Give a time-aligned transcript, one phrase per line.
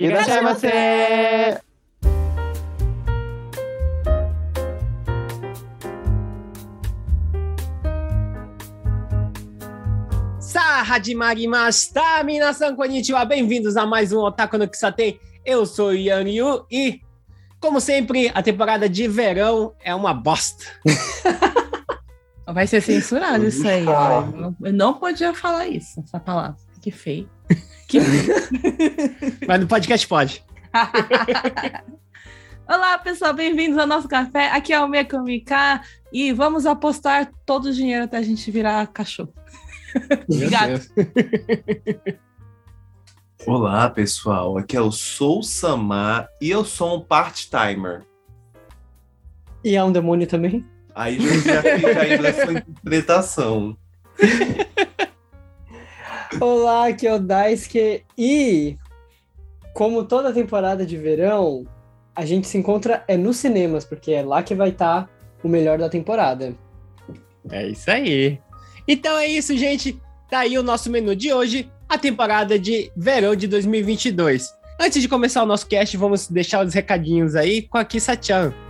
[0.00, 1.60] E deixa você!
[10.40, 12.24] Sa hadimarimashita!
[12.24, 13.26] Minasan konnichiwa!
[13.26, 15.20] Bem-vindos a mais um Otaku no Kisaten.
[15.44, 17.02] Eu sou Yan Yu e,
[17.60, 20.64] como sempre, a temporada de verão é uma bosta.
[22.48, 23.84] Vai ser censurado isso aí.
[24.62, 26.69] Eu não podia falar isso, essa palavra.
[26.80, 27.28] Que feio.
[27.86, 28.34] Que feio.
[29.46, 30.42] Mas no podcast pode.
[32.66, 34.50] Olá, pessoal, bem-vindos ao nosso café.
[34.50, 39.34] Aqui é o Mekomika e vamos apostar todo o dinheiro até a gente virar cachorro.
[40.26, 40.88] Meu Gato.
[40.94, 42.18] Deus.
[43.46, 44.56] Olá, pessoal.
[44.56, 48.06] Aqui é o Sou Samar e eu sou um part-timer.
[49.62, 50.64] E é um demônio também?
[50.94, 53.76] Aí já, já fica aí nessa interpretação.
[56.38, 58.04] Olá, aqui é o Daisuke.
[58.16, 58.76] E,
[59.74, 61.66] como toda temporada de verão,
[62.14, 65.10] a gente se encontra é nos cinemas, porque é lá que vai estar
[65.42, 66.54] o melhor da temporada.
[67.50, 68.38] É isso aí.
[68.86, 70.00] Então é isso, gente.
[70.30, 74.54] Tá aí o nosso menu de hoje, a temporada de verão de 2022.
[74.80, 78.54] Antes de começar o nosso cast, vamos deixar os recadinhos aí com a Kissa-chan."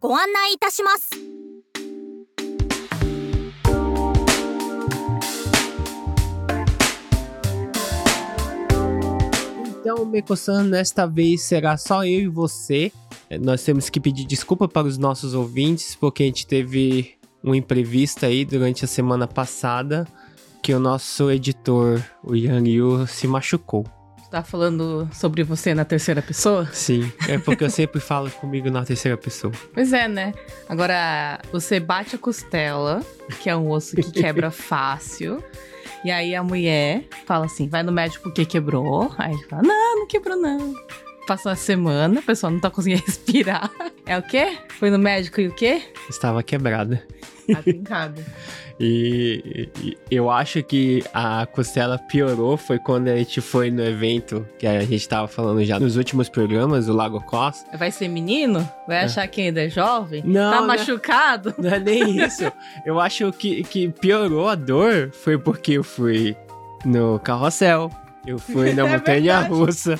[0.00, 1.10] ご案内いたします」
[9.80, 12.90] Então, Meko-san, desta vez será só eu e você.
[13.30, 17.54] Eh, Nós temos que pedir desculpa para os nossos ouvintes, porque a gente teve um
[17.54, 20.06] imprevisto aí durante a semana passada,
[20.60, 23.86] que o nosso editor, o Yang Yu, se machucou.
[24.31, 26.65] Tá falando sobre você na terceira pessoa?
[26.71, 29.51] Sim, é porque eu sempre falo comigo na terceira pessoa.
[29.73, 30.33] Pois é, né?
[30.69, 33.01] Agora, você bate a costela,
[33.41, 35.43] que é um osso que quebra fácil.
[36.05, 39.13] E aí a mulher fala assim: vai no médico porque quebrou.
[39.17, 40.75] Aí ele fala: não, não quebrou, não.
[41.27, 43.69] Passa uma semana, a pessoa não tá conseguindo respirar.
[44.05, 44.57] É o quê?
[44.79, 45.81] Foi no médico e o quê?
[46.09, 47.05] Estava quebrada.
[47.51, 48.23] Tá brincado.
[48.79, 54.45] E, e eu acho que a costela piorou foi quando a gente foi no evento
[54.57, 57.63] que a gente tava falando já nos últimos programas, o Lago Cos.
[57.77, 58.67] Vai ser menino?
[58.87, 60.23] Vai achar que ainda é jovem?
[60.25, 60.67] Não, Tá não.
[60.67, 61.53] machucado?
[61.57, 62.51] Não é nem isso.
[62.85, 66.35] Eu acho que, que piorou a dor foi porque eu fui
[66.83, 67.91] no carrossel,
[68.25, 69.53] eu fui na É montanha verdade.
[69.53, 69.99] russa.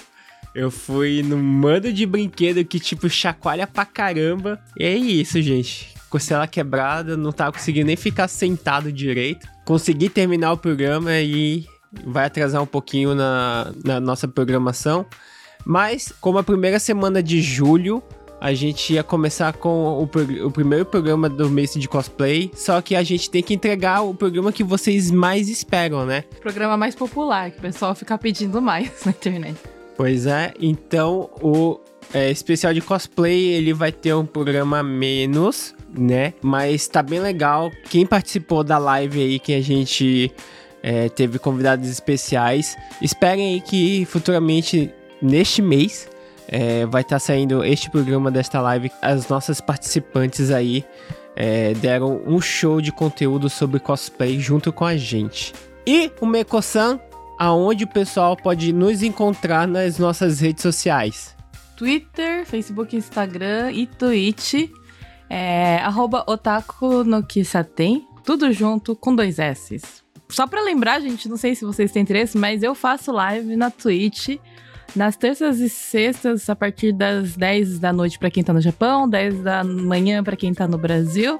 [0.53, 4.59] Eu fui num mando de brinquedo que, tipo, chacoalha pra caramba.
[4.77, 5.93] E é isso, gente.
[6.11, 9.47] Costela quebrada, não tava conseguindo nem ficar sentado direito.
[9.65, 11.65] Consegui terminar o programa e
[12.05, 15.05] vai atrasar um pouquinho na, na nossa programação.
[15.65, 18.03] Mas, como a primeira semana de julho,
[18.41, 20.03] a gente ia começar com o,
[20.45, 22.51] o primeiro programa do mês de cosplay.
[22.55, 26.23] Só que a gente tem que entregar o programa que vocês mais esperam, né?
[26.41, 29.57] Programa mais popular, que o pessoal fica pedindo mais na internet.
[29.95, 31.79] Pois é, então o
[32.13, 36.33] é, especial de cosplay ele vai ter um programa menos, né?
[36.41, 37.71] Mas tá bem legal.
[37.89, 40.31] Quem participou da live aí que a gente
[40.81, 46.09] é, teve convidados especiais, esperem aí que futuramente neste mês
[46.47, 48.91] é, vai estar saindo este programa desta live.
[49.01, 50.83] As nossas participantes aí
[51.35, 55.53] é, deram um show de conteúdo sobre cosplay junto com a gente.
[55.85, 56.99] E o Meko-san
[57.41, 61.35] aonde o pessoal pode nos encontrar nas nossas redes sociais.
[61.75, 64.69] Twitter, Facebook, Instagram e Twitch.
[65.33, 68.05] É, arroba otaku no kisaten.
[68.25, 69.79] Tudo junto com dois S.
[70.27, 73.71] Só pra lembrar, gente, não sei se vocês têm interesse, mas eu faço live na
[73.71, 74.37] Twitch
[74.93, 79.07] nas terças e sextas, a partir das 10 da noite pra quem tá no Japão,
[79.07, 81.39] 10 da manhã pra quem tá no Brasil,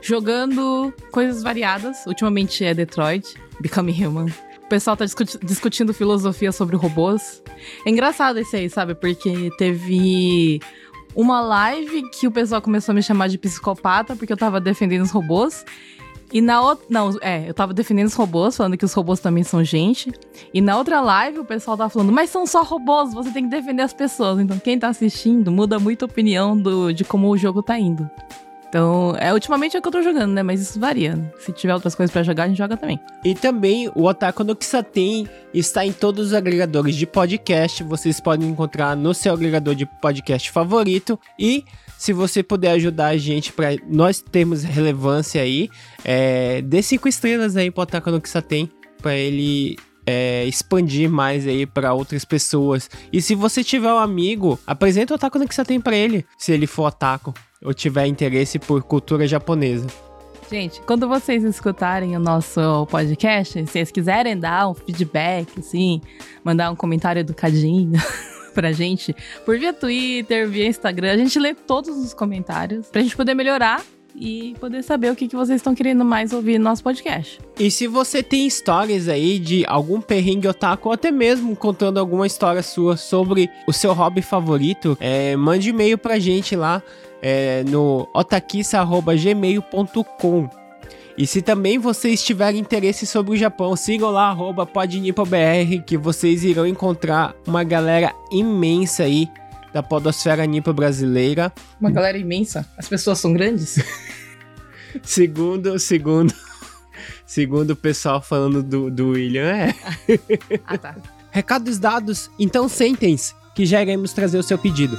[0.00, 2.06] jogando coisas variadas.
[2.06, 4.26] Ultimamente é Detroit, Become Human.
[4.64, 7.42] O pessoal tá discuti- discutindo filosofia sobre robôs.
[7.86, 8.94] É engraçado esse aí, sabe?
[8.94, 10.60] Porque teve
[11.16, 15.02] uma live que o pessoal começou a me chamar de psicopata porque eu tava defendendo
[15.02, 15.64] os robôs.
[16.32, 16.84] E na outra.
[16.90, 20.12] Não, é, eu tava defendendo os robôs, falando que os robôs também são gente.
[20.52, 23.50] E na outra live o pessoal tava falando, mas são só robôs, você tem que
[23.50, 24.40] defender as pessoas.
[24.40, 28.08] Então quem tá assistindo muda muito a opinião do, de como o jogo tá indo.
[28.76, 30.42] Então, é, ultimamente é o que eu tô jogando, né?
[30.42, 31.18] Mas isso varia.
[31.38, 33.00] Se tiver outras coisas pra jogar, a gente joga também.
[33.24, 37.82] E também o Otaku no Kisaten está em todos os agregadores de podcast.
[37.82, 41.18] Vocês podem encontrar no seu agregador de podcast favorito.
[41.38, 41.64] E
[41.96, 45.70] se você puder ajudar a gente para nós termos relevância aí,
[46.04, 48.70] é, dê cinco estrelas aí pro Otaku no Kisaten
[49.00, 52.90] para ele é, expandir mais aí para outras pessoas.
[53.10, 56.66] E se você tiver um amigo, apresenta o Otaku no Kisaten para ele, se ele
[56.66, 57.32] for otaku.
[57.66, 59.88] Ou tiver interesse por cultura japonesa.
[60.48, 66.00] Gente, quando vocês escutarem o nosso podcast, se vocês quiserem dar um feedback, assim,
[66.44, 68.00] mandar um comentário educadinho
[68.54, 69.14] pra gente,
[69.44, 73.82] por via Twitter, via Instagram, a gente lê todos os comentários pra gente poder melhorar
[74.18, 77.40] e poder saber o que, que vocês estão querendo mais ouvir no nosso podcast.
[77.58, 82.26] E se você tem histórias aí de algum perrengue otaku, ou até mesmo contando alguma
[82.26, 86.82] história sua sobre o seu hobby favorito, é, mande e-mail pra gente lá
[87.22, 90.66] é, no otakissa.gmail.com.
[91.18, 96.44] E se também vocês tiverem interesse sobre o Japão, sigam lá, arroba podnipobr, que vocês
[96.44, 99.26] irão encontrar uma galera imensa aí
[99.72, 101.50] da podosfera nipo brasileira.
[101.80, 102.66] Uma galera imensa.
[102.76, 103.82] As pessoas são grandes?
[105.02, 106.34] segundo, segundo,
[107.26, 109.74] segundo o pessoal falando do, do William, é.
[110.66, 110.96] ah, tá.
[111.30, 114.96] Recados dados, então sentem-se, que já iremos trazer o seu pedido.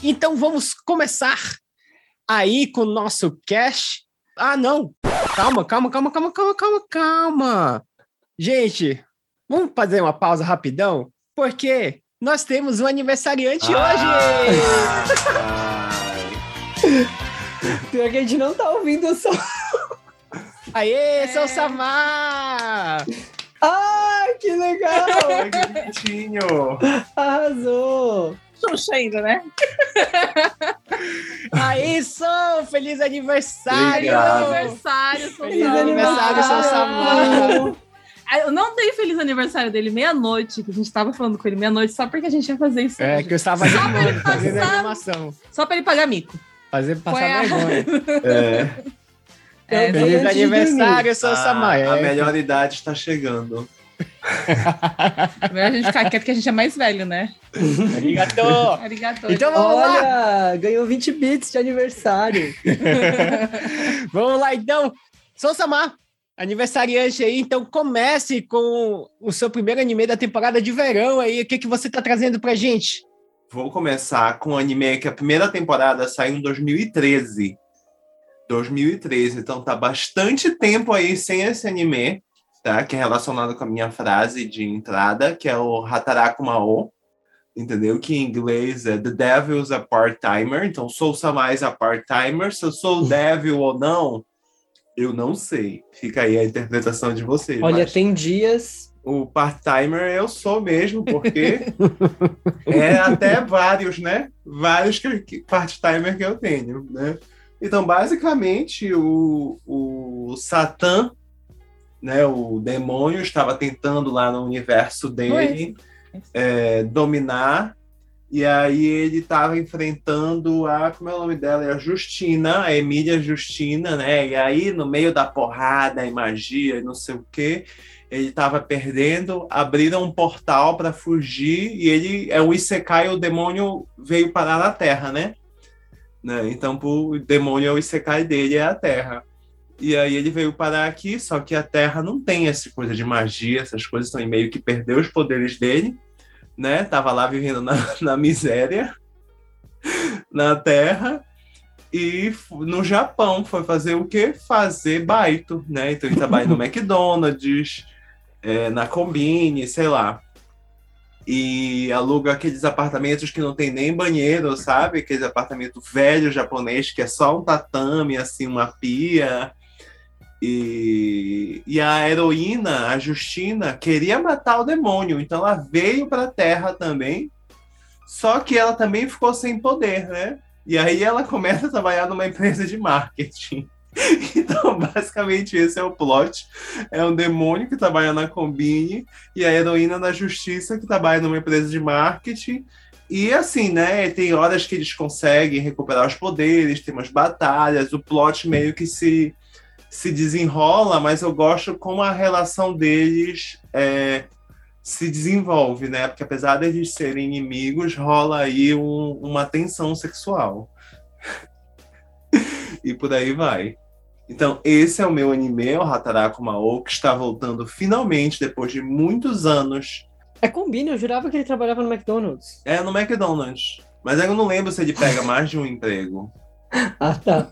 [0.00, 1.40] Então vamos começar
[2.30, 4.02] aí com o nosso cash.
[4.38, 4.94] Ah, não!
[5.34, 7.84] Calma, calma, calma, calma, calma, calma, calma.
[8.38, 9.04] Gente,
[9.48, 14.04] vamos fazer uma pausa rapidão, porque nós temos um aniversariante ah, hoje!
[17.90, 19.36] Pior que a gente não tá ouvindo o som.
[20.76, 21.26] Aê, é.
[21.28, 23.06] seu Samar!
[23.62, 25.06] Ai, que legal!
[25.40, 26.78] Ai, que bonitinho!
[27.16, 28.36] Arrasou!
[28.60, 29.42] Xuxa ainda, né?
[31.52, 32.66] Aí, Som!
[32.70, 34.12] Feliz aniversário!
[34.12, 34.52] Obrigado.
[34.52, 37.76] aniversário, Som Feliz aniversário, seu Samar!
[38.44, 41.94] Eu não dei feliz aniversário dele meia-noite, que a gente tava falando com ele meia-noite,
[41.94, 43.02] só porque a gente ia fazer isso.
[43.02, 43.28] É, hoje.
[43.28, 45.34] que eu estava animando, fazendo animação.
[45.50, 46.38] Só pra ele pagar mico.
[46.70, 47.86] Fazer passar vergonha.
[48.24, 48.95] É.
[49.68, 51.86] É, Feliz aniversário, seu a, Samar.
[51.88, 53.68] A melhor idade está chegando.
[55.50, 57.34] a gente ficar quieto que a gente é mais velho, né?
[57.96, 58.40] Arigato!
[58.82, 59.32] Arigato.
[59.32, 60.56] Então vamos Olha, lá!
[60.56, 62.54] ganhou 20 bits de aniversário.
[64.12, 64.92] vamos lá, então.
[65.34, 65.94] Sou Samar,
[66.36, 67.40] aniversariante aí.
[67.40, 71.42] Então comece com o seu primeiro anime da temporada de verão aí.
[71.42, 73.02] O que, que você tá trazendo pra gente?
[73.52, 77.56] Vou começar com um anime que a primeira temporada saiu em 2013.
[78.48, 82.22] 2013, então tá bastante tempo aí sem esse anime,
[82.62, 82.84] tá?
[82.84, 86.92] Que é relacionado com a minha frase de entrada, que é o Hataraku Mao,
[87.56, 87.98] entendeu?
[87.98, 92.72] Que em inglês é The Devil's a Part-Timer, então sou mais a Part-Timer, se eu
[92.72, 94.24] sou o Devil ou não,
[94.96, 95.82] eu não sei.
[95.92, 97.62] Fica aí a interpretação de vocês.
[97.62, 101.60] Olha, tem dias o part-timer eu sou mesmo, porque
[102.66, 104.32] é até vários, né?
[104.44, 105.00] Vários
[105.46, 107.16] part-timer que eu tenho, né?
[107.60, 111.10] Então, basicamente, o, o Satã,
[112.00, 115.76] né, o demônio, estava tentando lá no universo dele
[116.34, 117.76] é, dominar,
[118.30, 121.64] e aí ele estava enfrentando a, como é o nome dela?
[121.64, 124.26] É a Justina, a Emília Justina, né?
[124.26, 127.64] E aí, no meio da porrada e magia e não sei o quê,
[128.10, 133.86] ele estava perdendo, abriram um portal para fugir e ele é o Isekai, o demônio
[133.96, 135.34] veio parar na Terra, né?
[136.26, 136.50] Né?
[136.50, 139.22] Então o demônio é o Isekai dele, é a Terra.
[139.80, 143.04] E aí ele veio parar aqui, só que a Terra não tem essa coisa de
[143.04, 145.96] magia, essas coisas estão meio que perdeu os poderes dele,
[146.58, 146.82] né?
[146.82, 148.92] Tava lá vivendo na, na miséria
[150.32, 151.22] na Terra
[151.92, 154.34] e no Japão foi fazer o quê?
[154.48, 155.92] Fazer baito, né?
[155.92, 157.86] Então ele trabalha no McDonald's,
[158.42, 160.20] é, na Combine, sei lá.
[161.26, 165.00] E aluga aqueles apartamentos que não tem nem banheiro, sabe?
[165.00, 169.52] Aqueles apartamento velho japonês que é só um tatame, assim, uma pia.
[170.40, 176.30] E, e a heroína, a Justina, queria matar o demônio, então ela veio para a
[176.30, 177.30] Terra também.
[178.06, 180.38] Só que ela também ficou sem poder, né?
[180.64, 183.68] E aí ela começa a trabalhar numa empresa de marketing.
[184.36, 186.46] Então, basicamente, esse é o plot.
[186.90, 191.38] É um demônio que trabalha na Combine e a heroína da justiça que trabalha numa
[191.38, 192.64] empresa de marketing.
[193.08, 194.10] E assim, né?
[194.10, 198.86] Tem horas que eles conseguem recuperar os poderes, tem umas batalhas, o plot meio que
[198.86, 199.34] se,
[199.88, 204.24] se desenrola, mas eu gosto como a relação deles é,
[204.82, 206.08] se desenvolve, né?
[206.08, 210.68] Porque apesar de eles serem inimigos, rola aí um- uma tensão sexual.
[212.84, 213.76] e por aí vai.
[214.28, 218.82] Então, esse é o meu anime, o Hataraku Mao, que está voltando finalmente, depois de
[218.82, 220.06] muitos anos,
[220.42, 222.60] É combina, eu jurava que ele trabalhava no McDonald's.
[222.64, 223.80] é no McDonald's.
[224.04, 226.30] Mas eu não lembro se ele pega mais de um emprego.
[227.00, 227.46] Ah, tá.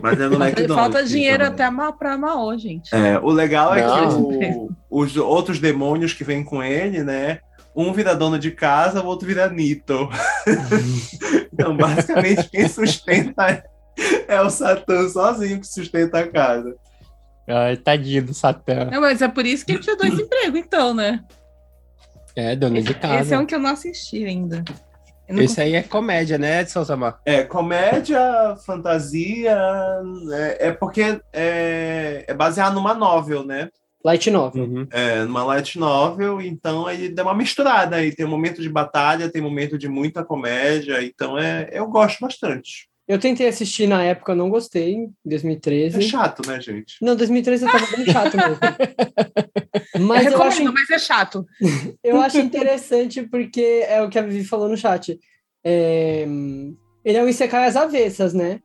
[0.00, 0.74] Mas é no McDonald's.
[0.76, 1.52] Falta dinheiro também.
[1.66, 2.94] até ma- pra Mao, gente.
[2.94, 4.28] É, o legal é Não.
[4.30, 7.40] que o- os outros demônios que vêm com ele, né?
[7.74, 10.08] Um vira dono de casa, o outro vira Nito.
[11.52, 13.64] então, basicamente, quem sustenta
[14.28, 16.74] é o Satã sozinho que sustenta a casa.
[17.48, 18.86] Ai, tadinho do Satã.
[18.90, 21.24] Não, mas é por isso que ele tinha dois empregos, então, né?
[22.34, 23.38] É, dona de Esse é casa.
[23.38, 24.64] um que eu não assisti ainda.
[25.28, 27.18] Não Esse aí é comédia, né, de Sousamar?
[27.24, 28.20] É, comédia,
[28.64, 29.56] fantasia.
[30.32, 33.68] É, é porque é, é baseado numa novel, né?
[34.04, 34.64] Light novel.
[34.64, 34.86] Uhum.
[34.92, 38.14] É, numa light novel, então ele dá uma misturada aí.
[38.14, 42.20] Tem um momento de batalha, tem um momento de muita comédia, então é, eu gosto
[42.20, 42.88] bastante.
[43.08, 46.02] Eu tentei assistir na época, eu não gostei, em É 2013.
[46.02, 46.96] chato, né, gente?
[47.00, 48.58] Não, 2013 eu tava bem chato mesmo.
[49.94, 51.46] eu Mas eu recomendo, acho, mas é chato.
[52.02, 55.18] eu acho interessante porque é o que a Vivi falou no chat.
[55.64, 56.26] É,
[57.04, 58.60] ele é um Isekai às avessas, né?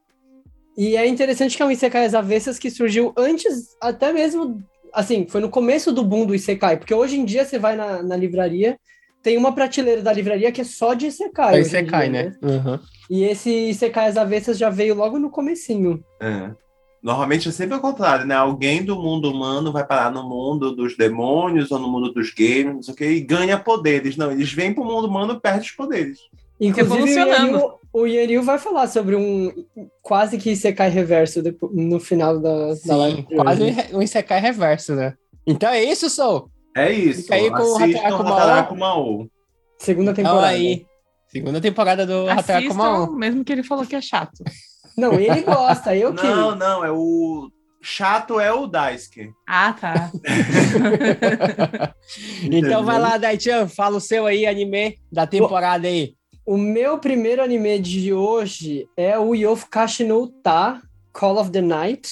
[0.78, 5.28] E é interessante que é um Isekai às avessas que surgiu antes, até mesmo, assim,
[5.30, 8.16] foi no começo do boom do Isekai, porque hoje em dia você vai na, na
[8.16, 8.78] livraria,
[9.22, 11.62] tem uma prateleira da livraria que é só de Isekai.
[11.62, 12.36] Em cai, dia, né?
[12.42, 12.80] Uhum.
[13.12, 16.02] E esse Isekai às avessas já veio logo no comecinho.
[16.18, 16.50] É.
[17.04, 18.36] Normalmente é sempre o contrário, né?
[18.36, 22.74] Alguém do mundo humano vai parar no mundo dos demônios ou no mundo dos games,
[22.74, 24.16] não sei o quê, e ganha poderes.
[24.16, 26.20] Não, eles vêm pro mundo humano e perdem os poderes.
[26.58, 27.22] Inclusive,
[27.56, 29.52] o o Yenil vai falar sobre um
[30.02, 33.22] quase que Isekai reverso no final da, da Sim, live.
[33.24, 33.64] de quase
[33.94, 35.16] um Isekai reverso, né?
[35.46, 36.50] Então é isso, Sou.
[36.78, 37.24] É isso.
[37.24, 38.38] Fica aí com o Assistam Hataraku Mao.
[38.38, 39.28] Hataraku Mao.
[39.78, 40.48] Segunda Então temporada.
[40.48, 40.86] aí.
[41.32, 42.30] Segunda temporada do.
[42.30, 44.44] Assistam, mesmo que ele falou que é chato.
[44.98, 46.28] Não, ele gosta, eu que.
[46.28, 47.50] Não, não, é o.
[47.82, 49.32] Chato é o Daisuke.
[49.48, 50.12] Ah, tá.
[52.44, 56.14] então vai lá, Daichan, fala o seu aí, anime da temporada aí.
[56.46, 60.80] O meu primeiro anime de hoje é o Yofukashi no Ta,
[61.14, 62.12] Call of the Night.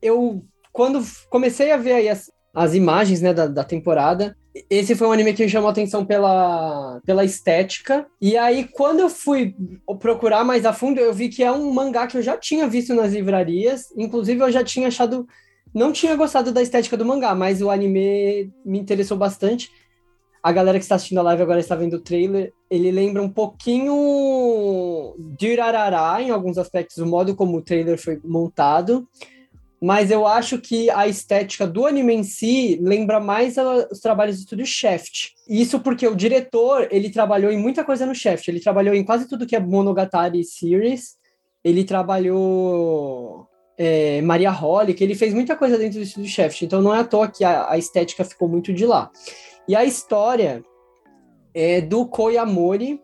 [0.00, 4.36] Eu, quando comecei a ver aí as, as imagens né, da, da temporada,
[4.68, 8.06] esse foi um anime que me chamou atenção pela, pela estética.
[8.20, 9.54] E aí, quando eu fui
[9.98, 12.94] procurar mais a fundo, eu vi que é um mangá que eu já tinha visto
[12.94, 13.92] nas livrarias.
[13.96, 15.26] Inclusive, eu já tinha achado.
[15.74, 19.70] Não tinha gostado da estética do mangá, mas o anime me interessou bastante.
[20.42, 22.52] A galera que está assistindo a live agora está vendo o trailer.
[22.68, 28.20] Ele lembra um pouquinho de Urarará em alguns aspectos, o modo como o trailer foi
[28.22, 29.08] montado.
[29.82, 34.36] Mas eu acho que a estética do anime em si lembra mais a- os trabalhos
[34.36, 35.30] do estúdio Shaft.
[35.48, 38.46] Isso porque o diretor, ele trabalhou em muita coisa no Shaft.
[38.46, 41.16] Ele trabalhou em quase tudo que é Monogatari Series.
[41.64, 46.62] Ele trabalhou é, Maria Holly, que ele fez muita coisa dentro do estúdio Shaft.
[46.62, 49.10] Então não é à toa que a, a estética ficou muito de lá.
[49.66, 50.62] E a história
[51.52, 53.00] é do Koyamori,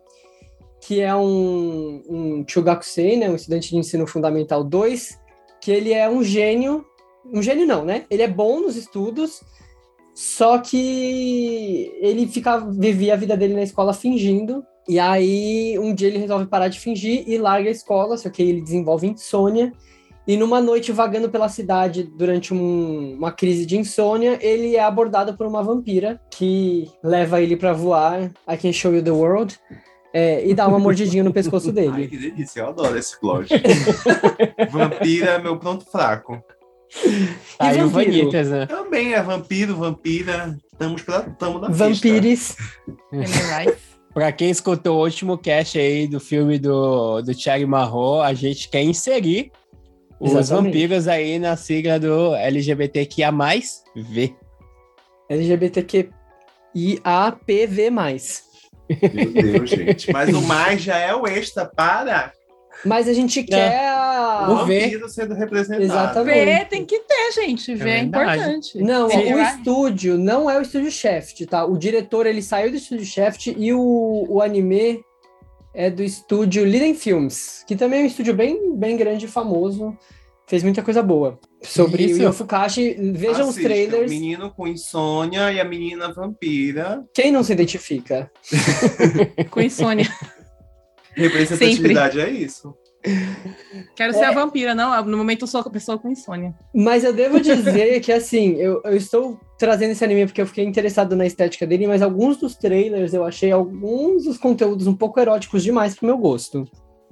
[0.81, 5.19] que é um, um Chugakusei, né, um estudante de ensino fundamental 2,
[5.61, 6.85] que ele é um gênio,
[7.25, 8.05] um gênio não, né?
[8.09, 9.41] Ele é bom nos estudos,
[10.13, 16.07] só que ele fica, vivia a vida dele na escola fingindo, e aí um dia
[16.07, 19.71] ele resolve parar de fingir e larga a escola, só que ele desenvolve insônia,
[20.27, 25.35] e numa noite vagando pela cidade durante um- uma crise de insônia, ele é abordado
[25.35, 28.31] por uma vampira que leva ele pra voar.
[28.47, 29.57] I can show you the world.
[30.13, 32.07] É, e dá uma mordidinha no pescoço Ai, dele.
[32.07, 33.49] que delícia, eu adoro esse plot.
[34.71, 36.43] Vampira é meu ponto fraco.
[37.57, 38.17] Tá aí o vampiro?
[38.17, 38.65] Vanitas, né?
[38.65, 40.57] Também é vampiro, vampira.
[40.71, 41.69] Estamos pra, tamo na.
[41.69, 42.57] Vampires.
[43.11, 43.77] Right.
[44.13, 48.67] Pra quem escutou o último cast aí do filme do, do Thiago Marro, a gente
[48.69, 49.51] quer inserir
[50.19, 50.73] os Exatamente.
[50.73, 53.31] vampiros aí na sigla do LGBTQIA+,
[53.95, 54.35] V.
[55.29, 56.09] LGBTQIAPV+.
[59.13, 60.11] Meu Deus, gente.
[60.11, 62.33] Mas o mais já é o extra para
[62.83, 63.93] Mas a gente quer
[64.47, 65.09] o V.
[65.09, 65.83] sendo representado.
[65.83, 66.45] Exatamente.
[66.45, 67.75] V tem que ter, gente.
[67.75, 68.39] V é, verdade.
[68.39, 68.77] importante.
[68.79, 71.65] Não, Sim, o estúdio não é o estúdio Shaft, tá?
[71.65, 75.03] O diretor, ele saiu do estúdio Shaft e o, o anime
[75.73, 79.95] é do estúdio Liden Films, que também é um estúdio bem, bem grande e famoso.
[80.49, 81.39] Fez muita coisa boa.
[81.61, 82.19] Sobre Isso.
[82.19, 84.09] o Yofukashi, vejam os Assista, trailers.
[84.09, 87.05] O menino com insônia e a menina vampira.
[87.13, 88.31] Quem não se identifica?
[89.51, 90.09] Com insônia.
[91.13, 92.73] Representatividade é isso.
[93.95, 95.05] Quero ser a vampira, não.
[95.05, 96.55] No momento eu sou a pessoa com insônia.
[96.73, 100.65] Mas eu devo dizer que, assim, eu, eu estou trazendo esse anime porque eu fiquei
[100.65, 105.19] interessado na estética dele, mas alguns dos trailers eu achei alguns dos conteúdos um pouco
[105.19, 106.65] eróticos demais pro meu gosto.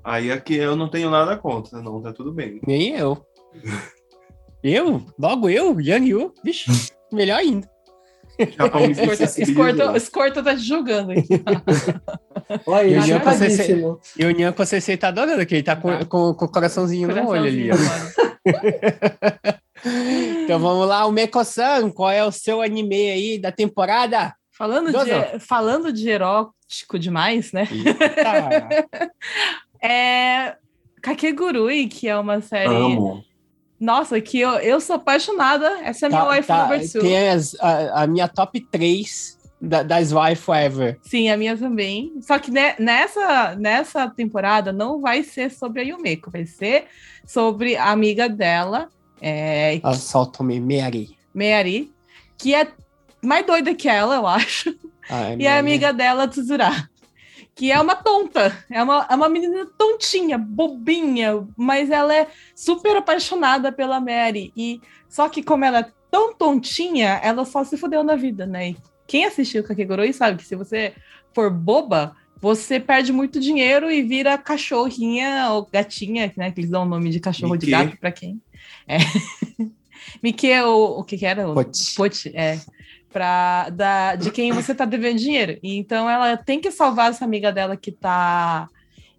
[0.07, 2.61] Aí aqui eu não tenho nada contra, não, tá tudo bem.
[2.65, 3.17] Nem eu.
[4.63, 5.05] eu?
[5.19, 5.81] Logo eu?
[5.81, 6.33] Yang Yu?
[6.41, 7.69] Vixe, melhor ainda.
[9.97, 11.27] Escorta tá te julgando aqui.
[12.65, 13.99] Olha, E o é Jean com chocadíssimo.
[14.17, 16.05] E o Nyan com a CC tá adorando, que ele tá com, Tá.
[16.05, 17.69] com, com o coraçãozinho no olho ali.
[20.45, 24.33] Então vamos lá, o Meko-san, qual é o seu anime aí da temporada?
[24.57, 27.67] Falando de, falando de erótico demais, né?
[29.81, 30.55] É
[31.01, 32.67] Kakegurui, que é uma série.
[32.73, 33.23] Amo.
[33.79, 35.79] Nossa, que eu, eu sou apaixonada.
[35.83, 37.01] Essa é a minha Tá- wife tá, number two.
[37.01, 40.97] tem as- a, a minha top 3 da, das wife ever.
[41.03, 42.11] Sim, a minha também.
[42.21, 46.85] Só que ne- nessa, nessa temporada não vai ser sobre a Yumeko, vai ser
[47.25, 48.89] sobre a amiga dela,
[49.21, 51.15] é, A Soltome Mary.
[51.33, 51.91] Mary,
[52.37, 52.67] que é
[53.23, 54.75] mais doida que ela, eu acho.
[55.09, 56.69] Ah, E a amiga dela, Tsuzura,
[57.57, 62.95] que é uma tonta, é uma, é uma menina tontinha, bobinha, mas ela é super
[62.95, 64.53] apaixonada pela Mary.
[64.55, 68.69] E só que como ela é tão tontinha, ela só se fudeu na vida, né?
[68.69, 70.93] E quem assistiu Kakegurui sabe que se você
[71.33, 76.51] for boba, você perde muito dinheiro e vira cachorrinha ou gatinha, né?
[76.51, 77.85] Que eles dão o nome de cachorro de Mickey.
[77.85, 78.39] gato pra quem.
[78.87, 78.97] É.
[80.21, 81.51] Mickey é o, o que que era?
[81.51, 81.95] Pote.
[81.95, 82.59] Pote, é.
[83.11, 85.57] Pra, da, de quem você tá devendo dinheiro.
[85.63, 88.67] E Então ela tem que salvar essa amiga dela que tá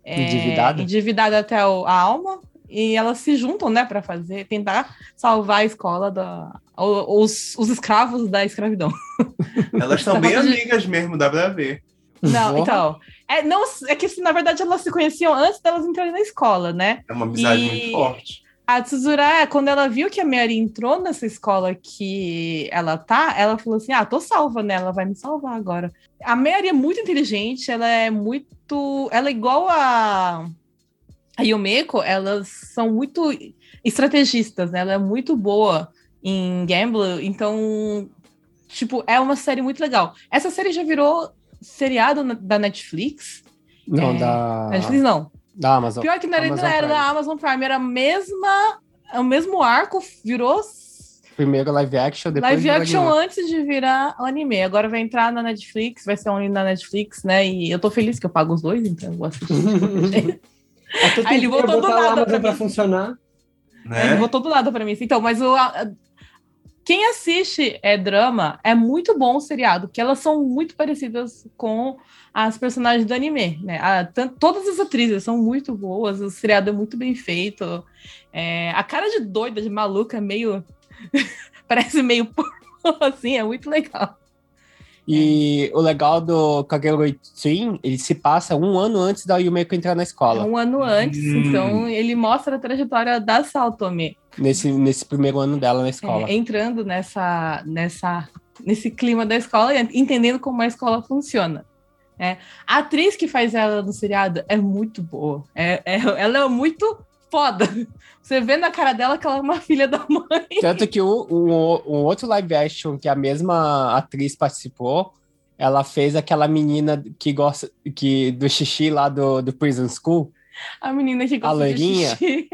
[0.04, 0.82] é, Endividada?
[0.82, 2.40] endividada até o- a alma.
[2.70, 8.28] E elas se juntam, né, para fazer, tentar salvar a escola da os, os escravos
[8.28, 8.92] da escravidão.
[9.72, 11.82] Elas são bem falando de- amigas mesmo, dá pra ver.
[12.22, 12.60] Não, Porra.
[12.60, 12.98] então.
[13.28, 17.00] É, não, é que na verdade elas se conheciam antes delas entrarem na escola, né?
[17.08, 18.42] É uma amizade E- muito forte.
[18.68, 23.56] A Tsuzura, quando ela viu que a Mary entrou nessa escola que ela tá, ela
[23.56, 24.74] falou assim: Ah, tô salva, né?
[24.74, 25.90] Ela vai me salvar agora.
[26.22, 29.08] A Mary é muito inteligente, ela é muito.
[29.10, 30.50] Ela é igual a.
[31.38, 33.30] A Yumeko, elas são muito
[33.82, 34.80] estrategistas, né?
[34.80, 35.88] Ela é muito boa
[36.22, 38.06] em Gambler, então.
[38.68, 40.12] Tipo, é uma série muito legal.
[40.30, 41.30] Essa série já virou
[41.62, 43.42] seriado da Netflix.
[43.86, 45.30] Não, É, da, Netflix não.
[45.58, 46.02] Da Amazon.
[46.02, 46.92] Pior que não era, Amazon não era Prime.
[46.94, 48.78] da Amazon Prime, era a mesma,
[49.14, 50.60] o mesmo arco, virou
[51.36, 53.24] Primeiro live action, depois live virou action anime.
[53.24, 54.60] antes de virar anime.
[54.62, 57.46] Agora vai entrar na Netflix, vai ser online na Netflix, né?
[57.46, 60.40] E eu tô feliz que eu pago os dois, então eu vou assistir.
[61.04, 63.16] Até Aí ele voltou do nada pra pra funcionar.
[63.84, 64.16] Ele Né?
[64.16, 64.96] botou do lado pra mim.
[65.00, 65.54] Então, mas o.
[65.54, 65.88] a-
[66.84, 71.98] quem assiste é drama é muito bom o seriado, porque elas são muito parecidas com
[72.32, 73.78] as personagens do anime, né?
[73.78, 77.82] A- todas as atrizes são muito boas, o seriado é muito bem feito.
[78.32, 80.64] É, a cara de doida, de maluca, é meio.
[81.68, 82.50] parece meio pornô,
[83.04, 84.16] assim, é muito legal.
[85.10, 89.94] E o legal do Kaguroi Twin, ele se passa um ano antes da Yumeko entrar
[89.94, 90.44] na É escola.
[90.44, 91.44] um ano antes, Hum.
[91.46, 94.18] então ele mostra a trajetória da Saltome.
[94.36, 96.28] Nesse, nesse primeiro ano dela na escola.
[96.28, 98.28] É, entrando nessa, nessa,
[98.62, 101.64] nesse clima da escola e entendendo como a escola funciona.
[102.18, 102.38] Né?
[102.66, 105.44] A atriz que faz ela no seriado é muito boa.
[105.54, 106.98] É, é- ela é muito
[107.30, 107.64] foda.
[108.22, 110.46] Você vê na cara dela que ela é uma filha da mãe.
[110.60, 115.12] Tanto que o, o, o outro live action que a mesma atriz participou,
[115.56, 120.32] ela fez aquela menina que gosta que, do xixi lá do, do Prison School.
[120.80, 122.08] A menina que gosta de loirinha?
[122.10, 122.48] xixi.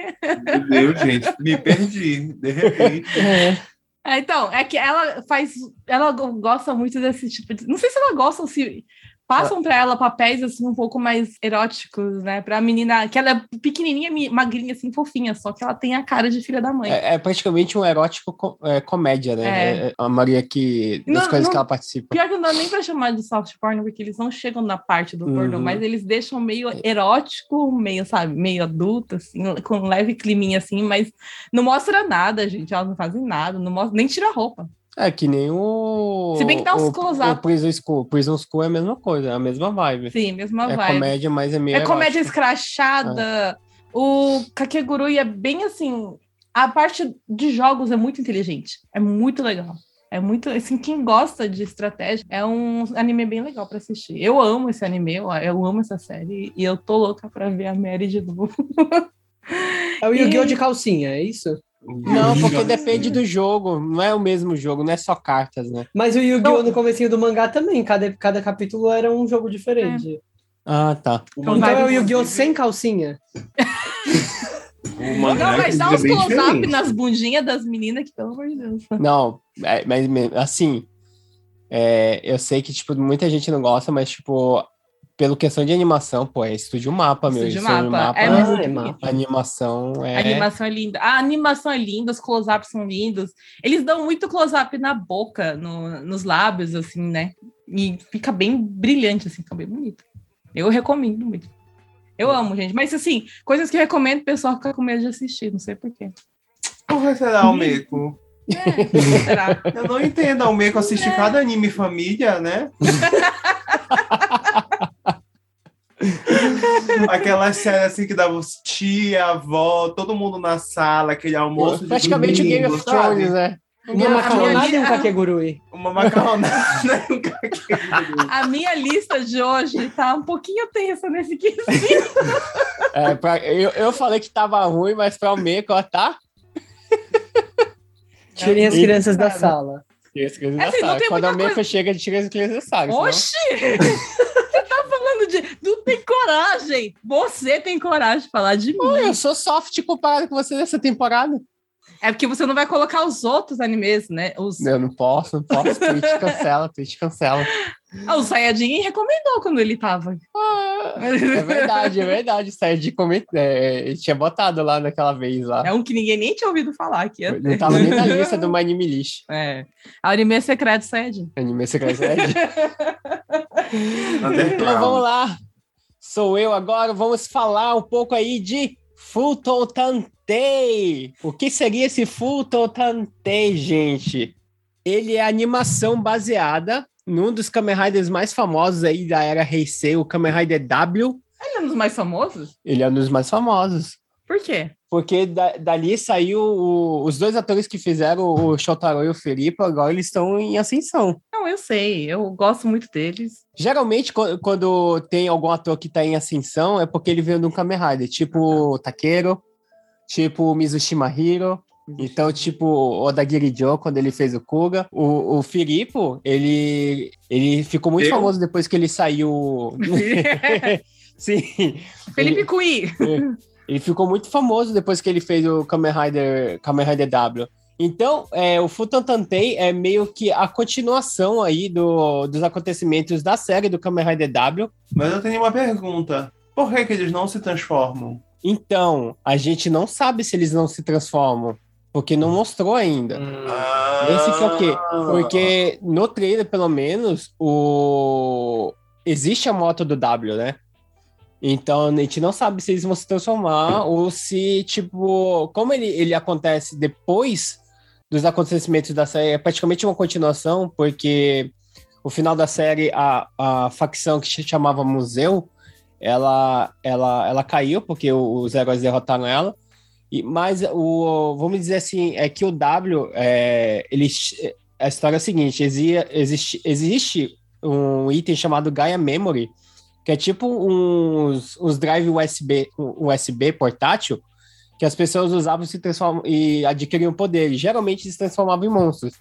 [0.68, 2.32] Meu Deus, gente, me perdi.
[2.34, 3.08] De repente.
[3.18, 3.74] É.
[4.06, 5.54] É, então, é que ela faz.
[5.86, 7.66] Ela go- gosta muito desse tipo de.
[7.66, 8.84] Não sei se ela gosta ou se
[9.26, 12.40] passam pra ela papéis assim um pouco mais eróticos, né?
[12.42, 13.08] Pra menina.
[13.08, 16.60] Que ela é pequenininha, magrinha, assim, fofinha, só que ela tem a cara de filha
[16.60, 16.90] da mãe.
[16.90, 19.44] É, é praticamente um erótico co- é, comédia, né?
[19.44, 19.86] É.
[19.88, 21.02] É, a Maria que.
[21.06, 22.08] das Não- coisas não- que ela participa.
[22.10, 24.76] Pior que não dá nem pra chamar de soft porn, porque eles não chegam na
[24.78, 25.62] parte do pornô, Uhum.
[25.62, 30.82] mas eles deixam meio erótico, meio, sabe, meio adulto, assim, com um leve climinha, assim,
[30.82, 31.10] mas
[31.52, 32.72] não mostra nada, gente.
[32.74, 34.68] Elas não fazem nada, não mostra, nem tira a roupa.
[34.96, 36.36] É que nem o.
[36.38, 37.32] Se bem que dá uns close-up.
[37.32, 38.04] o Prison School.
[38.04, 40.10] Prison School é a mesma coisa, é a mesma vibe.
[40.10, 40.92] Sim, mesma é vibe.
[40.92, 41.76] comédia, mas é meio.
[41.76, 43.58] É comédia escrachada.
[43.92, 46.16] O Kakegurui é bem assim.
[46.52, 48.78] A parte de jogos é muito inteligente.
[48.94, 49.74] É muito legal.
[50.10, 50.48] É muito.
[50.48, 54.20] Assim, quem gosta de estratégia é um anime bem legal pra assistir.
[54.22, 56.52] Eu amo esse anime, eu, eu amo essa série.
[56.56, 58.54] E eu tô louca pra ver a Mary de novo.
[60.00, 60.44] É o Yu-Gi-Oh!
[60.44, 61.60] de calcinha, é isso?
[61.86, 63.78] Não, porque depende do jogo.
[63.78, 65.86] Não é o mesmo jogo, não é só cartas, né?
[65.94, 66.62] Mas o Yu-Gi-Oh!
[66.62, 70.20] no comecinho do mangá também, cada, cada capítulo era um jogo diferente.
[70.64, 71.22] Ah, tá.
[71.36, 72.24] Então Então é o vários- Yu-Gi-Oh!
[72.24, 73.18] sem calcinha.
[74.96, 78.48] O Não, mangá, mas dá uns é close-up nas bundinhas das meninas que, pelo amor
[78.48, 78.84] de Deus.
[78.98, 80.86] Não, é, mas assim,
[81.70, 84.62] é, eu sei que, tipo, muita gente não gosta, mas, tipo,
[85.16, 87.46] pelo questão de animação, pô, é estúdio mapa, meu.
[87.46, 88.18] Estúdio Estúdio Mapa.
[88.18, 88.98] É, é, mas- é mapa.
[89.06, 90.16] A animação é...
[90.16, 90.98] A animação é linda.
[91.00, 93.30] A animação é linda, os close-ups são lindos.
[93.62, 97.32] Eles dão muito close-up na boca, no- nos lábios, assim, né?
[97.68, 100.02] E fica bem brilhante, assim, fica bem bonito.
[100.54, 101.48] Eu recomendo muito.
[102.18, 102.74] Eu amo, gente.
[102.74, 105.74] Mas, assim, coisas que eu recomendo, o pessoal fica com medo de assistir, não sei
[105.74, 106.10] porquê.
[106.86, 108.18] Por que será o Meco?
[109.24, 109.60] Será?
[109.74, 110.44] Eu não entendo.
[110.44, 112.70] O Meco assiste cada anime família, né?
[117.08, 121.88] Aquela série assim que dava os tia, avó, todo mundo na sala, aquele almoço de
[121.88, 123.34] Praticamente o Game domingo, of Thrones, sabe?
[123.34, 123.58] né?
[123.86, 125.60] Uma macarronada e um kakegurui.
[125.70, 126.48] Uma macarronada
[127.10, 127.78] e um caquinho.
[128.30, 131.64] A minha lista de hoje tá um pouquinho tensa nesse quesito.
[132.94, 136.16] É, pra- eu, eu falei que tava ruim, mas pra o Meco, ó, tá?
[138.34, 139.84] Tirem as crianças da sala.
[140.14, 141.00] Tira as crianças É da assim, sala.
[141.08, 142.86] Quando o Meco chega, tira as crianças da sala.
[142.86, 143.34] senão- Oxi!
[145.64, 146.94] Não tem coragem!
[147.02, 148.78] Você tem coragem de falar de mim.
[148.78, 151.40] Pô, eu sou soft comparado com você nessa temporada.
[152.00, 154.34] É porque você não vai colocar os outros animes, né?
[154.38, 154.60] Os...
[154.60, 155.80] Eu não posso, não posso.
[155.80, 157.46] Twitch cancela, Twitch cancela.
[158.06, 160.16] Ah, o Sayajin recomendou quando ele tava.
[160.96, 162.52] É verdade, é verdade.
[162.52, 163.38] Saiu de comentário.
[163.38, 165.62] É, tinha botado lá naquela vez lá.
[165.64, 167.30] É um que ninguém nem tinha ouvido falar aqui.
[167.40, 169.24] Não tava nem na lista do My Anime List.
[169.30, 169.64] É.
[170.02, 171.30] Anime secreto Sayajin.
[171.36, 172.34] Anime secreto Ed.
[174.54, 175.38] Então vamos lá.
[176.14, 176.92] Sou eu agora.
[176.92, 181.12] Vamos falar um pouco aí de Futon Tantei.
[181.20, 184.36] O que seria esse Futon Tantei, gente?
[184.84, 190.04] Ele é animação baseada num dos Kamen Riders mais famosos aí da era Heisei, o
[190.04, 191.20] Kamen Rider W.
[191.42, 192.56] Ele é um dos mais famosos?
[192.64, 193.98] Ele é um dos mais famosos.
[194.24, 194.70] Por quê?
[194.94, 199.60] Porque da- dali saiu o- os dois atores que fizeram o Shotaro e o Felipe,
[199.60, 201.20] agora eles estão em ascensão.
[201.32, 202.04] Não, eu sei.
[202.08, 203.40] Eu gosto muito deles.
[203.58, 207.46] Geralmente, qu- quando tem algum ator que tá em ascensão, é porque ele veio de
[207.46, 209.42] um Kamen Rider, tipo o Takeru,
[210.08, 211.58] tipo o Mizushima Hiro.
[211.98, 214.86] Então, tipo, o Odagiri Joe, quando ele fez o Kuga.
[214.92, 218.10] O, o Filipe, ele, ele ficou muito Eu?
[218.14, 219.76] famoso depois que ele saiu...
[221.18, 221.42] Sim,
[222.14, 222.90] Felipe Cui.
[223.68, 227.48] Ele ficou muito famoso depois que ele fez o Kamen Rider, Kamen Rider W.
[227.78, 233.36] Então, é, o Futon Tantei é meio que a continuação aí do, dos acontecimentos da
[233.36, 234.70] série do Kamen Rider W.
[234.94, 236.32] Mas eu tenho uma pergunta.
[236.54, 238.22] Por que, que eles não se transformam?
[238.44, 241.56] Então, a gente não sabe se eles não se transformam,
[241.92, 243.18] porque não mostrou ainda.
[244.08, 244.78] Esse que é o quê?
[245.10, 248.72] Porque no trailer, pelo menos, o...
[249.04, 250.56] existe a moto do W, né?
[251.46, 255.84] Então, a gente não sabe se eles vão se transformar ou se, tipo, como ele,
[255.84, 257.60] ele acontece depois
[258.10, 261.52] dos acontecimentos da série, é praticamente uma continuação, porque
[262.02, 265.46] o final da série, a, a facção que se chamava Museu,
[266.00, 269.54] ela, ela, ela caiu, porque os heróis derrotaram ela.
[270.10, 274.08] E, mas o, vamos dizer assim, é que o W, é, ele,
[274.78, 279.50] a história é a seguinte: existe, existe um item chamado Gaia Memory,
[280.04, 284.20] que é tipo uns, uns drive USB, USB portátil,
[284.78, 287.58] que as pessoas usavam se transformam, e adquiriam poderes.
[287.58, 289.14] Geralmente se transformavam em monstros.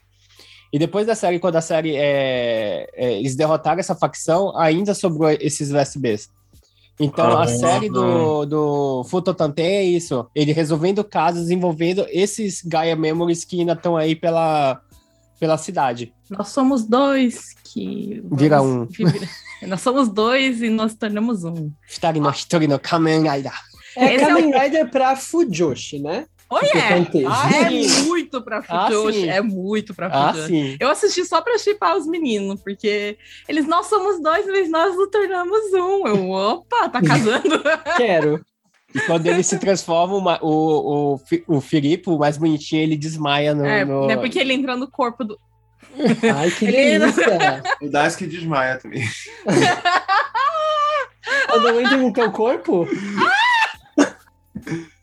[0.74, 5.30] E depois da série, quando a série é, é, eles derrotaram essa facção, ainda sobrou
[5.30, 6.30] esses USBs.
[7.00, 7.44] Então, Ah.
[7.44, 10.28] a série do, do Futotante é isso.
[10.36, 14.82] Ele resolvendo casos envolvendo esses Gaia Memories que ainda estão aí pela,
[15.40, 16.14] pela cidade.
[16.38, 18.22] Nós somos dois que.
[18.32, 19.30] Vira vamos- vira-
[19.68, 21.72] Nós somos dois e nós tornamos um.
[21.90, 23.54] Futari no Hitori no Kamen Rider.
[23.96, 26.26] É Esse é Kamen Rider pra Fujoshi, né?
[26.50, 27.04] Oh, yeah!
[27.28, 27.70] Ah, É
[28.04, 29.22] muito pra Ah, Fujoshi.
[29.22, 29.30] sim.
[29.30, 30.48] é muito pra Ah, Fujoshi.
[30.50, 30.78] sim.
[30.80, 33.18] Eu assisti só pra chipar os meninos, porque
[33.48, 36.08] eles, nós somos dois, mas nós nos tornamos um.
[36.08, 37.62] Eu, opa, tá casando.
[37.98, 38.46] Quero.
[38.94, 42.96] E quando ele se transforma, uma- o, o, Fi- o Filipe, o mais bonitinho, ele
[42.98, 43.66] desmaia no.
[43.66, 45.40] é, no- é porque ele entra no corpo do.
[46.36, 47.64] Ai, que delícia.
[47.82, 49.04] O Daisuke desmaia também.
[51.54, 52.88] Eu entro no teu corpo,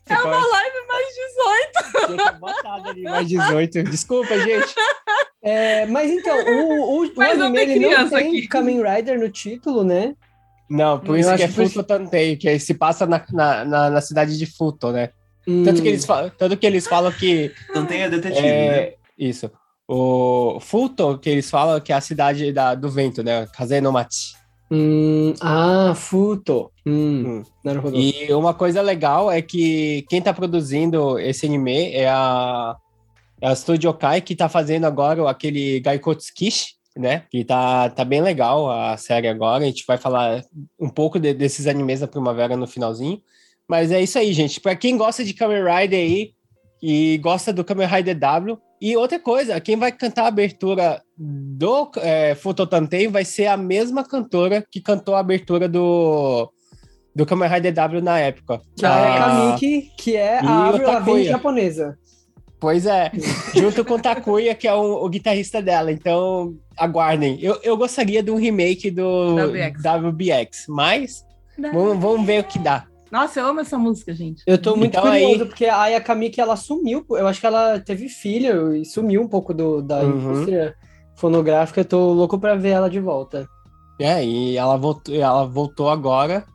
[0.09, 2.17] É uma live mais 18.
[2.17, 3.83] Tinha botado ali mais 18.
[3.83, 4.75] Desculpa, gente.
[5.43, 8.47] É, mas então, o, o, o Mas não anime tem ele não tem aqui.
[8.47, 10.13] Kamen Rider no título, né?
[10.69, 14.37] Não, por isso que é Futo Tantei, que se passa na, na, na, na cidade
[14.37, 15.09] de Futo, né?
[15.47, 17.51] Hum, Tanto que, eles falam, tanto que eles falam que.
[17.73, 18.77] Não tem a detetive, né?
[18.77, 19.51] É, isso.
[19.93, 23.45] O Futo, que eles falam que é a cidade da, do vento, né?
[23.47, 24.33] Kazenomachi.
[24.71, 26.71] Hum, ah, Futo.
[26.85, 27.91] Hum, Hum.
[27.93, 32.73] E uma coisa legal é que quem tá produzindo esse anime é a,
[33.41, 37.23] é a Studio Kai, que tá fazendo agora aquele Gaikotsukishi, né?
[37.29, 39.63] Que tá, tá bem legal a série agora.
[39.65, 40.41] A gente vai falar
[40.79, 43.21] um pouco de- desses animes da primavera no finalzinho.
[43.67, 44.61] Mas é isso aí, gente.
[44.61, 46.31] Pra quem gosta de Kamen Rider aí
[46.81, 48.57] e gosta do Kamen Rider W.
[48.81, 54.03] E outra coisa, quem vai cantar a abertura do é, Futotantei vai ser a mesma
[54.03, 56.51] cantora que cantou a abertura do,
[57.15, 58.59] do Kamen Rider W na época.
[58.75, 61.95] Que é a Ah, Kamiki, que é a Avril Lavigne japonesa.
[62.59, 63.11] Pois é,
[63.55, 65.91] junto com o Takuya, que é o, o guitarrista dela.
[65.91, 67.39] Então, aguardem.
[67.41, 69.83] Eu, eu gostaria de um remake do WBX.
[69.83, 71.25] WBX, mas
[71.57, 72.85] vamos, vamos ver o que dá.
[73.11, 74.41] Nossa, eu amo essa música, gente.
[74.47, 77.05] Eu tô muito Então curioso, aí- porque a Aya Kamiki, ela sumiu.
[77.09, 80.31] Eu acho que ela teve filho e sumiu um pouco do, da Uhum.
[80.31, 80.75] indústria
[81.15, 81.81] fonográfica.
[81.81, 83.47] Eu tô louco pra ver ela de volta.
[83.99, 86.45] É, e ela voltou, ela voltou agora,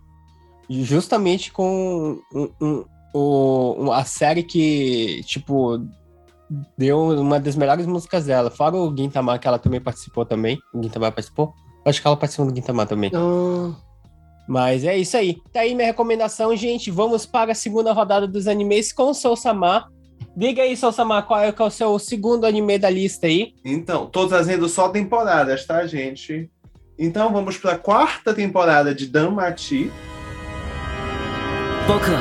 [0.68, 5.78] justamente com um- um- o- um- a série que, tipo,
[6.76, 8.50] deu uma das melhores músicas dela.
[8.50, 10.58] Fora o Gintama, que ela também participou também.
[10.72, 11.52] O Gintama participou?
[11.84, 13.10] Acho que ela participou do Gintama também.
[13.14, 13.72] Ah,
[14.47, 15.37] Mas é isso aí.
[15.53, 16.91] Tá aí minha recomendação, gente.
[16.91, 19.87] Vamos para a segunda rodada dos animes com o Soul Samar.
[20.35, 23.53] Diga aí, Soul Samar, qual é, que é o seu segundo anime da lista aí?
[23.63, 26.49] Então, tô trazendo só temporadas, tá, gente?
[26.97, 29.91] Então vamos para a quarta temporada de Danmachi.
[31.87, 32.19] 僕は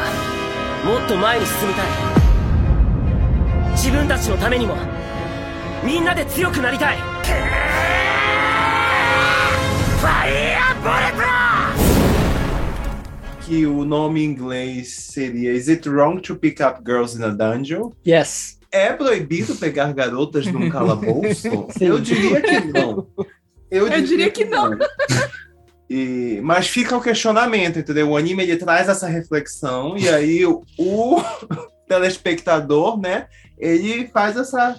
[0.85, 1.87] もっと前に進みたい
[3.73, 4.75] 自分たちのためにも
[5.85, 11.34] みんなで強くなりたいファイヤーボレット
[13.46, 17.30] que o nome em inglês seria Is It Wrong to Pick Up Girls in a
[17.30, 17.92] Dungeon?
[18.06, 18.58] yes.
[18.72, 21.68] É proibido pegar garotas num calabouço?
[21.80, 23.08] Eu diria que não.
[23.72, 24.78] Eu, diria que não.
[25.90, 28.10] E, mas fica o questionamento, entendeu?
[28.10, 31.22] O anime ele traz essa reflexão e aí o, o
[31.88, 33.28] telespectador, né?
[33.58, 34.76] Ele faz essa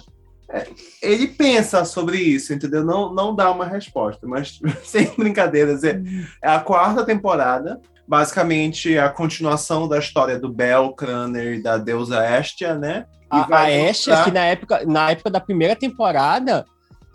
[0.49, 0.67] é,
[1.01, 2.83] ele pensa sobre isso, entendeu?
[2.83, 5.83] Não, não dá uma resposta, mas sem brincadeiras.
[5.83, 5.99] É,
[6.43, 12.23] é a quarta temporada, basicamente a continuação da história do Bel, Craner e da deusa
[12.39, 13.05] Estia, né?
[13.33, 16.65] E A, a mostrar- que na época, na época da primeira temporada,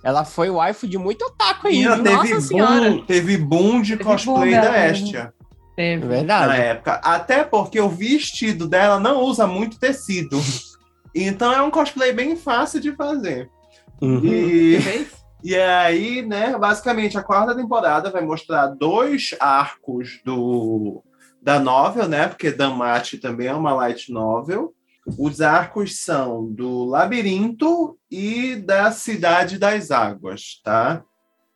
[0.04, 2.02] ela foi waifu de muito otaku aí, viu?
[2.02, 2.90] teve, Nossa Senhora.
[2.90, 4.88] boom, teve boom de Teve cosplay boom da?
[4.90, 5.32] Estia.
[5.78, 6.02] É Teve.
[6.04, 6.60] na verdade.
[6.60, 7.00] época.
[7.02, 10.38] Até porque o vestido dela não usa muito tecido.
[11.14, 13.46] Então é um cosplay bem fácil de fazer.
[14.00, 14.22] Uhum.
[14.24, 14.78] E?
[15.42, 21.02] E aí, né, basicamente a quarta temporada vai mostrar dois arcos do
[21.42, 22.28] da novel, né?
[22.28, 24.72] Porque Damate também é uma light novel.
[25.18, 31.02] Os arcos são do labirinto e da cidade das águas, tá?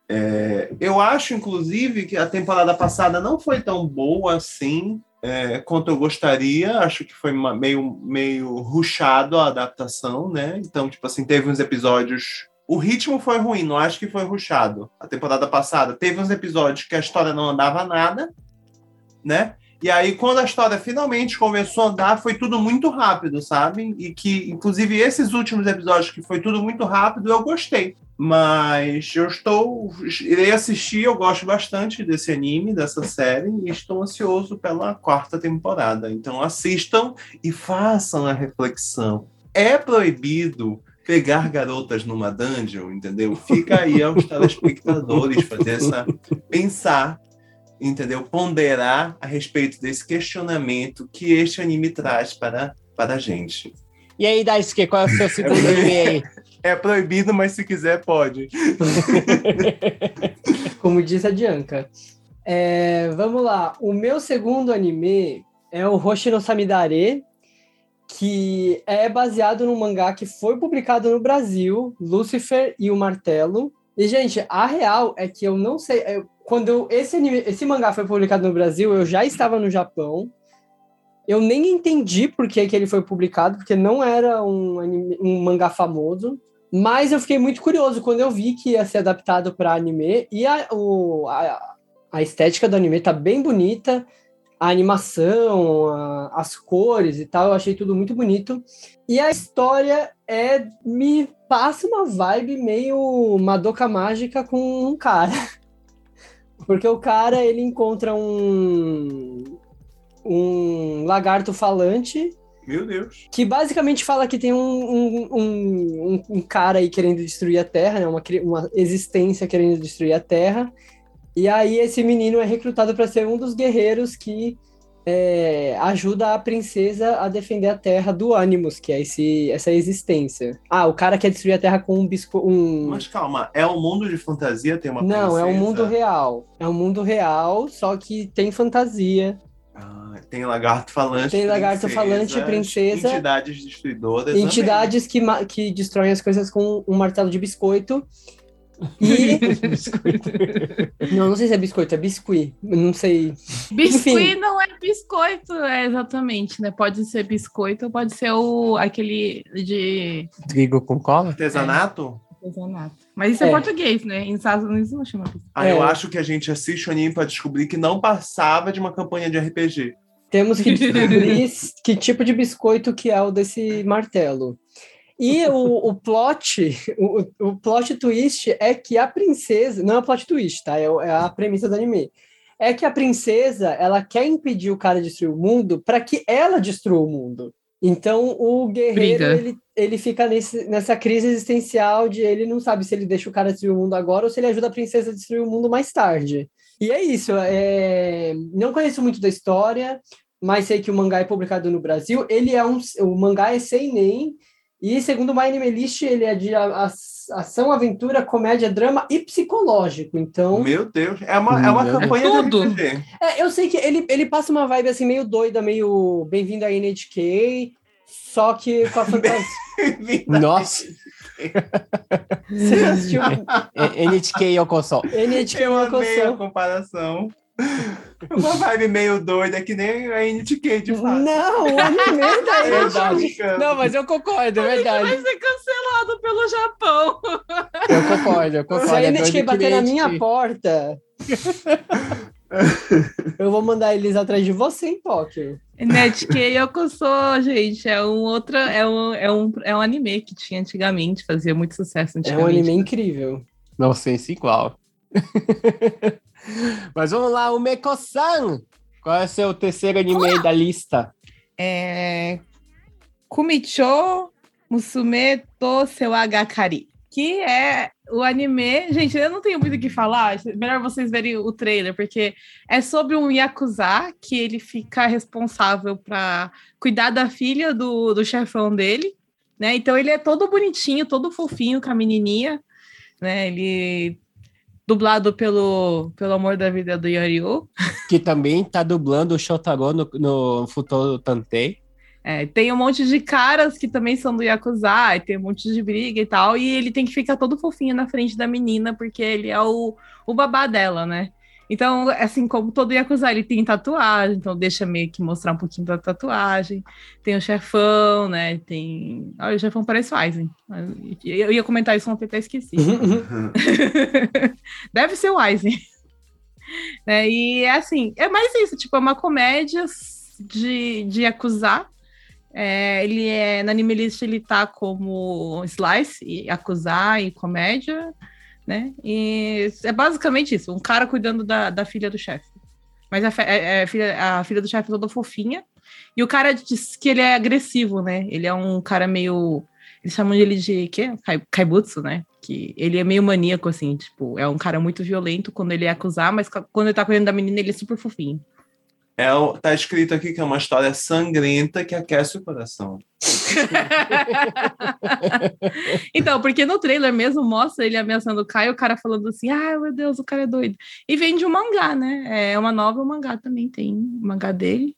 [0.08, 5.90] É, eu acho, inclusive, que a temporada passada não foi tão boa assim é, quanto
[5.90, 6.78] eu gostaria.
[6.78, 10.60] Acho que foi uma- meio, meio ruchado a adaptação, né?
[10.64, 12.48] Então, tipo assim, teve uns episódios.
[12.66, 14.90] O ritmo foi ruim, não acho que foi ruchado.
[14.98, 18.34] A temporada passada teve uns episódios que a história não andava nada,
[19.24, 19.54] né?
[19.82, 23.94] E aí, quando a história finalmente começou a andar, foi tudo muito rápido, sabe?
[23.98, 27.94] E que, inclusive, esses últimos episódios que foi tudo muito rápido, eu gostei.
[28.16, 29.94] Mas eu estou.
[30.22, 36.10] Irei assistir, eu gosto bastante desse anime, dessa série, e estou ansioso pela quarta temporada.
[36.10, 39.28] Então assistam e façam a reflexão.
[39.52, 43.36] É proibido pegar garotas numa dungeon, entendeu?
[43.36, 46.04] Fica aí aos telespectadores fazer essa.
[46.50, 47.20] pensar,
[47.80, 48.22] entendeu?
[48.24, 53.72] Ponderar a respeito desse questionamento que este anime traz para, para a gente.
[54.18, 56.22] E aí, Daisuke, qual é o seu segundo É anime aí?
[56.62, 58.48] É proibido, mas se quiser, pode.
[60.80, 61.88] Como disse a Dianca.
[62.44, 63.74] É, vamos lá.
[63.80, 67.22] O meu segundo anime é o Hoshino Samidare,
[68.08, 73.72] que é baseado num mangá que foi publicado no Brasil, Lucifer e o Martelo.
[73.96, 76.02] E, gente, a real é que eu não sei.
[76.06, 79.68] eu- quando eu- esse, anime, esse mangá foi publicado no Brasil, eu já estava no
[79.68, 80.30] Japão.
[81.26, 85.42] Eu nem entendi por que, que ele foi publicado, porque não era um, anime- um
[85.42, 86.38] mangá famoso.
[86.72, 90.28] Mas eu fiquei muito curioso quando eu vi que ia ser adaptado para anime.
[90.30, 91.74] E a, o, a,
[92.12, 94.06] a estética do anime tá bem bonita.
[94.58, 98.62] A animação, a- as cores e tal, eu achei tudo muito bonito.
[99.08, 105.32] E a história é me passa uma vibe meio Madoka Mágica com um cara.
[106.66, 109.44] Porque o cara, ele encontra um
[110.28, 112.30] um lagarto falante
[112.66, 113.28] Meu Deus.
[113.30, 118.00] que basicamente fala que tem um, um, um, um- cara aí querendo destruir a Terra,
[118.00, 118.08] né?
[118.08, 120.72] uma, uma existência querendo destruir a Terra.
[121.36, 124.56] E aí esse menino é recrutado para ser um dos guerreiros que
[125.04, 130.58] é, ajuda a princesa a defender a Terra do Animus, que é esse, essa existência.
[130.68, 132.48] Ah, o cara quer destruir a Terra com um biscoito.
[132.48, 132.88] Um...
[132.88, 134.76] Mas calma, é um mundo de fantasia?
[134.76, 135.64] Tem uma Não, é um princesa?
[135.64, 136.46] mundo real.
[136.58, 139.38] É um mundo real, só que tem fantasia.
[139.72, 141.30] Ah, tem lagarto falante.
[141.30, 143.08] Tem lagarto falante, princesa.
[143.08, 144.34] Entidades destruidoras.
[144.34, 148.04] Entidades que, que destroem as coisas com um martelo de biscoito.
[149.00, 149.38] E.
[151.14, 152.54] não, não sei se é biscoito, é biscuit.
[152.62, 153.34] Não sei.
[153.72, 154.34] Biscuit Enfim.
[154.36, 156.70] não é biscoito, é exatamente, né?
[156.70, 161.28] Pode ser biscoito ou pode ser o, aquele de Trigo com cola?
[161.28, 162.20] Artesanato?
[162.42, 162.94] artesanato.
[163.14, 163.50] Mas isso é, É.
[163.50, 164.20] português, né?
[164.24, 165.46] Em Estados Unidos não chama biscoito.
[165.54, 165.72] Ah, É.
[165.72, 168.92] eu acho que a gente assiste o anime pra descobrir que não passava de uma
[168.92, 169.94] campanha de RPG.
[170.30, 171.48] Temos que descobrir
[171.84, 174.58] que tipo de biscoito que é o desse martelo.
[175.18, 180.02] E o, o plot, o, o plot twist é que a princesa, não é o
[180.02, 180.78] plot twist, tá?
[180.78, 182.10] É, é a premissa do anime.
[182.58, 186.22] É que a princesa, ela quer impedir o cara de destruir o mundo para que
[186.26, 187.54] ela destrua o mundo.
[187.82, 189.34] Então o guerreiro, Briga.
[189.34, 193.32] ele, ele fica nesse, nessa crise existencial de ele não sabe se ele deixa o
[193.32, 195.68] cara destruir o mundo agora ou se ele ajuda a princesa a destruir o mundo
[195.68, 196.48] mais tarde.
[196.80, 197.32] E é isso.
[197.36, 198.34] É...
[198.52, 200.00] Não conheço muito da história,
[200.42, 202.26] mas sei que o mangá é publicado no Brasil.
[202.28, 204.34] Ele é um, o mangá é seinen
[204.94, 206.92] e segundo o My Anime List, ele é de a- a-
[207.32, 210.16] ação, aventura, comédia, drama e psicológico.
[210.18, 212.02] Então, Meu Deus, é uma, é uma Meu Deus.
[212.04, 212.60] campanha É tudo.
[212.74, 213.04] de RPG.
[213.20, 216.70] é, eu sei que ele, ele passa uma vibe assim meio doida, meio bem-vindo a
[216.70, 217.72] NHK,
[218.06, 219.44] só que com a fantasia.
[220.28, 220.84] Nossa,
[222.48, 225.02] Você assistiu é- NHK Yokoso.
[225.12, 227.28] NHK Eu amei a comparação.
[228.30, 231.20] Uma vibe meio doida, que nem a NTK de fato.
[231.20, 233.36] Não, o anime da É verdade.
[233.58, 235.22] Não, mas eu concordo, é Vai verdade.
[235.22, 237.20] ser cancelado pelo Japão.
[237.88, 238.94] Eu concordo, eu Se concordo.
[238.94, 241.00] a é doido bater na minha porta,
[243.38, 245.60] eu vou mandar eles atrás de você em Tóquio.
[245.78, 247.04] Netsuke Yokoso,
[247.42, 251.54] gente, é um outro, é um, é um, é um anime que tinha antigamente, fazia
[251.54, 252.46] muito sucesso É antigamente.
[252.46, 253.42] um anime incrível.
[253.78, 254.78] Não sei se igual.
[256.94, 258.60] Mas vamos lá, o Meko-san.
[259.02, 261.14] Qual é o seu terceiro anime aí da lista?
[261.58, 262.40] É...
[263.28, 264.30] Kumicho
[264.68, 268.92] Musume to Sewagakari, que é o anime.
[268.92, 272.34] Gente, eu não tenho muito o que falar, melhor vocês verem o trailer, porque
[272.68, 278.74] é sobre um Yakuza que ele fica responsável para cuidar da filha do, do chefão
[278.74, 279.14] dele,
[279.58, 279.76] né?
[279.76, 282.60] Então ele é todo bonitinho, todo fofinho com a menininha,
[283.20, 283.46] né?
[283.46, 284.18] Ele
[284.86, 287.68] dublado pelo, pelo amor da vida do Yoriu.
[288.08, 291.78] Que também tá dublando o Shotaro no, no Futuro Tantei.
[292.22, 295.72] É, tem um monte de caras que também são do Yakuza, e tem um monte
[295.72, 298.92] de briga e tal, e ele tem que ficar todo fofinho na frente da menina,
[298.92, 299.96] porque ele é o,
[300.26, 301.30] o babá dela, né?
[301.68, 305.86] Então, assim como todo Yakuza, ele tem tatuagem, então deixa meio que mostrar um pouquinho
[305.86, 306.84] da tatuagem.
[307.22, 308.58] Tem o chefão, né?
[308.58, 309.34] Tem.
[309.38, 310.48] Olha, o chefão parece o Aizen.
[311.24, 312.76] Eu ia comentar isso ontem, até esqueci.
[314.92, 315.76] Deve ser o Aizen.
[317.06, 319.84] É, e é assim, é mais isso, tipo, é uma comédia
[320.40, 321.88] de, de acusar.
[322.52, 328.12] É, ele é, na Anime List ele tá como Slice, e acusar e comédia,
[328.66, 328.92] né?
[329.04, 332.46] E é basicamente isso, um cara cuidando da, da filha do chefe.
[333.10, 335.62] Mas é- é a filha, a filha do chefe é toda fofinha.
[336.16, 338.26] E o cara diz que ele é agressivo, né?
[338.28, 339.62] Ele é um cara meio.
[340.02, 341.12] Eles chamam ele de quê?
[341.24, 342.24] Kai- Kaibutsu, né?
[342.42, 345.90] Que ele é meio maníaco, assim, tipo, é um cara muito violento quando ele é
[345.90, 348.40] acusar, mas quando ele tá cuidando da menina, ele é super fofinho.
[349.18, 352.98] É, o- tá escrito aqui que é uma história sangrenta que aquece o coração.
[356.14, 359.78] então, porque no trailer mesmo mostra ele ameaçando o Kai, o cara falando assim: ai
[359.78, 360.76] meu Deus, o cara é doido.
[361.08, 362.52] E vem de um mangá, né?
[362.52, 364.94] É uma nova mangá também, tem um mangá dele.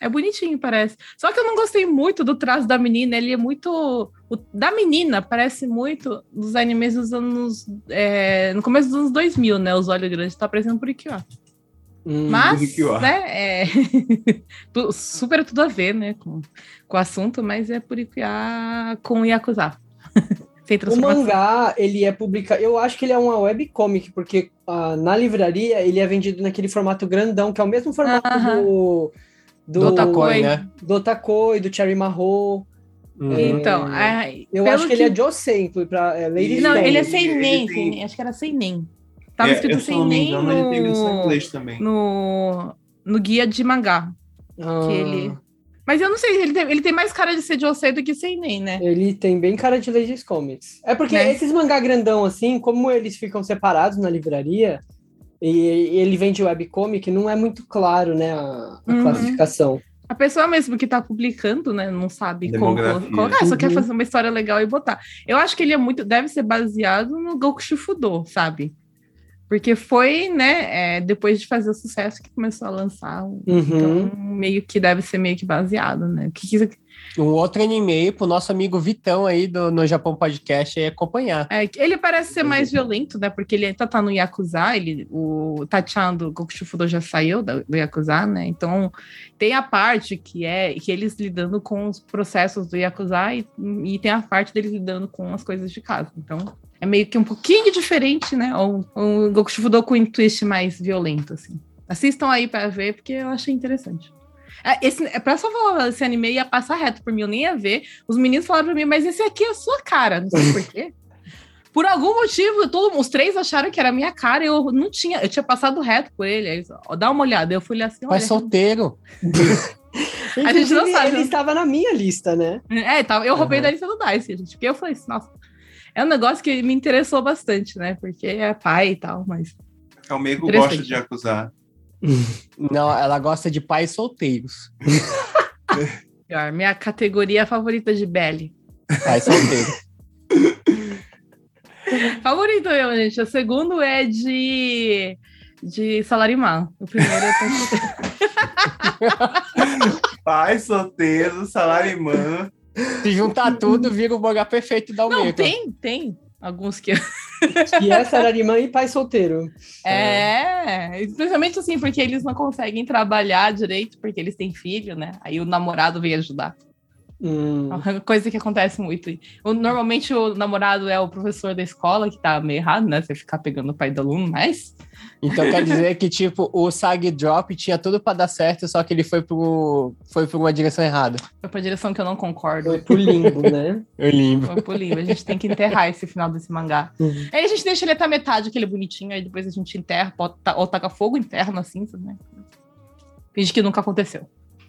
[0.00, 0.96] É bonitinho, parece.
[1.16, 4.12] Só que eu não gostei muito do traço da menina, ele é muito.
[4.30, 7.66] O, da menina parece muito dos animes dos anos.
[7.88, 9.74] é, no começo dos anos 2000, né?
[9.74, 11.20] Os olhos grandes, tá parecendo por aqui, ó.
[12.10, 12.58] Hum, Mas,
[13.02, 13.64] né, é...
[14.90, 16.40] super tudo a ver, né, com,
[16.86, 19.76] com o assunto, mas é Purikiwa com Yakuza.
[20.64, 22.62] Sem O mangá, ele é publicado.
[22.62, 26.68] Eu acho que ele é uma webcomic, porque ah, na livraria ele é vendido naquele
[26.68, 28.62] formato grandão, que é o mesmo formato Aham.
[28.62, 29.12] do.
[29.66, 30.42] Do, Do Otakoi, Oi.
[30.42, 30.68] né?
[30.82, 32.66] do Otakoi, do Cherry Marro.
[33.18, 33.38] Uhum.
[33.38, 37.34] Então, é, Eu acho que, ele é Josei, pra é, Lady Não, ele é sem
[37.36, 38.86] nem, acho que era sem nem.
[39.38, 41.80] Tava É, escrito sem me nem engano, ele tem no, inglês também.
[41.80, 42.74] no,
[43.06, 44.10] no guia de mangá.
[44.60, 45.38] Ah, Que ele...
[45.86, 48.14] Mas eu não sei, ele tem, ele tem mais cara de ser Josei do que
[48.14, 48.78] sem nem, né?
[48.82, 50.80] Ele tem bem cara de Ladies Comics.
[50.84, 51.30] É porque Né?
[51.32, 54.80] esses mangá grandão, assim, como eles ficam separados na livraria,
[55.40, 55.48] E
[56.00, 59.02] ele vem de webcomic, não é muito claro, né, a, a Uhum.
[59.02, 59.80] classificação.
[60.08, 63.10] A pessoa mesmo que tá publicando, né, não sabe como Demografia.
[63.12, 63.74] colocar, só quer Uhum.
[63.74, 64.98] fazer uma história legal e botar.
[65.28, 68.74] Eu acho que ele é muito, deve ser baseado no Goku Shifudo, sabe?
[69.48, 73.24] Porque foi, né, é, depois de fazer o sucesso que começou a lançar.
[73.24, 73.40] Uhum.
[73.46, 76.26] Então, meio que deve ser meio que baseado, né?
[76.28, 76.76] O que que-
[77.16, 81.46] Um outro anime pro nosso amigo Vitão aí do No Japão Podcast aí acompanhar.
[81.50, 83.30] é, ele parece ser mais violento, né?
[83.30, 87.62] Porque ele tá, tá no Yakuza, ele, o Tachan do Goku Shifudo já saiu da-
[87.66, 88.46] do Yakuza, né?
[88.46, 88.92] Então,
[89.38, 93.46] tem a parte que é que eles lidando com os processos do Yakuza e,
[93.84, 96.12] e tem a parte deles lidando com as coisas de casa.
[96.18, 96.38] Então,
[96.80, 98.52] é meio que um pouquinho diferente, né?
[98.56, 101.60] O, o Goku Shifudo com um twist mais violento, assim.
[101.88, 104.12] Assistam aí pra ver, porque eu achei interessante.
[104.64, 107.42] É, Esse, é pra só falar, esse anime ia passar reto por mim, eu nem
[107.42, 107.82] ia ver.
[108.06, 110.62] Os meninos falaram pra mim, mas esse aqui é a sua cara, não sei por
[110.72, 110.92] quê.
[111.70, 115.20] Por algum motivo, todo, os três acharam que era a minha cara, eu não tinha,
[115.22, 116.48] eu tinha passado reto por ele.
[116.48, 117.54] Aí, eles, ó, dá uma olhada.
[117.54, 118.20] Eu fui olhar assim, olha.
[118.20, 118.98] solteiro.
[120.44, 121.08] A gente não sabe.
[121.08, 122.60] Ele estava na minha lista, né?
[122.70, 123.62] É, tá, eu roubei Uhum.
[123.62, 124.52] da lista do Dice, gente.
[124.52, 125.30] Porque eu falei assim, nossa.
[125.94, 127.96] É um negócio que me interessou bastante, né?
[128.00, 129.54] Porque é pai e tal, mas.
[130.06, 130.76] Calmego Interessante.
[130.76, 131.52] gosta de acusar.
[132.58, 134.72] Não, ela gosta de pais solteiros.
[136.52, 138.54] Minha categoria favorita de Belly.
[139.04, 139.88] Pais solteiros.
[142.22, 143.20] Favorito eu, gente.
[143.20, 145.18] O segundo é de.
[145.60, 146.68] De Salarimã.
[146.78, 147.32] O primeiro é
[150.22, 152.50] Pai solteiro, salarimã.
[153.02, 155.42] Se juntar tudo, vira o mangá perfeito da Não, Almeida.
[155.42, 156.18] tem, tem.
[156.40, 156.92] Alguns que.
[157.80, 159.50] E essa era irmã e pai solteiro.
[159.84, 165.12] É, especialmente assim, porque eles não conseguem trabalhar direito, porque eles têm filho, né?
[165.20, 166.56] Aí o namorado vem ajudar.
[167.20, 167.68] Hum.
[167.70, 169.10] É uma coisa que acontece muito.
[169.44, 173.02] Normalmente o namorado é o professor da escola, que tá meio errado, né?
[173.02, 174.76] Você ficar pegando o pai do aluno, mas.
[175.20, 178.94] Então quer dizer que, tipo, o Sag Drop tinha tudo pra dar certo, só que
[178.94, 179.94] ele foi pro.
[180.12, 181.18] foi pra uma direção errada.
[181.40, 182.70] Foi pra direção que eu não concordo.
[182.70, 183.82] Foi pro limbo, né?
[183.98, 184.46] Eu limbo.
[184.46, 185.00] Foi pro limbo.
[185.00, 186.92] A gente tem que enterrar esse final desse mangá.
[187.00, 187.28] Uhum.
[187.32, 190.54] Aí a gente deixa ele até metade, aquele bonitinho, aí depois a gente enterra, bota,
[190.54, 192.16] ou taca fogo, enterra na cinza, né?
[193.34, 194.28] Finge que nunca aconteceu.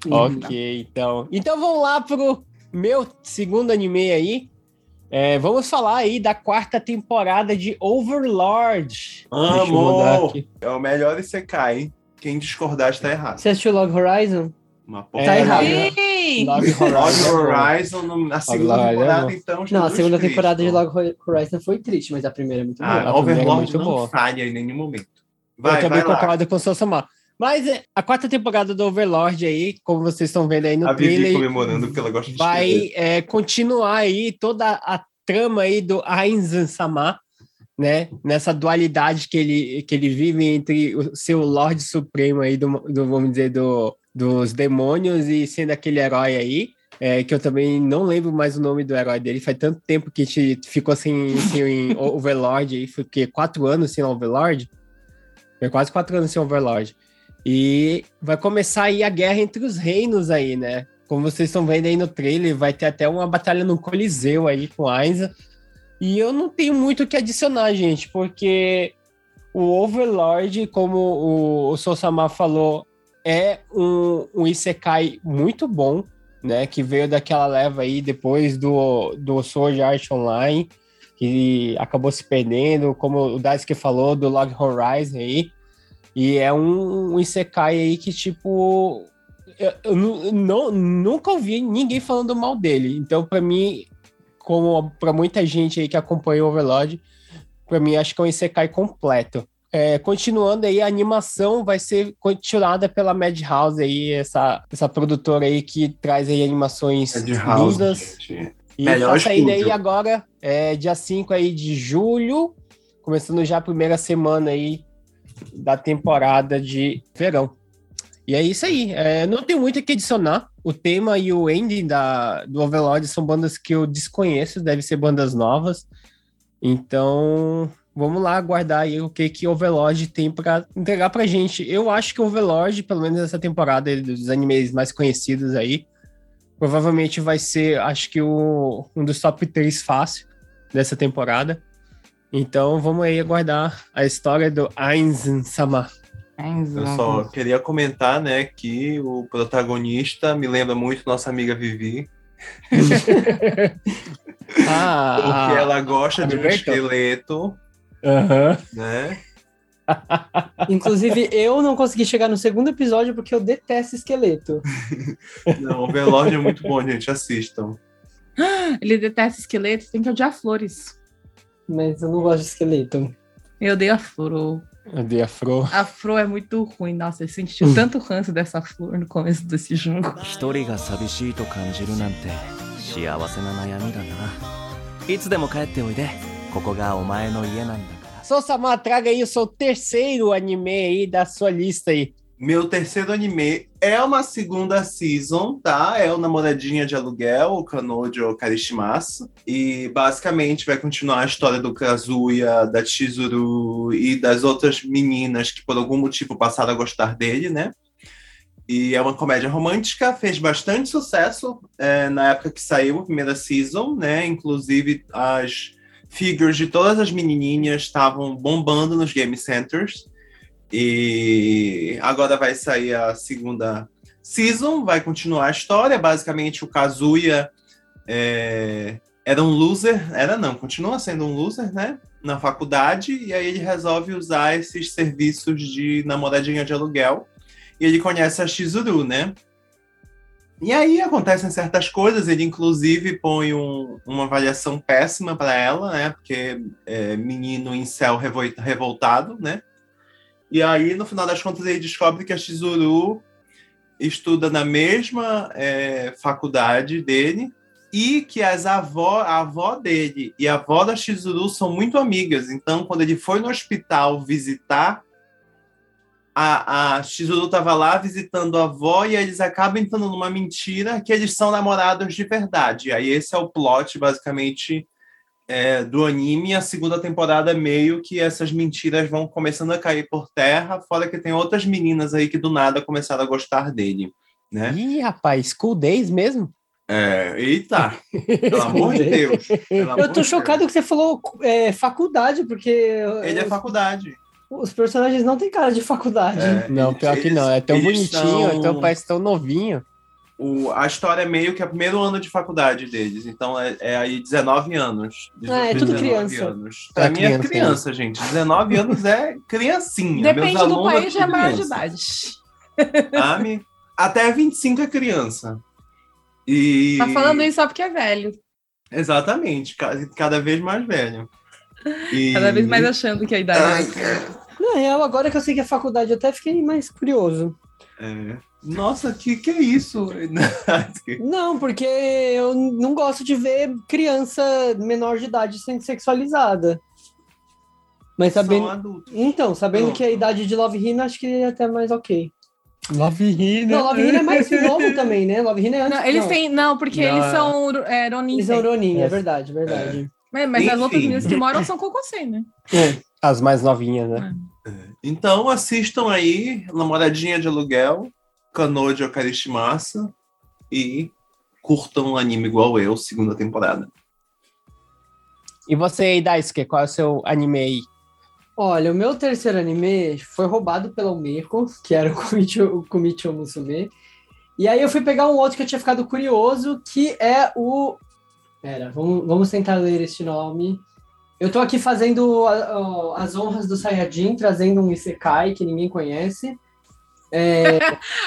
[0.09, 1.27] Ok, então.
[1.31, 4.49] Então vamos lá pro meu segundo anime aí.
[5.11, 9.27] É, vamos falar aí da quarta temporada de Overlord.
[9.31, 10.01] Amo!
[10.31, 10.43] Eu.
[10.61, 11.93] É o melhor Isekai, hein?
[12.21, 13.39] Quem discordar está errado.
[13.39, 14.51] Você assistiu Log Horizon?
[14.87, 15.65] Uma É, Tá errado.
[16.45, 17.35] Log Horizon.
[17.37, 19.65] Horizon, no- na segunda temporada, então.
[19.71, 20.29] Não, a segunda Cristo.
[20.31, 22.89] temporada de Log Horizon foi triste, mas a primeira é muito boa.
[22.89, 24.07] Ah, A primeira é Overlord muito não boa.
[24.09, 25.07] falha em nenhum momento.
[25.57, 26.15] eu Vai, também vai lá.
[26.19, 27.07] concordo com o Sosamar.
[27.39, 30.93] Mas é, a quarta temporada do Overlord aí, como vocês estão vendo aí no A
[30.93, 35.79] Vivi trailer, comemorando porque ela gosta de vai é, continuar aí toda a trama aí
[35.79, 37.17] do Ainzan Sama,
[37.77, 38.09] né?
[38.25, 43.05] Nessa dualidade que ele, que ele vive entre o seu Lorde Supremo aí, do, do,
[43.05, 46.69] vamos dizer, do, dos demônios e sendo aquele herói aí.
[46.99, 49.39] é, que eu também não lembro mais o nome do herói dele.
[49.39, 53.05] Faz tanto tempo que a gente ficou sem, sem Overlord aí.
[53.05, 53.25] Quê?
[53.25, 54.69] Quatro anos sem Overlord?
[55.57, 56.95] Foi quase quatro anos sem Overlord.
[57.45, 60.85] E vai começar aí a guerra entre os reinos aí, né?
[61.07, 64.67] Como vocês estão vendo aí no trailer, vai ter até uma batalha no Coliseu aí
[64.67, 65.35] com Ainza.
[65.99, 68.93] E eu não tenho muito o que adicionar, gente, porque
[69.53, 72.85] o Overlord, como o, o Sousama falou,
[73.25, 76.03] é um, um Isekai muito bom,
[76.43, 76.65] né?
[76.67, 80.69] Que veio daquela leva aí depois do, do Sword Art Online,
[81.17, 85.51] que acabou se perdendo, como o Daisuke falou, do Log Horizon aí.
[86.19, 89.05] E é um, um Isekai aí que, tipo,
[89.57, 92.97] eu, eu não, nunca ouvi ninguém falando mal dele.
[92.97, 93.85] Então, pra mim,
[94.37, 97.01] como pra muita gente aí que acompanha o Overlord,
[97.65, 99.47] pra mim acho que é um Isekai completo.
[99.71, 105.61] É, continuando aí, a animação vai ser continuada pela Madhouse aí, essa, essa produtora aí
[105.61, 108.17] que traz aí animações É de House, lindas.
[108.19, 108.53] gente.
[108.77, 112.53] E Melhor tá saindo aí agora, é, dia 5 aí de julho,
[113.03, 114.83] começando já a primeira semana aí
[115.53, 117.51] da temporada de verão.
[118.27, 118.91] E é isso aí.
[118.93, 120.49] é, não tem muito o que adicionar.
[120.63, 124.97] O tema e o ending da, do Overlord são bandas que eu desconheço, devem ser
[124.97, 125.87] bandas novas.
[126.61, 131.67] Então, vamos lá aguardar aí o que que Overlord tem para entregar pra gente.
[131.67, 135.87] Eu acho que Overlord, pelo menos essa temporada dos animes mais conhecidos aí,
[136.59, 140.27] provavelmente vai ser, acho que o, um dos top 3 fácil
[140.73, 141.63] dessa temporada.
[142.31, 144.69] Então, vamos aí aguardar a história do
[145.43, 145.89] Sama.
[146.75, 152.09] Eu só queria comentar, né, que o protagonista me lembra muito nossa amiga Vivi,
[154.67, 157.55] Ah, porque ela gosta de um esqueleto,
[158.03, 158.57] aham.
[158.73, 159.19] né?
[160.69, 164.61] Inclusive, eu não consegui chegar no segundo episódio porque eu detesto esqueleto.
[165.59, 167.09] Não, Overlord é muito bom, gente.
[167.09, 167.75] Assistam.
[168.81, 170.98] Ele detesta esqueletos, tem que odiar flores
[171.68, 173.14] Mas eu não gosto de esqueleto.
[173.60, 174.62] Eu odeio a flor.
[174.92, 175.66] Cadê a Fro?
[175.72, 176.92] A flor é muito ruim.
[176.92, 180.14] Nossa, eu senti tanto ranço dessa flor no começo desse jogo.
[180.22, 182.28] 一人が寂しいと感じるなんて
[182.78, 184.04] 幸せな悩みだな
[185.08, 186.10] いつでも帰っておいで
[186.52, 192.14] ここがお前の家なんだから Sousama, traga aí o seu terceiro anime aí da sua lista aí.
[192.41, 195.97] Meu terceiro anime é uma segunda season, tá?
[195.97, 199.29] É o Namoradinha de Aluguel, o Kanojo Karishimasu.
[199.45, 205.65] E basicamente vai continuar a história do Kazuya, da Chizuru e das outras meninas que
[205.65, 207.73] por algum motivo passaram a gostar dele, né?
[208.69, 213.35] E é uma comédia romântica, fez bastante sucesso é, na época que saiu a primeira
[213.35, 214.25] season, né?
[214.25, 215.73] Inclusive as
[216.07, 220.08] figures de todas as menininhas estavam bombando nos game centers.
[220.71, 223.89] E agora vai sair a segunda
[224.21, 225.97] season, vai continuar a história.
[225.97, 227.49] Basicamente, o Kazuya
[228.07, 231.99] é, era um loser, era não, continua sendo um loser, né?
[232.23, 237.27] Na faculdade, e aí ele resolve usar esses serviços de namoradinha de aluguel.
[237.79, 239.33] E ele conhece a Shizuru, né?
[240.61, 246.09] E aí acontecem certas coisas, ele inclusive põe um- uma avaliação péssima para ela, né?
[246.09, 249.61] Porque é menino em céu revoltado, né?
[250.51, 253.21] E aí, no final das contas, ele descobre que a Shizuru
[253.99, 257.53] estuda na mesma é, faculdade dele
[257.91, 262.49] e que as avó, a avó dele e a avó da Shizuru são muito amigas.
[262.49, 265.03] Então, quando ele foi no hospital visitar,
[266.33, 271.11] a, a Shizuru estava lá visitando a avó e eles acabam entrando numa mentira que
[271.11, 272.91] eles são namorados de verdade.
[272.91, 274.87] Aí esse é o plot, basicamente,
[275.49, 276.53] é, do anime.
[276.53, 281.17] A segunda temporada, meio que essas mentiras vão começando a cair por terra, fora que
[281.17, 284.11] tem outras meninas aí que do nada começaram a gostar dele,
[284.51, 284.71] né?
[284.77, 286.51] Ih, rapaz, School Days mesmo?
[286.87, 287.93] É, eita,
[288.39, 289.47] pelo amor de Deus.
[289.83, 293.25] amor Eu tô chocado que você falou é, faculdade, porque Deus.
[293.25, 294.15] Ele é faculdade.
[294.49, 296.39] os personagens não têm cara de faculdade.
[296.41, 297.47] É, Não, pior que não.
[297.49, 299.83] É tão eles bonitinho, são- então parece tão novinho.
[300.41, 303.75] O, a história é meio que é o primeiro ano de faculdade deles, então é,
[303.81, 305.31] é aí 19 anos.
[305.49, 306.45] Ah, é tudo 19 criança.
[306.49, 306.89] Anos.
[306.93, 308.21] Pra É mim é criança, criança, gente.
[308.21, 310.23] 19 anos é criancinha.
[310.23, 311.75] Depende Meus do alunos país, é tudo maior de criança.
[311.75, 313.09] idade.
[313.13, 313.65] Sabe?
[313.97, 315.59] Até 25 é criança.
[316.47, 316.95] E...
[316.97, 318.31] Tá falando isso só porque é velho.
[318.89, 321.29] Exatamente, ca- cada vez mais velho.
[322.13, 324.39] E- Cada vez mais achando que a idade é.
[324.59, 327.55] Na real, agora que eu sei que é faculdade, eu até fiquei mais curioso.
[327.99, 328.37] É.
[328.63, 330.09] Nossa, que que é isso?
[331.21, 334.43] Não, porque eu não gosto de ver criança
[334.77, 336.79] menor de idade sendo sexualizada.
[338.17, 338.63] Mas sabendo.
[338.65, 339.13] São adultos.
[339.15, 339.97] Então, sabendo Pronto.
[339.97, 342.29] que a idade de Love Hina, acho que é até mais ok.
[342.91, 343.77] Love Hina.
[343.77, 345.41] Não, Love Hina é mais novo também, né?
[345.41, 345.97] Love Hina é antes.
[345.97, 346.27] Não, eles não.
[346.27, 346.49] têm.
[346.49, 347.31] Não, porque Não, eles é.
[347.31, 348.33] são é, Ronin.
[348.33, 349.07] Eles são Ronin, é É.
[349.07, 350.11] verdade, verdade.
[350.33, 352.43] Mas, mas as outras meninas que moram são Kokosei, né?
[353.21, 354.33] As mais novinhas, né?
[355.03, 358.07] Então assistam aí Namoradinha de Aluguel,
[358.53, 360.13] Kanojo Karishimasu
[360.71, 361.11] e
[361.61, 363.87] curtam um anime igual eu, segunda temporada.
[365.67, 367.79] E você Daisuke, qual é o seu anime aí?
[368.57, 373.31] Olha, o meu terceiro anime foi roubado pela Umeko, que era o Kumicho, o Kumicho
[373.31, 373.89] Musume.
[374.57, 377.97] E aí eu fui pegar um outro que eu tinha ficado curioso, que é o...
[378.61, 380.77] Pera, vamos, vamos tentar ler este nome.
[381.39, 385.87] Eu tô aqui fazendo a- a- as honras do Saiyajin, trazendo um Isekai que ninguém
[385.87, 386.59] conhece.
[387.31, 387.79] É,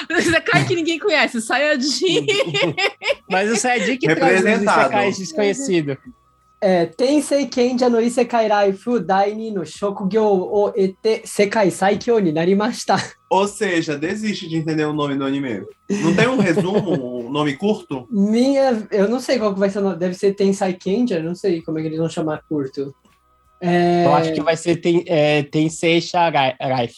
[0.09, 2.25] Você cai que ninguém conhece, Sayajin.
[3.29, 4.49] Mas o Saiyajin que traz os.
[4.61, 5.97] Isekais desconhecidos.
[6.61, 12.95] é Tensei Kenja no Isekai Raifu Daini no Shokugyo o Ete Sekai Saikyo ni narimashita.
[13.29, 15.65] Ou seja, desiste de entender o nome do anime.
[15.89, 18.07] Não tem um resumo, um nome curto?
[18.09, 19.97] Minha, eu não sei qual que vai ser o nome.
[19.97, 22.95] Deve ser Tensai Kenja, não sei como é que eles vão chamar curto.
[23.59, 26.93] É, Eu acho que vai ser tem, é, Tensei Sharaif.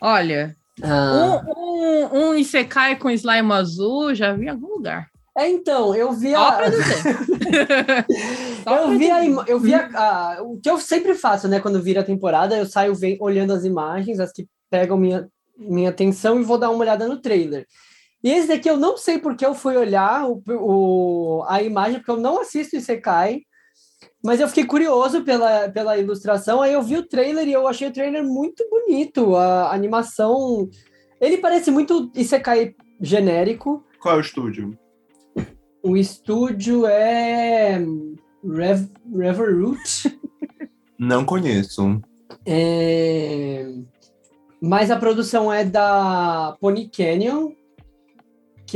[0.00, 5.08] Olha, ah, um, um, um Isekai com slime azul, já vi em algum lugar.
[5.36, 7.02] é, então, eu vi Só a, pra dizer.
[8.64, 9.86] Só eu vi a, eu vi a,
[10.38, 13.52] a- o que eu sempre faço, né, quando vira a temporada, eu saio ve- olhando
[13.52, 17.66] as imagens, as que pegam minha, minha atenção e vou dar uma olhada no trailer.
[18.24, 22.10] E esse daqui eu não sei porque eu fui olhar o, o- a imagem, porque
[22.10, 23.42] eu não assisto Isekai,
[24.26, 27.88] mas eu fiquei curioso pela, pela ilustração, aí eu vi o trailer e eu achei
[27.88, 30.68] o trailer muito bonito, a animação...
[31.20, 34.76] Ele parece muito Isekai genérico, Qual é o estúdio?
[35.82, 37.78] o estúdio é
[38.44, 40.18] Rev, Reveroot.
[40.98, 42.00] Não conheço.
[42.44, 43.66] É...
[44.60, 47.52] Mas a produção é da Pony Canyon,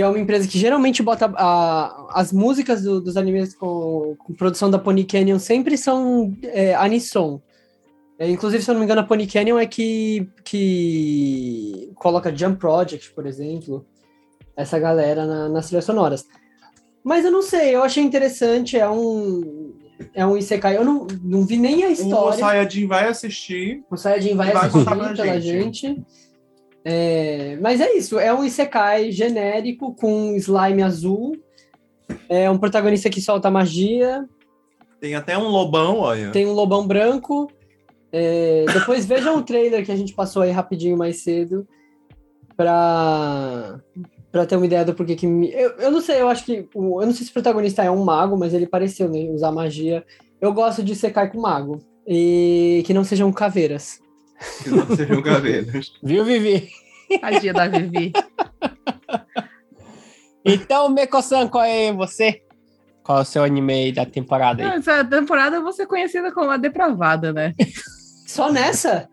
[0.01, 4.33] que é uma empresa que geralmente bota a- as músicas do- dos animes com, com
[4.33, 7.39] produção da Pony Canyon sempre são é, Anisson.
[8.19, 12.59] É, inclusive, se eu não me engano, a Pony Canyon é que, que coloca Jump
[12.59, 13.85] Project, por exemplo,
[14.57, 16.25] essa galera na- nas trilhas sonoras.
[17.05, 19.75] Mas eu não sei, eu achei interessante, é um
[20.15, 22.39] é um Isekai, eu não, não vi nem a O história.
[22.39, 23.83] Sayajin vai assistir.
[23.91, 25.79] O Sayajin vai Vai assistir pela gente.
[25.83, 26.03] gente.
[26.85, 31.37] É, mas é isso, é um Isekai genérico com slime azul.
[32.29, 34.27] É um protagonista que solta magia,
[35.01, 36.31] Tem até um lobão, olha.
[36.31, 37.51] tem um lobão branco.
[38.13, 41.67] É, depois vejam o trailer que a gente passou aí rapidinho mais cedo
[42.57, 43.81] pra,
[44.33, 45.27] pra ter uma ideia do porquê que.
[45.27, 46.69] me- Eu, eu não sei, eu acho que.
[46.75, 49.53] O, eu não sei se o protagonista é um mago, mas ele pareceu né, usar
[49.53, 50.05] magia.
[50.41, 51.79] Eu gosto de Isekai com mago.
[52.07, 54.01] E que não sejam caveiras.
[54.63, 54.87] Que não.
[56.03, 56.69] Viu, Vivi?
[57.21, 58.13] Tadinha da Vivi.
[60.45, 62.43] Então, Meko-san, qual é você?
[63.03, 64.79] Qual é o seu anime da temporada aí?
[64.79, 67.55] Essa temporada eu vou ser conhecida como a depravada, né?
[68.27, 69.09] Só nessa?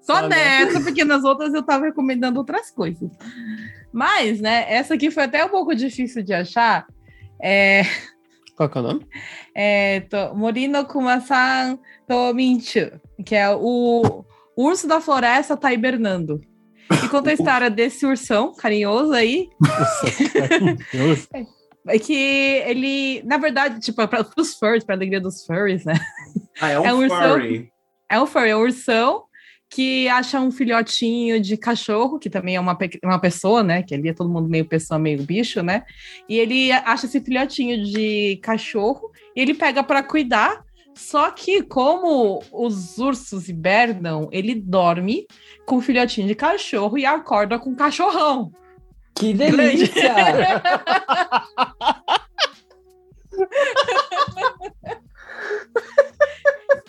[0.00, 3.10] Só Só nessa, porque nas outras eu tava recomendando outras coisas.
[3.92, 6.86] Mas, né, essa aqui foi até um pouco difícil de achar.
[7.42, 7.82] É,
[8.56, 9.06] Qual que é o nome?
[9.54, 12.90] é to, Morino Kuma-san Tominchu,
[13.24, 14.24] que é o,
[14.58, 16.40] o urso da floresta tá hibernando.
[17.04, 19.48] E conta a história desse ursão carinhoso aí,
[21.86, 22.12] é que
[22.66, 25.94] ele, na verdade, tipo, para os furries, para alegria dos furries, né?
[26.60, 27.32] Ah, é um, É um ursão.
[27.34, 27.70] furry.
[28.10, 29.24] É um furry, é um ursão
[29.70, 33.84] que acha um filhotinho de cachorro, que também é uma, uma pessoa, né?
[33.84, 35.84] Que ali é todo mundo meio pessoa, meio bicho, né?
[36.28, 40.64] E ele acha esse filhotinho de cachorro e ele pega para cuidar.
[40.98, 45.28] Só que, como os ursos hibernam, ele dorme
[45.64, 48.50] com o filhotinho de cachorro e acorda com um cachorrão.
[49.14, 50.12] Que delícia!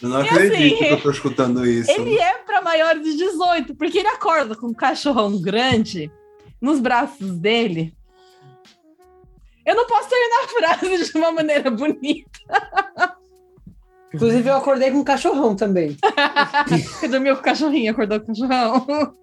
[0.01, 1.91] Eu não E acredito assim, que eu tô escutando isso.
[1.91, 6.11] Ele é para maiores de 18, porque ele acorda com um cachorrão grande
[6.59, 7.93] nos braços dele.
[9.63, 12.39] Eu não posso terminar a frase de uma maneira bonita.
[14.13, 15.95] Inclusive, eu acordei com um cachorrão também.
[16.67, 19.13] Você dormiu com o cachorrinho, acordou com o cachorrão.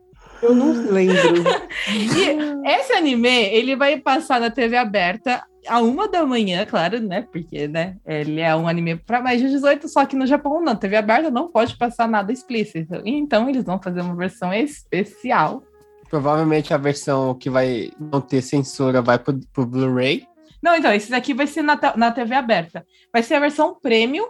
[0.42, 1.44] Eu não lembro.
[1.90, 7.26] E esse anime, ele vai passar na TV aberta a uma da manhã, claro, né?
[7.32, 10.76] Porque, né, ele é um anime para mais de 18, só que no Japão não,
[10.76, 13.02] TV aberta não pode passar nada explícito.
[13.04, 15.62] Então eles vão fazer uma versão especial.
[16.08, 20.26] Provavelmente a versão que vai não ter censura vai pro, pro Blu-ray.
[20.62, 22.84] Não, então, esse daqui vai ser na, na TV aberta.
[23.12, 24.26] Vai ser a versão premium,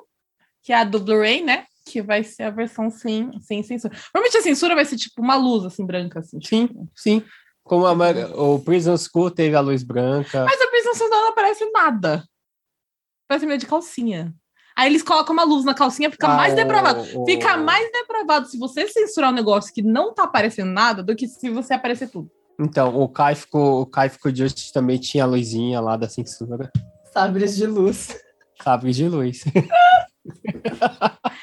[0.66, 1.64] que é a do Blu-ray, né?
[1.86, 3.94] Que vai ser a versão sem, sem censura.
[4.12, 6.40] Provavelmente a censura vai ser tipo uma luz, assim, branca, assim.
[6.42, 7.22] Sim, sim.
[7.62, 7.92] Como a,
[8.34, 10.44] o Prison School teve a luz branca.
[10.44, 12.24] Mas a prisão social não aparece nada.
[13.28, 14.34] Parece meio de calcinha.
[14.76, 17.00] Aí eles colocam uma luz na calcinha, fica Ah, mais o- depravado.
[17.14, 21.14] o- Fica mais depravado se você censurar um negócio que não tá aparecendo nada do
[21.14, 22.28] que se você aparecer tudo.
[22.58, 26.70] Então, o Kai ficou, o Kai ficou Justice também tinha a luzinha lá da censura.
[27.12, 28.16] Sabres de luz.
[28.62, 29.44] Sabe de luz.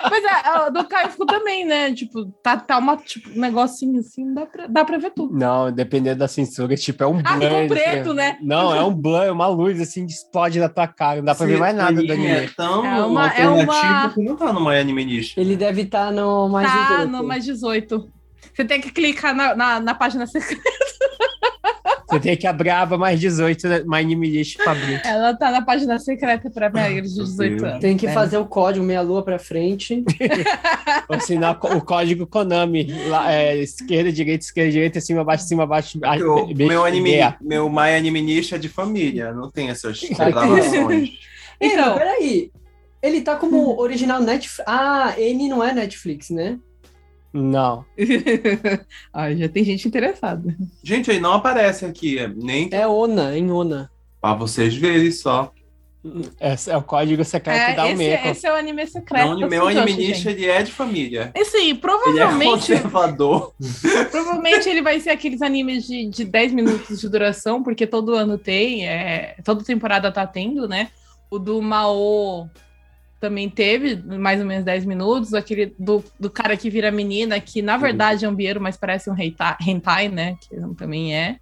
[0.10, 1.94] Mas é, a do Caio ficou também, né?
[1.94, 5.34] Tipo, tá, tá uma, tipo, um negocinho assim, dá pra, dá pra ver tudo.
[5.36, 7.50] Não, dependendo da censura, tipo, é um Ah, blur.
[7.50, 8.14] ficou preto, assim.
[8.14, 8.38] né?
[8.42, 11.18] Não, é um blur, uma luz assim que explode na tua cara.
[11.18, 12.28] Não dá pra ver mais nada do Esse anime.
[12.30, 15.40] É tão É uma- é alternativo uma- que não tá no My Anime Niche.
[15.40, 17.12] Ele deve estar no mais tá 18.
[17.12, 18.10] no mais 18.
[18.56, 20.62] Você tem que clicar na, na, na página secreta.
[22.14, 23.84] Você tem que abrir a aba mais 18, né?
[23.86, 25.02] mais anime list pra abrir.
[25.06, 27.80] Ela tá na página secreta pra maiores de 18 anos.
[27.80, 28.14] Tem que né?
[28.14, 30.04] fazer o código meia lua pra frente.
[31.10, 32.88] Ou senão o código Konami.
[33.08, 36.00] Lá, é, esquerda, direita, esquerda, direita, cima, baixo, cima, baixo.
[36.04, 40.02] a- O B- meu, anime, meu My Anime Niche é de família, não tem essas
[40.02, 41.10] gravações.
[41.60, 42.52] Então, Então, peraí.
[43.02, 44.64] Ele tá como original Netflix.
[44.66, 46.58] Ah, N não é Netflix, né?
[47.34, 47.84] Não.
[49.12, 50.56] ah, já tem gente interessada.
[50.84, 53.90] Gente, aí não aparece aqui, nem É Ona, em Ona.
[54.22, 55.52] pra vocês verem só.
[56.40, 58.28] Esse é o código secreto É, da Umeco.
[58.28, 59.26] esse é o anime secreto.
[59.26, 60.28] Não, assim, meu Anime gente.
[60.28, 61.32] ele é de família.
[61.34, 63.54] Esse, Ele é provavelmente, conservador.
[64.12, 68.38] provavelmente ele vai ser aqueles animes de, de 10 minutos de duração, porque todo ano
[68.38, 70.90] tem, é, toda temporada tá tendo, né?
[71.32, 72.50] O do Mao
[73.24, 77.62] também teve mais ou menos 10 minutos, aquele do, do cara que vira menina, que
[77.62, 80.36] na verdade é um bieiro, mas parece um hentai, hentai, né?
[80.42, 81.38] Que também é.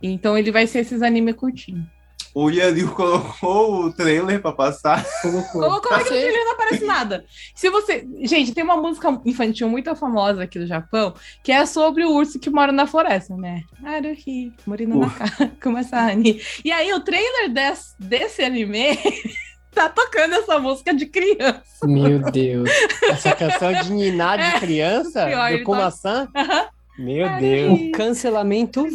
[0.00, 1.84] Então ele vai ser esses anime curtinhos.
[2.32, 5.04] O Yanil colocou o trailer pra passar.
[5.22, 5.64] Colocou.
[5.64, 6.04] É que no Passei.
[6.20, 7.24] trailer não aparece nada?
[7.54, 8.06] Se você.
[8.22, 11.12] Gente, tem uma música infantil muito famosa aqui do Japão,
[11.42, 13.62] que é sobre o urso que mora na floresta, né?
[13.82, 15.24] Haruhi, morino na ka,
[15.60, 16.40] kumasani.
[16.64, 18.98] E aí, o trailer des- desse anime
[19.76, 21.62] tá tocando essa música de criança.
[21.84, 22.68] Meu Deus.
[23.10, 25.26] Essa canção de ninar de É, criança?
[25.26, 26.28] pior, do ele tá- Kuma-san?
[26.98, 27.80] Meu Ai, Deus.
[27.80, 28.92] O cancelamento hein?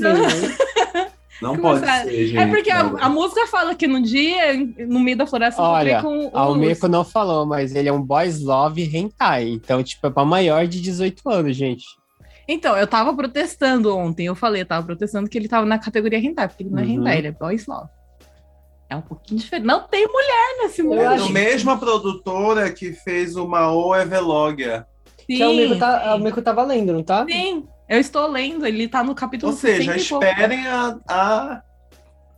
[1.42, 2.38] Não pode ser, gente.
[2.38, 4.54] É porque a, a música fala que no dia,
[4.88, 8.02] no meio da floresta, eu Olha, com o Almeco não falou, mas ele é um
[8.02, 9.48] boys love hentai.
[9.50, 11.86] Então, tipo, é pra maior de 18 anos, gente.
[12.48, 16.20] Então, eu tava protestando ontem, eu falei, eu tava protestando que ele tava na categoria
[16.20, 16.90] hentai, porque ele não é Uhum.
[16.92, 17.90] hentai, ele é boys love.
[18.92, 19.66] É um pouquinho diferente.
[19.66, 20.96] Não tem mulher nesse mundo.
[20.96, 24.86] Eu É a mesma produtora que fez o Mao Evelogia.
[25.20, 26.10] Sim, Que é o Meiko tá, sim.
[26.10, 27.26] o tava lendo, não tá?
[27.26, 30.26] Sim, eu estou lendo, ele tá no capítulo Ou seja, 60 pouco.
[30.26, 31.62] esperem a, a-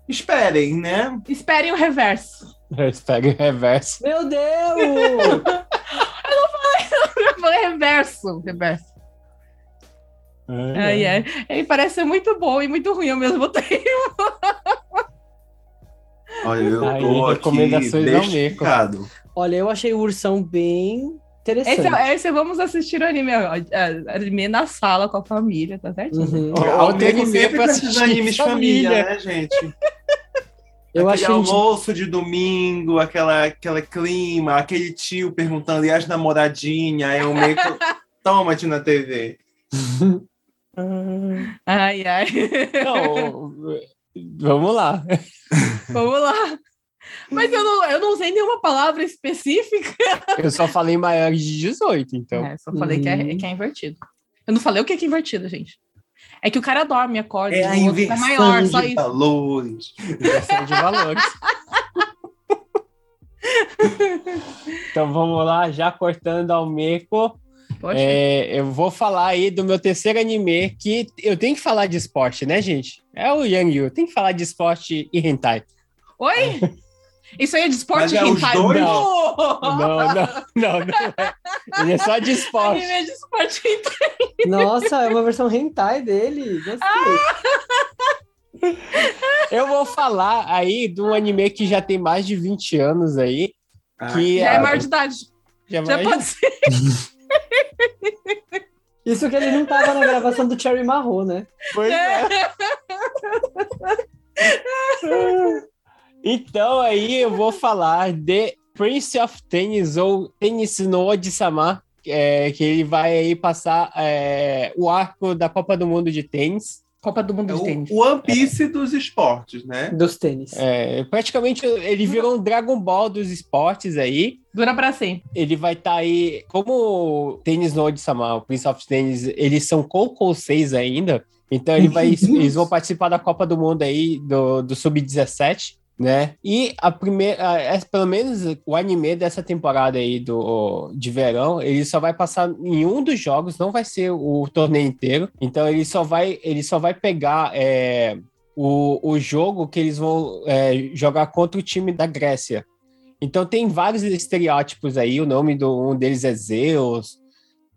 [0.08, 1.20] Esperem, né?
[1.28, 2.56] Esperem o reverso.
[3.06, 4.04] Pega o reverso.
[4.04, 4.44] Meu Deus!
[7.18, 8.94] Eu falei reverso, reverso.
[10.48, 11.26] Ai, ai.
[11.50, 13.74] Ele parece ser muito bom e muito ruim ao mesmo tempo.
[16.46, 19.08] Olha, eu Aí, tô aqui recomendações ao bestificado.
[19.36, 21.80] Olha, eu achei o ursão bem interessante.
[21.80, 25.94] Esse, é- esse vamos assistir o anime, é, anime na sala com a família, tá
[25.94, 26.24] certinho?
[26.24, 26.54] Uhum.
[26.54, 29.06] O Nego anime sempre pra assistir animes em família, família.
[29.06, 29.56] né, gente?
[30.94, 35.84] Eu aquele acho que a gente- almoço de domingo, aquela, aquela clima, aquele tio perguntando,
[35.86, 37.64] e as namoradinhas, o meio que
[38.24, 39.40] toma-te na TV.
[41.66, 42.26] Ai, ai.
[42.84, 43.54] Não,
[44.40, 45.04] vamos lá.
[45.90, 46.58] Vamos lá.
[47.30, 49.96] Mas eu não, eu não usei nenhuma palavra específica.
[50.38, 52.46] Eu só falei maior de 18, então.
[52.46, 53.38] É, só falei que, é, Uhum.
[53.38, 53.98] que é invertido.
[54.48, 55.78] Eu não falei o que é, que é invertido, gente.
[56.42, 58.88] É que o cara dorme, acorda, É a o outro tá inversão maior, só de
[58.88, 58.96] isso.
[58.96, 59.94] valores.
[60.00, 61.24] Inversão de valores.
[64.92, 67.38] então vamos lá, já cortando ao meco.
[67.84, 68.00] Poxa.
[68.00, 71.98] É, eu vou falar aí do meu terceiro anime, que eu tenho que falar de
[71.98, 73.04] esporte, né, gente?
[73.14, 75.64] É o Yang Yu, tem que falar de esporte e hentai.
[76.18, 76.62] Oi?
[77.38, 78.54] Isso aí é de esporte Mas é hentai?
[78.54, 78.80] dois?
[78.80, 80.16] Não, não, não,
[80.56, 81.34] não, não é.
[81.82, 82.78] Ele é só de esporte.
[82.86, 84.30] Anime é de esporte hentai.
[84.48, 86.62] Nossa, é uma versão hentai dele.
[86.64, 86.80] Gostei.
[89.52, 93.52] Eu vou falar aí de um anime que já tem mais de 20 anos aí.
[94.14, 95.16] Que Já é maior de idade.
[95.70, 96.54] já Já mais- pode ser.
[99.06, 101.46] Isso que ele não tava na gravação do Cherry Marrow, né?
[101.74, 102.28] Pois é.
[106.26, 112.64] Então aí eu vou falar de Prince of Tennis ou Tennis no Odisama, é, que
[112.64, 116.83] ele vai aí passar é, o arco da Copa do Mundo de tênis.
[117.04, 117.90] Copa do Mundo É de Tênis.
[117.92, 119.90] o One Piece dos esportes, né?
[119.90, 120.54] Dos tênis.
[120.56, 124.38] É, praticamente ele virou um Dragon Ball dos esportes aí.
[124.54, 125.24] Dura pra sempre.
[125.36, 129.84] Ele vai estar aí, como o Tênis no Odisama, o Prince of Tennis, eles são
[129.84, 134.62] Coco 6 ainda, então ele vai, eles vão participar da Copa do Mundo aí, do,
[134.62, 136.36] do Sub-17, né?
[136.44, 141.86] E a primeira, é, pelo menos o anime dessa temporada aí do, de verão, ele
[141.86, 145.86] só vai passar em um dos jogos, não vai ser o torneio inteiro, então ele
[145.86, 148.18] só vai, ele só vai pegar é,
[148.56, 152.66] o, o jogo que eles vão é, jogar contra o time da Grécia.
[153.22, 157.18] Então tem vários estereótipos aí, o nome do um deles é Zeus.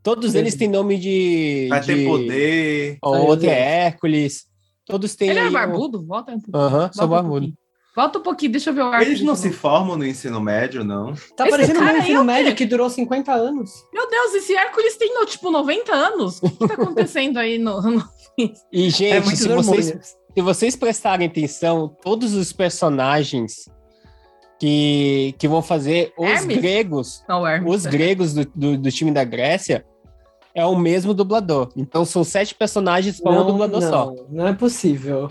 [0.03, 0.39] Todos Sim.
[0.39, 1.67] eles têm nome de.
[1.69, 1.87] Vai de...
[1.87, 2.99] ter poder.
[3.05, 4.47] O Ai, outro é Hércules.
[4.85, 5.31] Todos têm.
[5.31, 6.05] Ele é aí um- barbudo?
[6.05, 6.65] Volta um pouquinho.
[6.65, 7.31] Aham, Volta sou um barbudo.
[7.47, 7.66] pouquinho.
[7.97, 9.03] Volta um pouquinho, deixa eu ver o arco.
[9.03, 9.59] Eles não se novo.
[9.59, 11.15] formam no ensino médio, não.
[11.35, 13.71] Tá Esse parecendo cara um aí ensino é médio que durou 50 anos.
[13.93, 16.37] Meu Deus, esse Hércules tem, no, tipo, 90 anos.
[16.43, 17.81] O que, que tá acontecendo aí no...
[18.71, 23.67] E, É gente, muito se vocês, se vocês prestarem atenção, todos os personagens
[24.61, 26.57] que, que vão fazer os Hermes?
[26.59, 27.75] gregos, Não, Hermes.
[27.75, 29.87] os gregos do, do, do time da Grécia,
[30.55, 31.71] é o mesmo dublador.
[31.77, 34.15] Então são sete personagens para um Não, dublador não, só.
[34.31, 35.31] não é possível.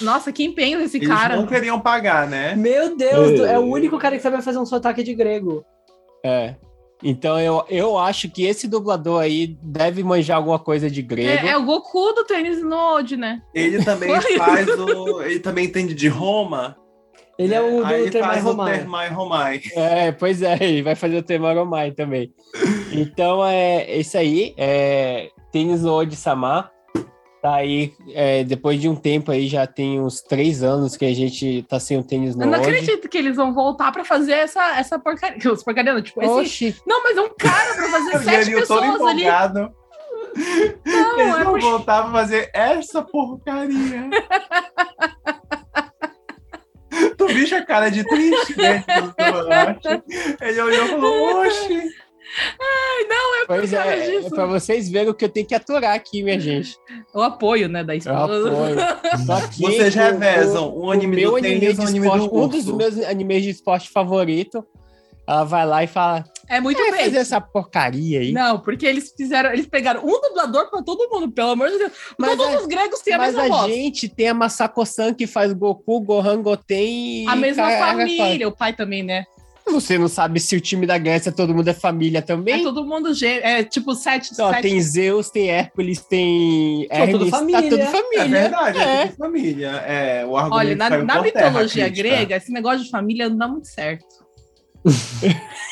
[0.00, 1.36] Nossa, que empenho desse Eles cara.
[1.36, 2.54] não queriam pagar, né?
[2.56, 5.64] Meu Deus, é o único cara que sabe fazer um sotaque de grego.
[6.24, 6.54] É.
[7.02, 11.46] Então eu, eu acho que esse dublador aí deve manjar alguma coisa de grego.
[11.46, 13.42] É, é o Goku do tênis Node, né?
[13.54, 14.08] Ele também
[14.38, 15.22] faz o.
[15.22, 16.76] Ele também entende de Roma.
[17.38, 18.78] Ele é o do Termai Romai.
[18.78, 19.60] Termai Romai.
[19.74, 22.32] É, pois é, ele vai fazer o tema Romai também.
[22.92, 24.54] Então é isso aí.
[24.56, 26.70] É, Tênis no Odi-sama.
[27.44, 31.14] Tá aí, é, depois de um tempo aí, já tem uns três anos que a
[31.14, 34.32] gente tá sem o tênis no Eu não acredito que eles vão voltar pra fazer
[34.32, 35.52] essa, essa porcaria.
[35.52, 36.32] Os porcaria, não, tipo, esse...
[36.32, 39.24] Oxi, Não, mas é um cara pra fazer sete todo pessoas ali.
[40.86, 44.08] Não, Eles é vão voltar pra fazer essa porcaria.
[47.34, 48.84] bicho a cara de triste, né?
[50.40, 52.03] Ele olhou e falou, oxe.
[52.60, 54.30] Ai, não, é por Pois é, é disso.
[54.30, 56.76] pra vocês verem o que eu tenho que aturar aqui, minha gente.
[57.14, 58.48] O apoio, né, da Eu esposa.
[58.50, 58.76] apoio.
[59.26, 62.06] Só que Vocês o- revezam o- um anime o meu do anime tênis de anime
[62.06, 64.64] esporte, do um dos meus animes de esporte favorito.
[65.26, 67.04] Ela vai lá e fala: É muito "É, bem.
[67.04, 68.32] fazer essa porcaria aí.
[68.32, 71.92] Não, porque eles fizeram, eles pegaram um dublador pra todo mundo, pelo amor de Deus.
[72.18, 73.72] Mas Todos a- os gregos têm a Mas mesma a voz.
[73.74, 77.26] gente tem a Masako-san que faz Goku, Gohan, Goten e.
[77.28, 79.24] A mesma família, o pai também, né?
[79.66, 82.62] Você não sabe se o time da Grécia todo mundo é família É também?
[82.62, 83.44] todo mundo gêmeo.
[83.44, 84.30] É tipo sete.
[84.38, 84.62] Ó, sete...
[84.62, 87.62] tem Zeus, tem Hércules, tem São tudo Hermes, família.
[87.62, 88.28] tá tudo É família.
[88.28, 89.06] verdade, é, É.
[89.06, 89.68] tudo família.
[89.86, 92.08] É, o argumento Olha, na, na terra, mitologia a crítica.
[92.16, 94.04] grega, esse negócio de família não dá muito certo.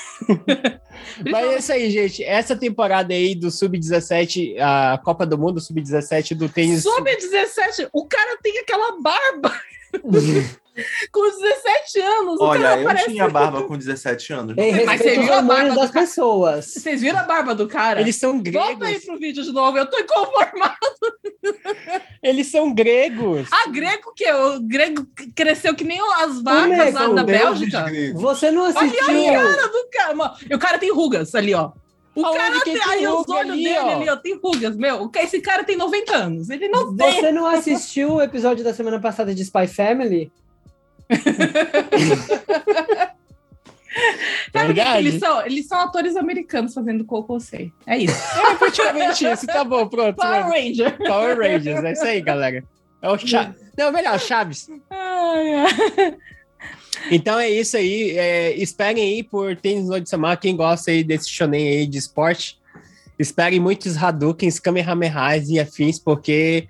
[1.31, 2.25] Mas é isso aí, gente.
[2.25, 6.83] Essa temporada aí do Sub-17, a Copa do Mundo Sub-17 do tênis.
[6.83, 9.53] Sub-17, o cara tem aquela barba
[11.13, 12.41] com 17 anos.
[12.41, 13.11] o Olha, cara eu parece...
[13.11, 14.57] tinha barba com 17 anos.
[14.87, 16.07] Mas você aos viu a barba das cara?
[16.07, 16.67] pessoas.
[16.67, 18.01] Vocês viram a barba do cara?
[18.01, 19.05] Eles são Volta aí gregos.
[19.05, 20.77] pro vídeo de novo, eu tô inconformado.
[22.23, 23.49] Eles são gregos.
[23.51, 27.83] Ah, grego que o grego cresceu que nem as vacas lá da Bélgica.
[27.83, 28.21] gregos.
[28.23, 29.01] Você não assistiu.
[29.33, 30.35] Cara do cara, mano.
[30.49, 31.73] E o cara tem rugas ali, ó.
[32.15, 33.97] O Aonde cara que tem, tem aí os olhos ali, dele ó?
[33.97, 35.11] ali, ó, tem rugas, meu.
[35.17, 36.51] Esse cara tem 90 anos.
[36.51, 37.11] Ele não tem.
[37.21, 40.31] Você não assistiu o episódio da semana passada de Spy Family?
[44.53, 44.99] Sabe Verdade.
[44.99, 45.47] eles são?
[45.47, 47.73] Eles são atores americanos fazendo Coco Sei.
[47.87, 48.15] É isso.
[48.51, 49.47] É praticamente isso.
[49.47, 50.17] Tá bom, pronto.
[50.17, 50.97] Power Ranger.
[50.99, 52.65] Power Rangers, é isso aí, galera.
[53.01, 53.61] É o Chaves.
[53.77, 54.69] Não, melhor, Chaves.
[54.91, 56.17] Ai, ai.
[57.11, 58.17] Então é isso aí.
[58.17, 60.39] É, esperem aí por Tênis no Samar.
[60.39, 62.59] Quem gosta aí desse shonen aí de esporte,
[63.19, 66.69] esperem muitos Hadoukens, Kamehamehas e afins, porque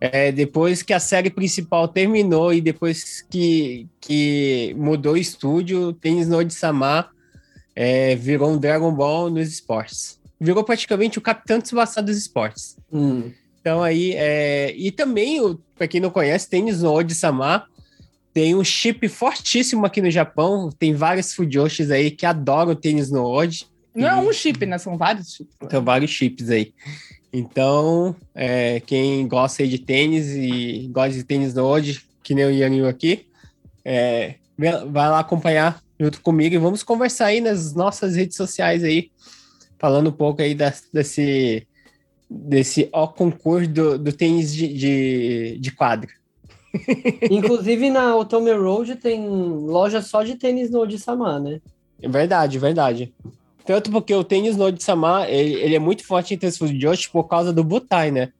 [0.00, 6.28] é, depois que a série principal terminou e depois que, que mudou o estúdio, Tênis
[6.28, 7.10] no Samar
[7.74, 10.18] é, virou um Dragon Ball nos esportes.
[10.40, 12.76] Virou praticamente o Capitão Tsubasa dos esportes.
[12.92, 13.30] Hum.
[13.60, 14.74] Então aí, é...
[14.76, 17.66] e também, o- pra quem não conhece, Tênis no Odi-sama
[18.32, 20.68] tem um chip fortíssimo aqui no Japão.
[20.78, 23.66] Tem vários fujoshis aí que adoram o tênis no Odi.
[23.94, 24.76] Não é um chip, né?
[24.76, 25.56] São vários chips.
[25.62, 26.74] Então, vários chips aí.
[27.38, 32.50] Então, é, quem gosta de tênis e gosta de tênis no Odi, que nem o
[32.50, 33.26] Yanil aqui,
[33.84, 39.10] é, vai lá acompanhar junto comigo e vamos conversar aí nas nossas redes sociais aí,
[39.78, 41.66] falando um pouco aí das- desse,
[42.30, 46.08] desse ó concurso do, do tênis de, de, de quadra.
[47.30, 51.60] Inclusive na Otome Road tem loja só de tênis no Odisama, né?
[52.00, 53.14] É verdade, verdade.
[53.66, 57.24] Tanto porque o tênis no Odi-sama, ele, ele é muito forte entre os fujoshi por
[57.24, 58.32] causa do Butai, né?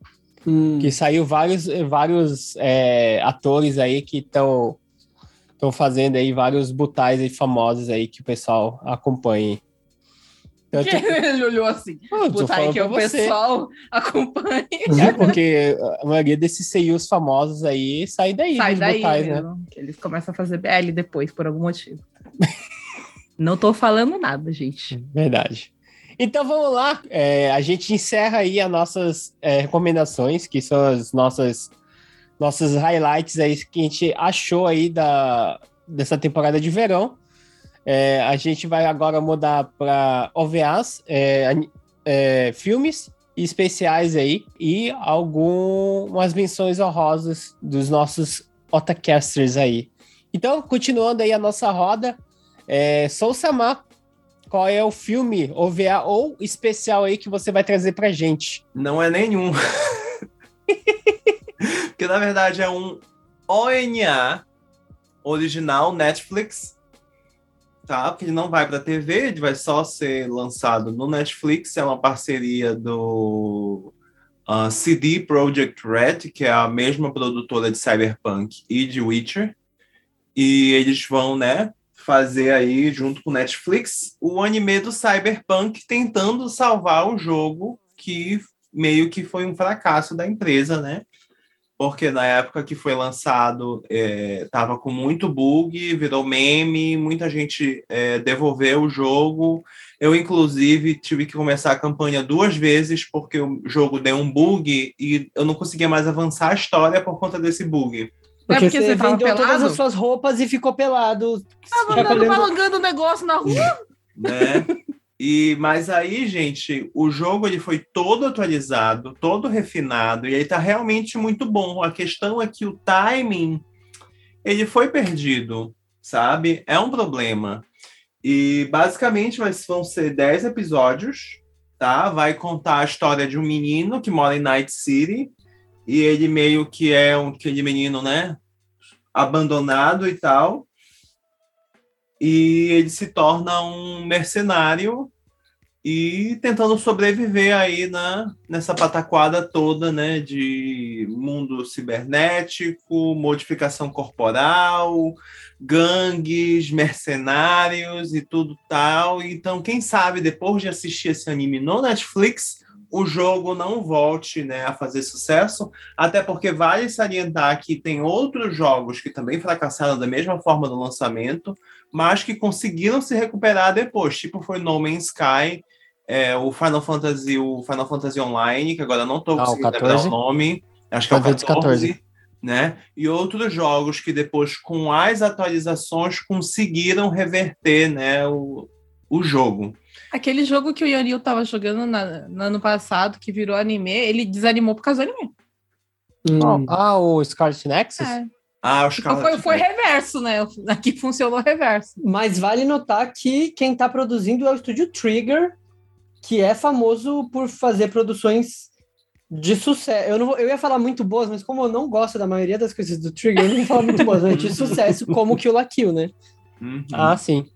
[0.46, 0.78] Hum.
[0.80, 4.76] que saiu vários, vários é, atores aí que estão
[5.56, 9.58] estão fazendo aí vários butais aí famosos aí que o pessoal acompanha.
[10.70, 11.98] Tanto, Ele olhou assim.
[12.12, 13.18] Aí falando que o você.
[13.18, 14.68] pessoal acompanha.
[14.70, 19.34] É porque a maioria desses seiyus famosos aí sai daí Sai daí butais, né?
[19.34, 19.66] mesmo.
[19.70, 22.00] Que eles começam a fazer BL depois, por algum motivo.
[23.38, 24.96] Não tô falando nada, gente.
[25.14, 25.72] Verdade.
[26.18, 31.12] Então vamos lá, É, a gente encerra aí as nossas é, recomendações, que são as
[31.12, 31.70] nossas
[32.38, 37.16] nossas highlights aí que a gente achou aí da, dessa temporada de verão.
[37.84, 41.54] É, a gente vai agora mudar para OVAs, é,
[42.04, 49.88] é, filmes especiais aí e algumas menções honrosas dos nossos otacasters aí.
[50.32, 52.18] Então, continuando aí a nossa roda,
[52.66, 53.84] é, Sou Samar,
[54.48, 58.64] qual é o filme, OVA ou especial aí que você vai trazer pra gente?
[58.74, 59.52] Não é nenhum.
[61.88, 63.00] Porque na verdade é um
[63.48, 64.46] ONA
[65.24, 66.76] original Netflix.
[67.86, 68.16] Tá?
[68.20, 71.76] Ele não vai para TV, ele vai só ser lançado no Netflix.
[71.76, 73.92] É uma parceria do
[74.46, 79.56] ah, CD Projekt Red, que é a mesma produtora de Cyberpunk e de Witcher.
[80.34, 81.72] E eles vão, né,
[82.06, 88.40] fazer aí, junto com Netflix, o anime do Cyberpunk tentando salvar o jogo que
[88.72, 91.02] meio que foi um fracasso da empresa, né?
[91.78, 97.84] Porque na época que foi lançado, é, tava com muito bug, virou meme, muita gente
[97.88, 99.62] é, devolveu o jogo.
[100.00, 104.94] Eu, inclusive, tive que começar a campanha duas vezes porque o jogo deu um bug
[104.98, 108.10] e eu não conseguia mais avançar a história por conta desse bug.
[108.46, 109.66] Porque, porque você você vendeu todas pelado?
[109.66, 111.44] as suas roupas e ficou pelado.
[111.68, 113.78] Tava andando balangando o negócio na rua.
[114.16, 114.64] né?
[115.18, 120.58] E mas aí, gente, o jogo ele foi todo atualizado, todo refinado e ele tá
[120.58, 121.82] realmente muito bom.
[121.82, 123.60] A questão é que o timing
[124.44, 125.74] ele foi perdido.
[126.02, 126.62] sabe?
[126.68, 127.64] É um problema.
[128.22, 131.40] E basicamente vai- vão ser 10 episódios,
[131.76, 132.10] tá?
[132.10, 135.32] Vai contar a história de um menino que mora em Night City
[135.86, 138.36] e ele meio que é um aquele menino, né?
[139.14, 140.66] Abandonado e tal.
[142.20, 145.10] E ele se torna um mercenário
[145.84, 150.18] e tentando sobreviver aí na, nessa pataquada toda, né?
[150.18, 155.14] De mundo cibernético, modificação corporal,
[155.60, 159.22] gangues, mercenários e tudo tal.
[159.22, 164.64] Então, quem sabe depois de assistir esse anime no Netflix, o jogo não volte né,
[164.64, 170.06] a fazer sucesso, até porque vale salientar que tem outros jogos que também fracassaram da
[170.06, 171.54] mesma forma no lançamento,
[171.92, 175.64] mas que conseguiram se recuperar depois, tipo foi No Man's Sky,
[176.08, 179.70] é, o Final Fantasy, o Final Fantasy Online, que agora não estou Ah, o conseguindo
[179.70, 180.06] lembrar 14?
[180.06, 182.04] o nome, acho que é o Final Fantasy 14,
[182.42, 182.78] né?
[182.96, 188.68] E outros jogos que depois, com as atualizações, conseguiram reverter né, o,
[189.10, 189.74] o jogo.
[190.12, 194.24] Aquele jogo que o Yonil tava jogando na- no ano passado, que virou anime, ele
[194.24, 195.30] desanimou por causa do anime.
[196.28, 196.64] Hum.
[196.68, 198.06] Ah, o Scarlet Nexus?
[198.06, 198.24] É.
[198.62, 199.22] Ah, Então caras.
[199.22, 200.38] foi, foi reverso, né?
[200.68, 201.92] Aqui funcionou reverso.
[202.04, 205.52] Mas vale notar que quem está produzindo é o estúdio Trigger,
[206.22, 208.70] que é famoso por fazer produções
[209.30, 210.08] de sucesso.
[210.10, 212.58] Eu, não, vou- eu ia falar muito boas, mas como eu não gosto da maioria
[212.58, 215.52] das coisas do Trigger, eu não ia falar muito boas, mas de sucesso, como Kill
[215.52, 216.10] la Kill, né?
[216.60, 216.84] Uhum.
[216.92, 217.46] Ah, sim.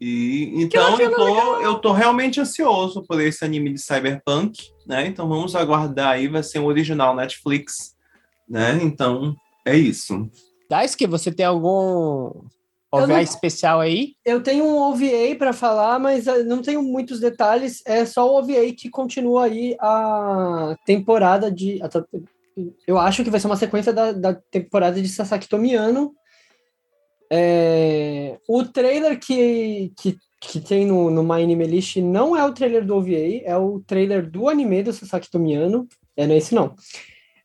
[0.00, 1.26] E, então Que eu legal.
[1.26, 5.06] tô, eu tô realmente ansioso por esse anime de Cyberpunk, né?
[5.06, 7.94] Então vamos aguardar aí, vai ser um original Netflix,
[8.48, 8.78] né?
[8.82, 9.34] Então
[9.64, 10.28] é isso.
[10.68, 12.42] Daisuke, você tem algum Eu
[12.92, 14.12] OVA não- especial aí?
[14.24, 17.80] Eu tenho um OVA para falar, mas eh, não tenho muitos detalhes.
[17.86, 21.80] É só o OVA que continua aí a temporada de.
[22.86, 26.12] Eu acho que vai ser uma sequência da, da temporada de Sasaki Tomiano.
[27.30, 32.52] É, o trailer que, que, que tem no, no My Anime List não é o
[32.52, 35.88] trailer do OVA, é o trailer do anime do Sasaki Tomiano.
[36.16, 36.74] É, não é esse não.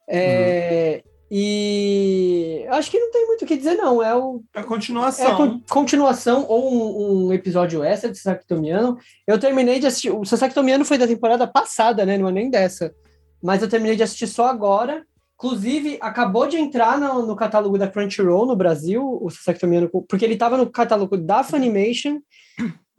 [0.07, 1.01] É,
[1.33, 4.03] E acho que não tem muito o que dizer, não.
[4.03, 5.27] É o, A é continuação.
[5.31, 8.97] a con- continuação ou um, um episódio extra de Sasaki Tomiano.
[9.25, 10.11] Eu terminei de assistir.
[10.11, 12.17] O Sasaki Tomiano foi da temporada passada, né?
[12.17, 12.93] Não é nem dessa.
[13.41, 15.03] Mas eu terminei de assistir só agora.
[15.43, 20.23] Inclusive, acabou de entrar no, no catálogo da Crunchyroll no Brasil, o Sasaki Tomiano, porque
[20.23, 22.19] ele estava no catálogo da Funimation.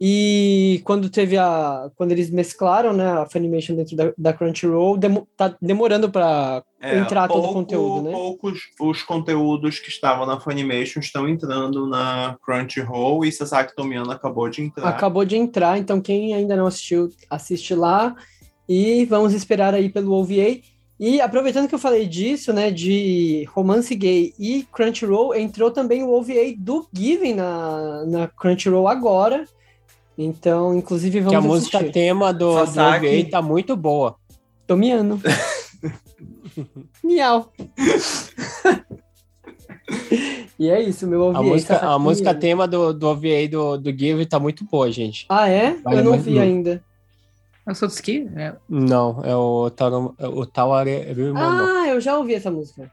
[0.05, 1.89] E quando teve a.
[1.95, 6.99] Quando eles mesclaram né, a Funimation dentro da, da Crunchyroll, demo, tá demorando para É,
[6.99, 8.11] entrar todo o pouco- conteúdo, né?
[8.11, 14.49] Poucos os conteúdos que estavam na Funimation estão entrando na Crunchyroll e Sasaki Tomiano acabou
[14.49, 14.89] de entrar.
[14.89, 18.13] Acabou de entrar, então quem ainda não assistiu, assiste lá.
[18.67, 20.59] E vamos esperar aí pelo OVA.
[20.99, 26.13] E aproveitando que eu falei disso, né, de romance gay e Crunchyroll, entrou também o
[26.13, 29.45] OVA do Given na, na Crunchyroll agora.
[30.17, 31.93] Então, inclusive, Que a vamos música assistir.
[31.93, 32.79] tema do, do.
[32.79, 34.15] OVA tá muito boa.
[34.67, 35.19] Tô miando.
[37.03, 37.51] Miau.
[40.59, 41.39] e é isso, meu OVA.
[41.39, 44.91] A música, Sasaki a música tema do, do OVA do, do Give tá muito boa,
[44.91, 45.25] gente.
[45.27, 45.73] Ah, é?
[45.83, 46.83] Vale eu não vi ainda.
[47.65, 48.29] Eu sou Tsuki?
[48.35, 48.53] É.
[48.69, 51.63] Não, é o, Taru- é o Tawareru Mono.
[51.65, 52.91] Ah, eu já ouvi essa música.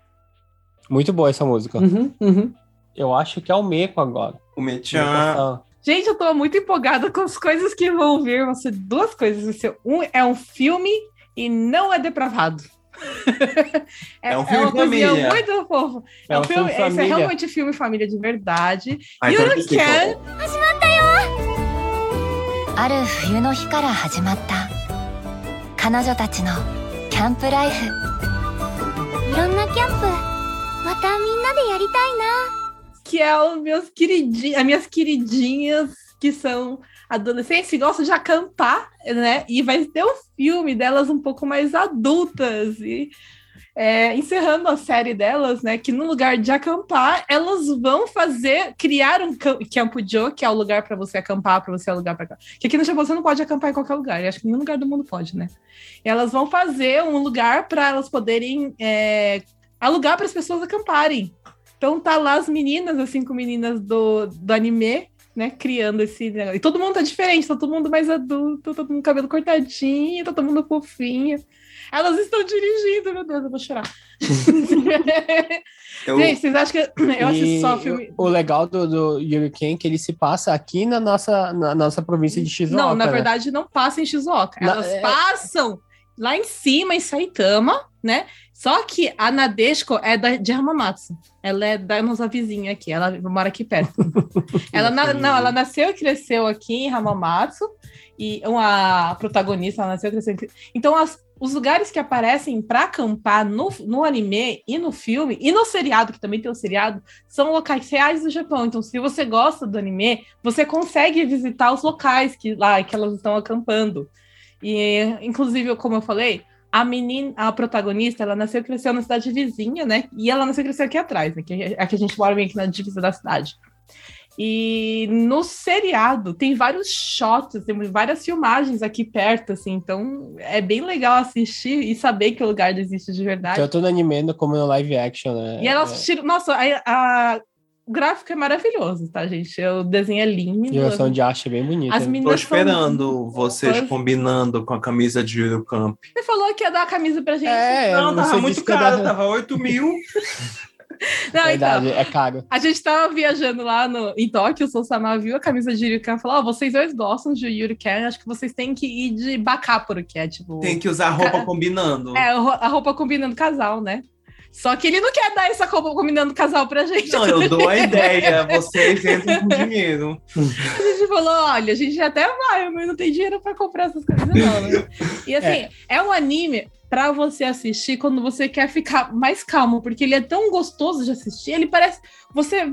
[0.89, 1.79] Muito boa essa música.
[1.79, 2.55] Uhum, uhum.
[2.97, 4.37] Eu acho que é o Meco agora.
[4.57, 5.61] O Mechan.
[5.83, 8.45] Gente, eu tô muito empolgada com as coisas que vão vir.
[8.45, 9.57] Vão ser duas coisas.
[9.85, 10.91] Um é um filme
[11.37, 12.63] e não é depravado.
[14.23, 15.29] É um filme uma coisinha família.
[15.31, 16.03] muito fofa.
[16.29, 17.17] É, um filme, esse é família.
[17.17, 18.99] realmente filme família de verdade.
[19.23, 21.10] Ai, You então can
[22.80, 24.70] ある冬の日から始まった
[25.78, 26.52] 彼女たちの
[27.10, 27.90] キャンプライフい
[29.36, 30.06] ろんなキャンプ
[30.86, 32.66] またみんなでやりたいな
[33.06, 38.90] que é os meus queridinhos, as minhas queridinhas que são adolescentes que gostam de acampar,
[39.06, 39.46] né?
[39.48, 43.12] E vai ter o filme delas um pouco mais adultas e
[43.83, 45.79] é, encerrando a série delas, né?
[45.79, 50.51] Que no lugar de acampar, elas vão fazer, criar um cam- Campo Joe, que é
[50.51, 52.37] o lugar para você acampar, para você alugar para.
[52.59, 54.23] Que aqui no Japão você não pode acampar em qualquer lugar.
[54.23, 55.49] Eu acho que nenhum lugar do mundo pode, né?
[56.05, 59.41] E elas vão fazer um lugar para elas poderem é,
[59.81, 61.35] alugar para as pessoas acamparem.
[61.79, 66.57] Então tá lá as meninas, as cinco meninas do, do anime, né, criando esse negócio.
[66.57, 70.23] E todo mundo tá diferente, tá todo mundo mais adulto, todo mundo com cabelo cortadinho,
[70.23, 71.39] tá todo mundo fofinho.
[71.93, 73.91] Elas estão dirigindo, meu Deus, eu vou chorar.
[76.07, 78.13] Eu, Gente, vocês acham que eu assisto só filme...
[78.17, 82.01] O legal do, do Yuriken é que ele se passa aqui na nossa, na nossa
[82.01, 82.83] província de Shizuoka.
[82.83, 83.13] Não, na né?
[83.13, 84.65] verdade não passa em Shizuoka.
[84.65, 85.79] Na- Elas é- passam
[86.19, 88.27] lá em cima, em Saitama, né?
[88.55, 91.17] Só que a Nadeshko é da, de Hamamatsu.
[91.43, 93.95] Ela é da nossa vizinha aqui, ela mora aqui perto.
[94.73, 97.67] ela na, não, ela nasceu e cresceu aqui em Hamamatsu.
[98.19, 100.37] E uma protagonista, ela nasceu e cresceu.
[100.75, 105.51] Então, as, os lugares que aparecem para acampar no, no anime e no filme, e
[105.51, 108.67] no seriado, que também tem o seriado, são locais reais do Japão.
[108.67, 113.15] Então, se você gosta do anime, você consegue visitar os locais que lá que elas
[113.15, 114.07] estão acampando.
[114.63, 119.33] E, inclusive, como eu falei, a menina, a protagonista, ela nasceu e cresceu na cidade
[119.33, 120.05] vizinha, né?
[120.17, 121.43] E ela nasceu e cresceu aqui atrás, né?
[121.43, 123.57] Que aqui a gente mora bem aqui na divisa da cidade.
[124.39, 130.81] E no seriado tem vários shots, tem várias filmagens aqui perto, assim, então é bem
[130.81, 133.61] legal assistir e saber que o lugar existe de verdade.
[133.61, 135.61] Tanto no anime como no live action, né?
[135.63, 136.23] E elas assistiram.
[136.25, 137.41] Nossa, a, a,
[137.87, 139.61] o gráfico é maravilhoso, tá, gente?
[139.63, 140.69] O desenho é lindo.
[140.69, 141.97] A direção de arte é bem bonita.
[141.97, 143.31] As Tô esperando são...
[143.31, 145.97] vocês combinando com a camisa de Eurocamp.
[146.17, 147.49] Você falou que ia dar a camisa pra gente.
[147.49, 149.03] É, não, tava muito caro, dar...
[149.03, 149.93] tava 8 mil.
[151.33, 152.45] Não, Verdade, então, é caro.
[152.51, 156.17] A gente tava viajando lá no, em Tóquio, o Sosama viu a camisa de Yurikan
[156.17, 159.15] e falou: Ó, oh, vocês dois gostam de Yurikan, acho que vocês têm que ir
[159.15, 160.61] de Bakapuro, que é tipo.
[160.61, 161.45] Tem que usar roupa ca...
[161.45, 162.17] combinando.
[162.17, 164.03] É, a roupa combinando casal, né?
[164.53, 167.13] Só que ele não quer dar essa roupa combinando casal pra gente.
[167.13, 170.21] Não, eu dou a ideia, vocês entram com dinheiro.
[170.37, 174.05] A gente falou: olha, a gente até vai, mas não tem dinheiro pra comprar essas
[174.05, 174.61] coisas, não.
[174.61, 174.87] Né?
[175.27, 175.71] E assim, é.
[175.89, 180.21] é um anime para você assistir quando você quer ficar mais calmo, porque ele é
[180.21, 182.01] tão gostoso de assistir, ele parece.
[182.35, 182.71] Você.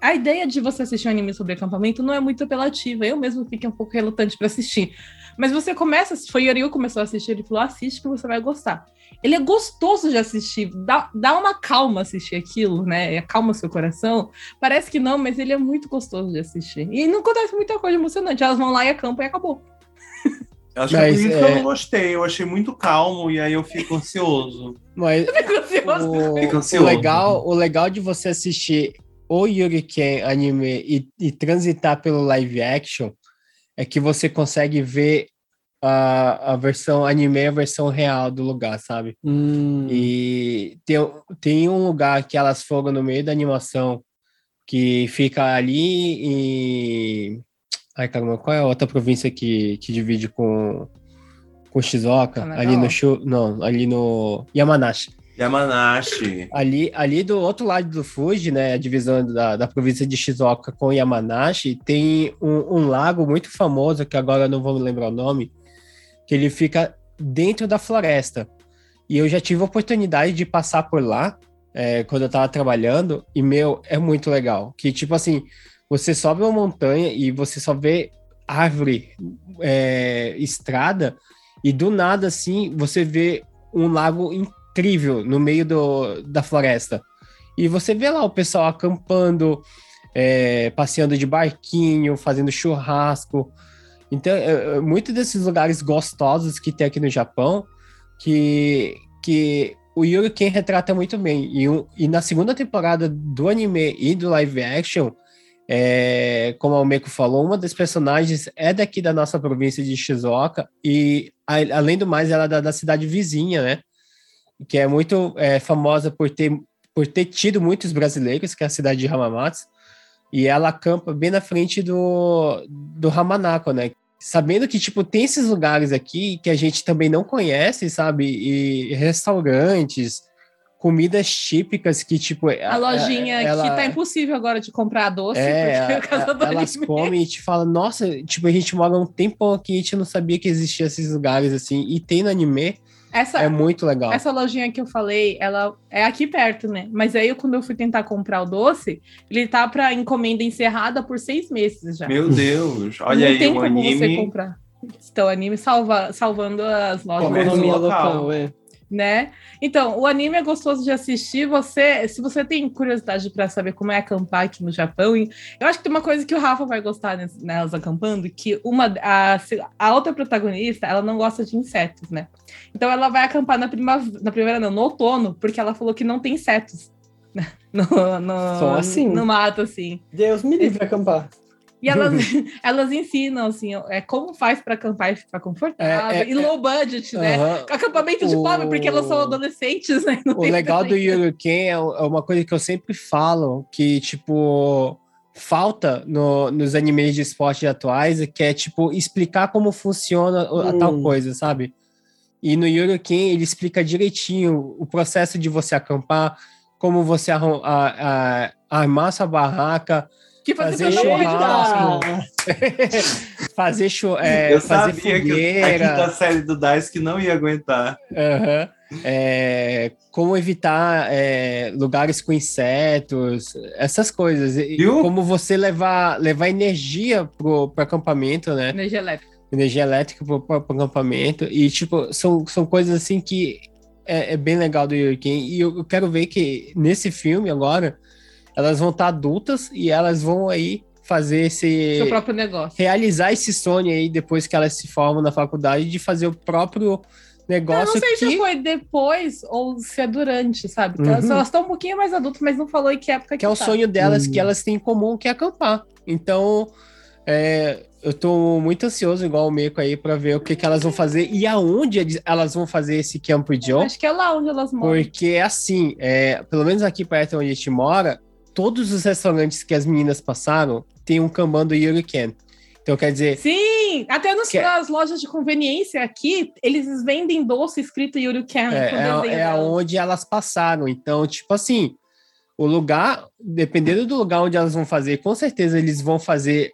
[0.00, 3.04] A ideia de você assistir um anime sobre acampamento não é muito apelativa.
[3.04, 4.94] Eu mesmo fiquei um pouco relutante para assistir.
[5.36, 8.86] Mas você começa, foi Yoriu começou a assistir, ele falou: assiste que você vai gostar.
[9.22, 13.18] Ele é gostoso de assistir, dá, dá uma calma assistir aquilo, né?
[13.18, 14.30] Acalma seu coração.
[14.58, 16.88] Parece que não, mas ele é muito gostoso de assistir.
[16.90, 18.42] E não acontece muita coisa emocionante.
[18.42, 19.62] Elas vão lá e acampam e acabou.
[20.74, 21.42] Eu acho Mas, que é...
[21.42, 24.76] eu não gostei, eu achei muito calmo e aí eu fico ansioso.
[24.94, 26.84] Mas o, fico ansioso.
[26.84, 28.94] O, legal, o legal de você assistir
[29.28, 33.10] o Yuriken anime e, e transitar pelo live action
[33.76, 35.28] é que você consegue ver
[35.82, 39.16] a, a versão anime a versão real do lugar, sabe?
[39.24, 39.86] Hum.
[39.90, 40.96] E tem,
[41.40, 44.02] tem um lugar que elas foram no meio da animação
[44.66, 47.44] que fica ali em
[47.96, 50.88] Ai, caramba, qual é a outra província que, que divide com,
[51.70, 52.42] com Shizuoka?
[52.52, 55.10] Ali no Shu, Não, ali no Yamanashi.
[55.38, 56.48] Yamanashi.
[56.52, 60.70] Ali, ali do outro lado do Fuji, né, a divisão da, da província de Shizuoka
[60.70, 65.08] com Yamanashi, tem um, um lago muito famoso, que agora eu não vou me lembrar
[65.08, 65.50] o nome,
[66.26, 68.46] que ele fica dentro da floresta.
[69.08, 71.38] E eu já tive a oportunidade de passar por lá,
[71.72, 74.74] é, quando eu tava trabalhando, e, meu, é muito legal.
[74.76, 75.42] Que, tipo assim,
[75.90, 78.12] você sobe uma montanha e você só vê
[78.46, 79.10] árvore,
[79.60, 81.16] é, estrada,
[81.64, 83.42] e do nada, assim, você vê
[83.74, 87.02] um lago incrível no meio do, da floresta.
[87.58, 89.60] E você vê lá o pessoal acampando,
[90.14, 93.52] é, passeando de barquinho, fazendo churrasco.
[94.10, 97.66] Então, é, é muitos desses lugares gostosos que tem aqui no Japão,
[98.20, 101.50] que, que o Yuri Ken retrata muito bem.
[101.52, 101.66] E,
[101.96, 105.10] e na segunda temporada do anime e do live action,
[105.72, 110.68] é, como o Meiko falou, uma das personagens é daqui da nossa província de Shizuoka
[110.84, 113.78] e, a, além do mais, ela é da, da, cidade vizinha, né?
[114.68, 116.50] Que é muito é, famosa por ter,
[116.92, 119.68] por ter tido muitos brasileiros, que é a cidade de Hamamatsu.
[120.32, 123.92] E ela acampa bem na frente do, do Hamanako, né?
[124.18, 128.26] Sabendo que, tipo, tem esses lugares aqui que a gente também não conhece, sabe?
[128.26, 130.22] E restaurantes,
[130.80, 132.48] comidas típicas que, tipo.
[132.48, 137.22] A lojinha ela, que tá impossível agora de comprar doce, é, porque a, elas comem
[137.22, 140.38] e te falam, nossa, tipo, a gente mora um tempão aqui, a gente não sabia
[140.38, 142.78] que existia esses lugares assim, e tem no anime.
[143.12, 144.12] Essa, é muito legal.
[144.12, 146.88] Essa lojinha que eu falei, ela é aqui perto, né?
[146.92, 151.18] Mas aí, quando eu fui tentar comprar o doce, ele tá pra encomenda encerrada por
[151.18, 152.08] seis meses já.
[152.08, 153.98] Meu Deus, olha não aí, tem como anime...
[153.98, 154.56] você comprar.
[155.12, 157.30] Então, anime salva, salvando as lojas.
[157.36, 158.52] Economia local, local é
[158.90, 159.30] né?
[159.62, 161.46] Então, o anime é gostoso de assistir.
[161.46, 165.78] Você, se você tem curiosidade para saber como é acampar aqui no Japão, eu acho
[165.78, 169.40] que tem uma coisa que o Rafa vai gostar nelas acampando, que uma a,
[169.78, 172.26] a outra protagonista, ela não gosta de insetos, né?
[172.74, 176.04] Então ela vai acampar na primavera, na primavera não, no outono, porque ela falou que
[176.04, 176.90] não tem insetos.
[177.72, 177.84] No,
[178.18, 179.08] no, Só assim.
[179.08, 180.00] No mato, assim.
[180.12, 181.28] Deus me livre acampar.
[181.82, 182.12] E elas,
[182.62, 186.18] elas ensinam, assim, é, como faz para acampar e ficar confortável.
[186.18, 187.38] É, é, e low budget, né?
[187.38, 187.74] Uh -huh.
[187.74, 188.42] Acampamento de o...
[188.42, 190.20] pobre, porque elas são adolescentes, né?
[190.36, 194.98] o legal do Yuruken é, é uma coisa que eu sempre falo, que, tipo,
[195.34, 200.78] falta no, nos animes de esporte atuais, que é, tipo, explicar como funciona a hum.
[200.78, 201.74] tal coisa, sabe?
[202.42, 206.38] E no Yuriken ele explica direitinho o processo de você acampar,
[206.78, 210.08] como você arrum, a, a, armar sua barraca,
[210.44, 212.00] Que fazer, Fazer de churrasco.
[213.54, 215.88] Fazer, chu- é, eu fazer sabia que a fogueira.
[215.88, 217.98] quinta série do DICE que não ia aguentar.
[218.16, 218.68] Aham.
[219.04, 224.56] É, como evitar é, lugares com insetos, essas coisas.
[224.56, 225.00] E Viu?
[225.02, 228.70] como você levar, levar energia pro, pro acampamento, né?
[228.70, 229.30] Energia elétrica.
[229.52, 231.44] Energia elétrica pro, pro, pro acampamento.
[231.44, 233.60] E, tipo, são, são coisas assim que
[234.06, 235.38] é, é bem legal do Yuriken.
[235.46, 237.96] E eu, eu quero ver que nesse filme agora,
[238.66, 242.74] elas vão estar adultas e elas vão aí fazer esse Seu próprio negócio.
[242.78, 246.92] realizar esse sonho aí depois que elas se formam na faculdade de fazer o próprio
[246.92, 247.00] Eu
[247.48, 250.96] negócio não sei que se foi depois ou se é durante, sabe?
[250.96, 251.32] Porque Uhum.
[251.32, 253.56] Elas estão um pouquinho mais adultas, mas não falou em que época que é o
[253.56, 253.64] tá.
[253.64, 254.30] sonho delas Hum.
[254.30, 255.82] que elas têm em comum que é acampar.
[256.06, 256.68] Então,
[257.26, 260.82] é, eu tô muito ansioso igual o Meco aí para ver o que que elas
[260.84, 263.84] vão fazer e aonde elas vão fazer esse Camp Joe.
[263.84, 265.02] Acho que é lá onde elas moram.
[265.02, 268.20] Porque assim, é, pelo menos aqui perto onde a gente mora,
[268.54, 272.34] todos os restaurantes que as meninas passaram tem um kanban do Yuriken.
[272.82, 277.44] Então quer dizer, Sim, até nos, Que é- nas lojas de conveniência aqui, eles vendem
[277.44, 278.72] doce escrito Yuri Can.
[278.72, 278.90] É, é,
[279.20, 280.88] desenho é onde elas passaram.
[280.88, 281.94] Então, tipo assim,
[282.56, 286.70] o lugar, dependendo do lugar onde elas vão fazer, com certeza eles vão fazer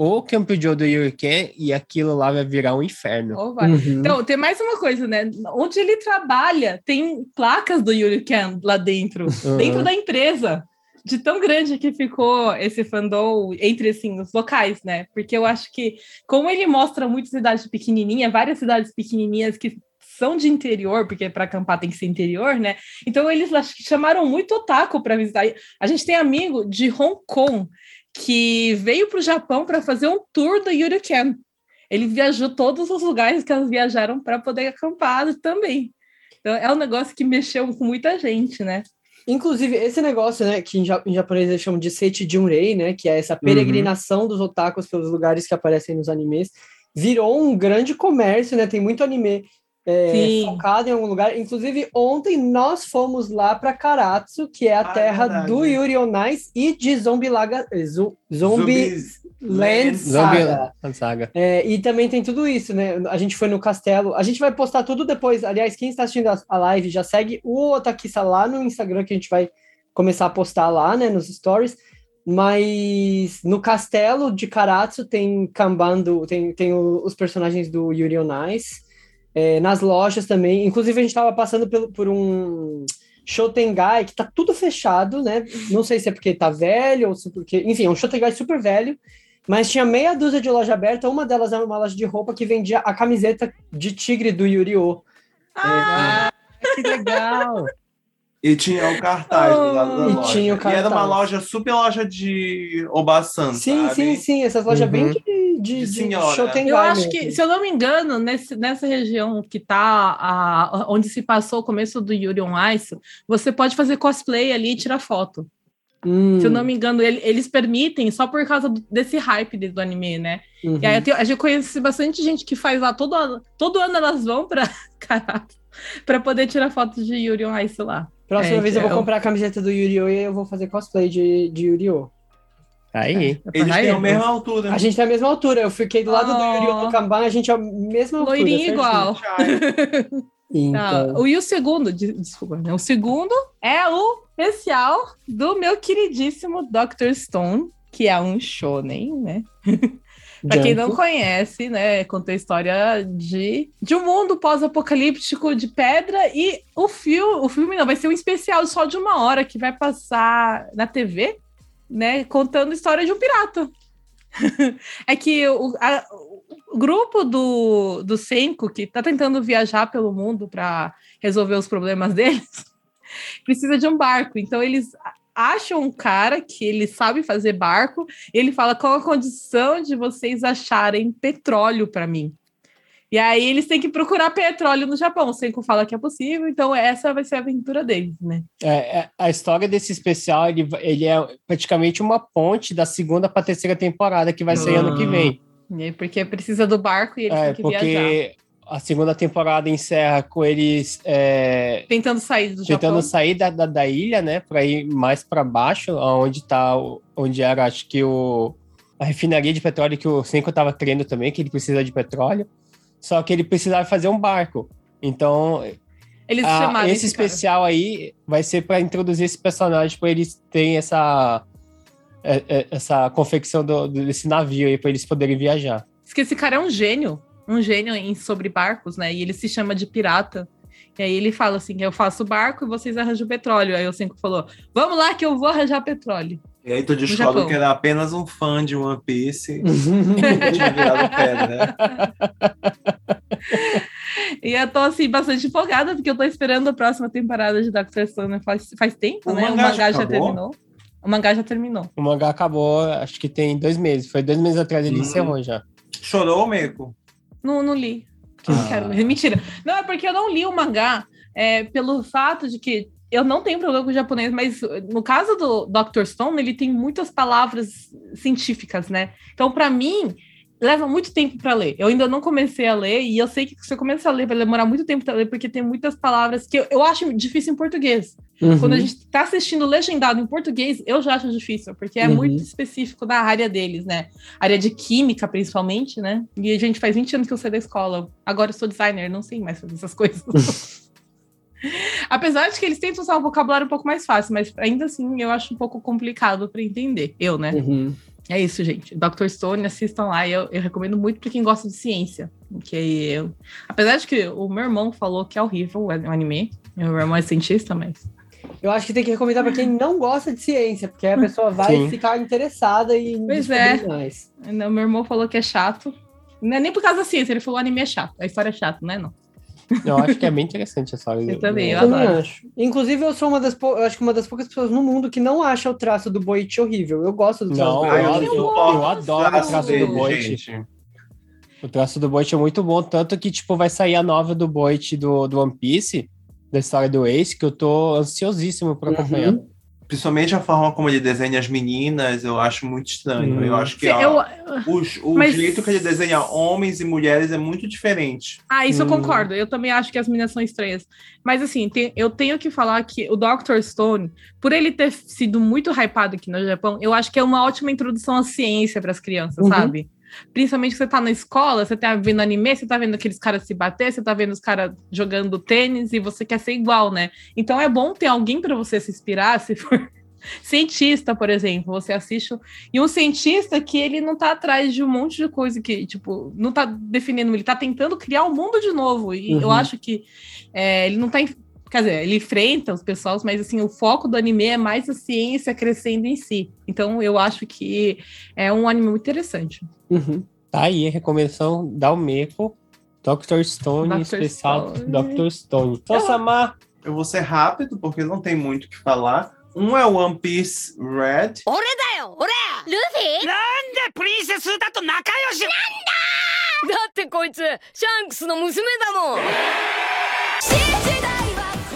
[0.00, 3.34] o Camp Joe do Yuriken e aquilo lá vai virar um inferno.
[3.36, 3.68] Oh, vai.
[3.68, 3.98] Uhum.
[3.98, 5.28] Então, tem mais uma coisa, né?
[5.54, 9.56] Onde ele trabalha, tem placas do Yuri Can lá dentro, Uhum.
[9.56, 10.62] dentro da empresa.
[11.04, 15.06] De tão grande que ficou esse fandom entre assim, os locais, né?
[15.14, 15.96] Porque eu acho que,
[16.26, 19.78] como ele mostra muitas cidades pequenininhas, várias cidades pequenininhas que
[20.18, 22.76] são de interior, porque para acampar tem que ser interior, né?
[23.06, 25.44] Então eles acho que chamaram muito otaku para visitar.
[25.80, 27.68] A gente tem amigo de Hong Kong
[28.12, 31.36] que veio para o Japão para fazer um tour do Yuri Can.
[31.88, 35.94] Ele viajou todos os lugares que elas viajaram para poder acampar também.
[36.40, 38.82] Então é um negócio que mexeu com muita gente, né?
[39.30, 42.94] Inclusive, esse negócio, né, que em, ja- em japonês eles chamam de Seichi Junrei, né,
[42.94, 46.50] que é essa peregrinação dos otakus pelos lugares que aparecem nos animes,
[46.96, 49.44] virou um grande comércio, né, tem muito anime
[49.90, 51.36] é, focado em algum lugar.
[51.38, 55.46] Inclusive, ontem nós fomos lá para Karatsu, que é a Ah, terra verdade.
[55.46, 57.66] do Yuri on Ice e de Zombie Laga...
[57.72, 58.94] eh, Zo- Zombie
[59.40, 60.72] Land Zombie Saga.
[60.92, 61.30] Saga.
[61.32, 62.96] É, e também tem tudo isso, né?
[63.08, 64.14] A gente foi no castelo.
[64.14, 65.42] A gente vai postar tudo depois.
[65.44, 69.14] Aliás, quem está assistindo a- a live já segue o Otakissa lá no Instagram, que
[69.14, 69.48] a gente vai
[69.94, 71.08] começar a postar lá, né?
[71.08, 71.76] Nos stories.
[72.26, 78.18] Mas no castelo de Karatsu tem Kanban, do- tem, tem o- os personagens do Yuri
[78.18, 78.86] on Ice.
[79.40, 80.66] É, nas lojas também.
[80.66, 82.84] Inclusive, a gente estava passando pelo- por um
[83.24, 85.44] Shotengai que tá tudo fechado, né?
[85.70, 87.58] Não sei se é porque tá velho ou se porque.
[87.66, 88.98] Enfim, é um Shotengai super velho.
[89.46, 92.44] Mas tinha meia dúzia de loja aberta, uma delas era uma loja de roupa que
[92.44, 95.02] vendia a camiseta de tigre do Yu-Gi-Oh!
[95.54, 96.30] Ah,
[96.74, 97.64] Que legal!
[98.42, 100.32] E tinha o cartaz do lado da E loja.
[100.32, 101.08] tinha o E era uma cartaz.
[101.08, 103.94] loja, super loja de Obasan, Sim, sabe?
[103.94, 104.92] sim, sim, essas lojas Uhum.
[104.92, 106.36] bem de, de, De de senhora.
[106.36, 107.10] Shotengai eu acho mesmo.
[107.10, 111.60] que, se eu não me engano, nesse, nessa região que tá a, onde se passou
[111.60, 112.96] o começo do Yuri on Ice,
[113.26, 115.44] você pode fazer cosplay ali e tirar foto.
[116.06, 119.56] Hum, Se eu não me engano, ele- eles permitem só por causa do- desse hype
[119.58, 120.40] de- do anime, né?
[120.62, 120.78] uhum.
[120.80, 123.80] E aí eu tenho- a gente conhece bastante gente que faz lá todo ano, todo
[123.80, 124.62] ano elas vão pra
[125.00, 125.48] caraca,
[126.06, 128.06] pra poder tirar fotos de Yuri on Ice lá.
[128.28, 130.08] Próxima é, vez eu vou eu- comprar a camiseta do Yu-Gi-Oh!
[130.08, 132.08] e eu vou fazer cosplay de, de Yu-Gi-Oh!
[132.92, 133.40] Aí.
[133.54, 134.72] Eles Aí, têm a mesma altura.
[134.72, 136.54] A gente tem a mesma altura, eu fiquei do lado do Oh.
[136.54, 136.86] Yu-Gi-Oh!
[136.86, 138.36] do Kanban, a gente é a mesma altura.
[138.38, 139.16] Loirinho igual.
[140.50, 142.72] Então, o- E o segundo, de- desculpa, né?
[142.72, 144.98] o segundo é o especial
[145.28, 147.12] do meu queridíssimo Dr.
[147.14, 149.42] Stone, que é um shonen, né?
[150.46, 156.28] Pra quem não conhece, né, conta a história de, de um mundo pós-apocalíptico de pedra
[156.34, 159.58] e o filme, o filme não, vai ser um especial só de uma hora que
[159.58, 161.38] vai passar na TV,
[161.90, 163.68] né, contando a história de um pirata.
[165.06, 166.04] é que o, a-
[166.70, 172.12] o grupo do, do Senko, que tá tentando viajar pelo mundo para resolver os problemas
[172.14, 172.66] deles,
[173.44, 174.38] precisa de um barco.
[174.38, 174.90] Então eles
[175.38, 178.04] acham um cara que ele sabe fazer barco
[178.34, 182.34] ele fala qual a condição de vocês acharem petróleo para mim.
[183.10, 185.28] E aí eles têm que procurar petróleo no Japão.
[185.28, 188.42] O Senko fala que é possível, então essa vai ser a aventura deles, né?
[188.62, 191.16] É, é, a história desse especial, ele, ele é
[191.46, 195.40] praticamente uma ponte da segunda para terceira temporada que vai sair ano que vem.
[195.70, 198.34] E aí, porque precisa do barco e eles É, têm que viajar.
[198.70, 203.02] A segunda temporada encerra com eles é, Tentando sair do tentando Japão.
[203.02, 206.74] sair da, da, da ilha, né, para ir mais para baixo, onde tá,
[207.16, 208.54] onde era, acho que o
[209.00, 212.48] a refinaria de petróleo que o Senko estava querendo também, que ele precisa de petróleo.
[213.00, 214.68] Só que ele precisava fazer um barco.
[215.00, 215.64] Então,
[216.28, 217.24] Eles ah, chamaram esse cara.
[217.26, 221.44] especial aí vai ser pra introduzir esse personagem, pra eles terem essa
[222.24, 225.86] é, é, essa confecção do- desse navio aí, pra eles poderem viajar.
[226.04, 229.12] Diz que esse cara é um gênio, um gênio em sobre barcos, né?
[229.12, 230.46] E ele se chama de pirata.
[230.98, 233.74] E aí ele fala assim: eu faço barco e vocês arranjam petróleo.
[233.76, 236.40] Aí o Cinco falou: vamos lá que eu vou arranjar petróleo.
[236.64, 239.62] E aí tu descobre que era apenas um fã de One Piece
[240.52, 241.74] tinha virado pedra.
[244.42, 248.06] E eu tô assim, bastante empolgada, porque eu tô esperando a próxima temporada de Doctor
[248.06, 249.42] Stone faz, faz tempo, O né?
[249.42, 250.06] mangá o mangá já acabou?
[250.08, 250.54] terminou.
[251.02, 251.90] O mangá já terminou.
[251.96, 254.10] O mangá acabou, acho que tem dois meses.
[254.10, 255.02] Foi dois meses atrás ele Uhum.
[255.02, 255.62] encerrou já.
[256.02, 256.94] Chorou, Meco?
[257.42, 258.06] Não, não li.
[258.46, 258.68] Não Ah.
[258.68, 259.04] quero ler.
[259.04, 259.42] Mentira.
[259.64, 263.42] Não, é porque eu não li o mangá é, pelo fato de que eu não
[263.42, 264.60] tenho problema com o japonês, mas
[264.92, 266.04] no caso do Dr.
[266.04, 269.12] Stone, ele tem muitas palavras científicas, né?
[269.32, 270.14] Então, para mim,
[270.60, 271.74] leva muito tempo para ler.
[271.78, 274.26] Eu ainda não comecei a ler, e eu sei que se eu começar a ler,
[274.26, 277.54] vai demorar muito tempo para ler, porque tem muitas palavras que eu, eu acho difícil
[277.54, 278.14] em português.
[278.40, 278.58] Uhum.
[278.58, 282.14] Quando a gente tá assistindo legendado em português, eu já acho difícil, porque é Uhum.
[282.14, 284.08] muito específico da área deles, né?
[284.38, 286.24] Área de química, principalmente, né?
[286.36, 288.08] E a gente faz 20 anos que eu saí da escola.
[288.24, 290.22] Agora eu sou designer, não sei mais fazer essas coisas.
[292.08, 295.20] Apesar de que eles tentam usar um vocabulário um pouco mais fácil, mas ainda assim
[295.20, 297.16] eu acho um pouco complicado para entender.
[297.18, 297.52] Eu, né?
[297.52, 297.92] Uhum.
[298.28, 298.94] É isso, gente.
[298.94, 299.26] Dr.
[299.28, 300.28] Stone, assistam lá.
[300.28, 302.30] Eu, eu recomendo muito para quem gosta de ciência.
[302.62, 303.34] Que eu...
[303.66, 306.52] Apesar de que o meu irmão falou que é horrível o anime.
[306.76, 308.06] Meu irmão é cientista, mas.
[308.62, 311.50] Eu acho que tem que recomendar pra quem não gosta de ciência, porque a pessoa
[311.50, 311.88] vai Sim.
[311.90, 313.86] ficar interessada e Pois é.
[313.86, 314.32] mais.
[314.46, 315.92] Não, meu irmão falou que é chato.
[316.42, 318.14] Não é nem por causa da ciência, ele falou o anime é chato.
[318.20, 318.98] A história é chata, não é?
[318.98, 319.12] Não.
[319.84, 321.20] Eu acho que é bem interessante essa hora.
[321.30, 322.18] Eu também, Eu eu também adoro.
[322.20, 322.46] acho.
[322.56, 325.10] Inclusive, eu sou uma das, pou- eu acho que uma das poucas pessoas no mundo
[325.10, 327.02] que não acha o traço do Boit horrível.
[327.04, 328.04] Eu gosto do traço Não, do eu, Boit.
[328.04, 330.66] não eu- suporto eu adoro o traço dele, do Boit.
[331.62, 334.46] O traço do Boit é muito bom, tanto que, tipo, vai sair a nova do
[334.48, 336.08] Boit do, do One Piece,
[336.52, 339.32] da história do Ace, que eu tô ansiosíssimo pra acompanhar.
[339.34, 339.48] Uhum.
[339.86, 343.38] Principalmente a forma como ele desenha as meninas, eu acho muito estranho.
[343.40, 343.42] Hum.
[343.44, 346.84] Eu acho que Sim, ó, eu- os- o Mas- jeito que ele desenha homens e
[346.84, 348.38] mulheres é muito diferente.
[348.50, 348.90] Ah, isso eu Hum.
[348.90, 349.32] concordo.
[349.32, 350.86] Eu também acho que as meninas são estranhas.
[351.24, 353.62] Mas assim, tem- eu tenho que falar que o Dr.
[353.62, 357.42] Stone, por ele ter sido muito hypado aqui no Japão, eu acho que é uma
[357.44, 359.48] ótima introdução à ciência para as crianças, Uhum.
[359.50, 359.88] sabe?
[360.32, 363.54] Principalmente você tá na escola, você tá vendo anime, você tá vendo aqueles caras se
[363.54, 367.10] bater, você tá vendo os caras jogando tênis e você quer ser igual, né?
[367.36, 369.90] Então é bom ter alguém para você se inspirar, se for
[370.42, 372.34] cientista, por exemplo, você assiste
[372.72, 376.32] e um cientista que ele não tá atrás de um monte de coisa que, tipo,
[376.36, 379.14] não tá definindo, ele tá tentando criar um mundo de novo.
[379.14, 379.52] E eu Uhum.
[379.52, 380.04] acho que
[380.52, 381.18] é, ele não tá.
[381.67, 384.87] em- Quer dizer, ele enfrenta os pessoas, mas assim, o foco do anime é mais
[384.89, 386.51] a ciência crescendo em si.
[386.67, 387.97] Então eu acho que
[388.35, 389.61] é um anime muito interessante.
[389.89, 390.23] Uhum.
[390.51, 392.55] Tá aí a recomendação da Almeco,
[393.01, 393.41] Dr.
[393.43, 394.01] Stone, Dr.
[394.01, 394.91] especial Stone.
[395.15, 395.29] Dr.
[395.31, 395.79] Stone.
[395.83, 399.31] Então, Samar, Eu vou ser rápido, porque não tem muito o que falar.
[399.55, 401.35] Um é One Piece Red.
[401.45, 402.29] 俺だよ俺
[402.65, 403.35] ルフィなん
[403.87, 405.47] でプリンセスだと仲良しだ
[406.89, 407.37] ってこいつ
[407.73, 408.63] シャンクスの娘
[408.95, 409.19] だもん
[410.41, 411.26] 新時代は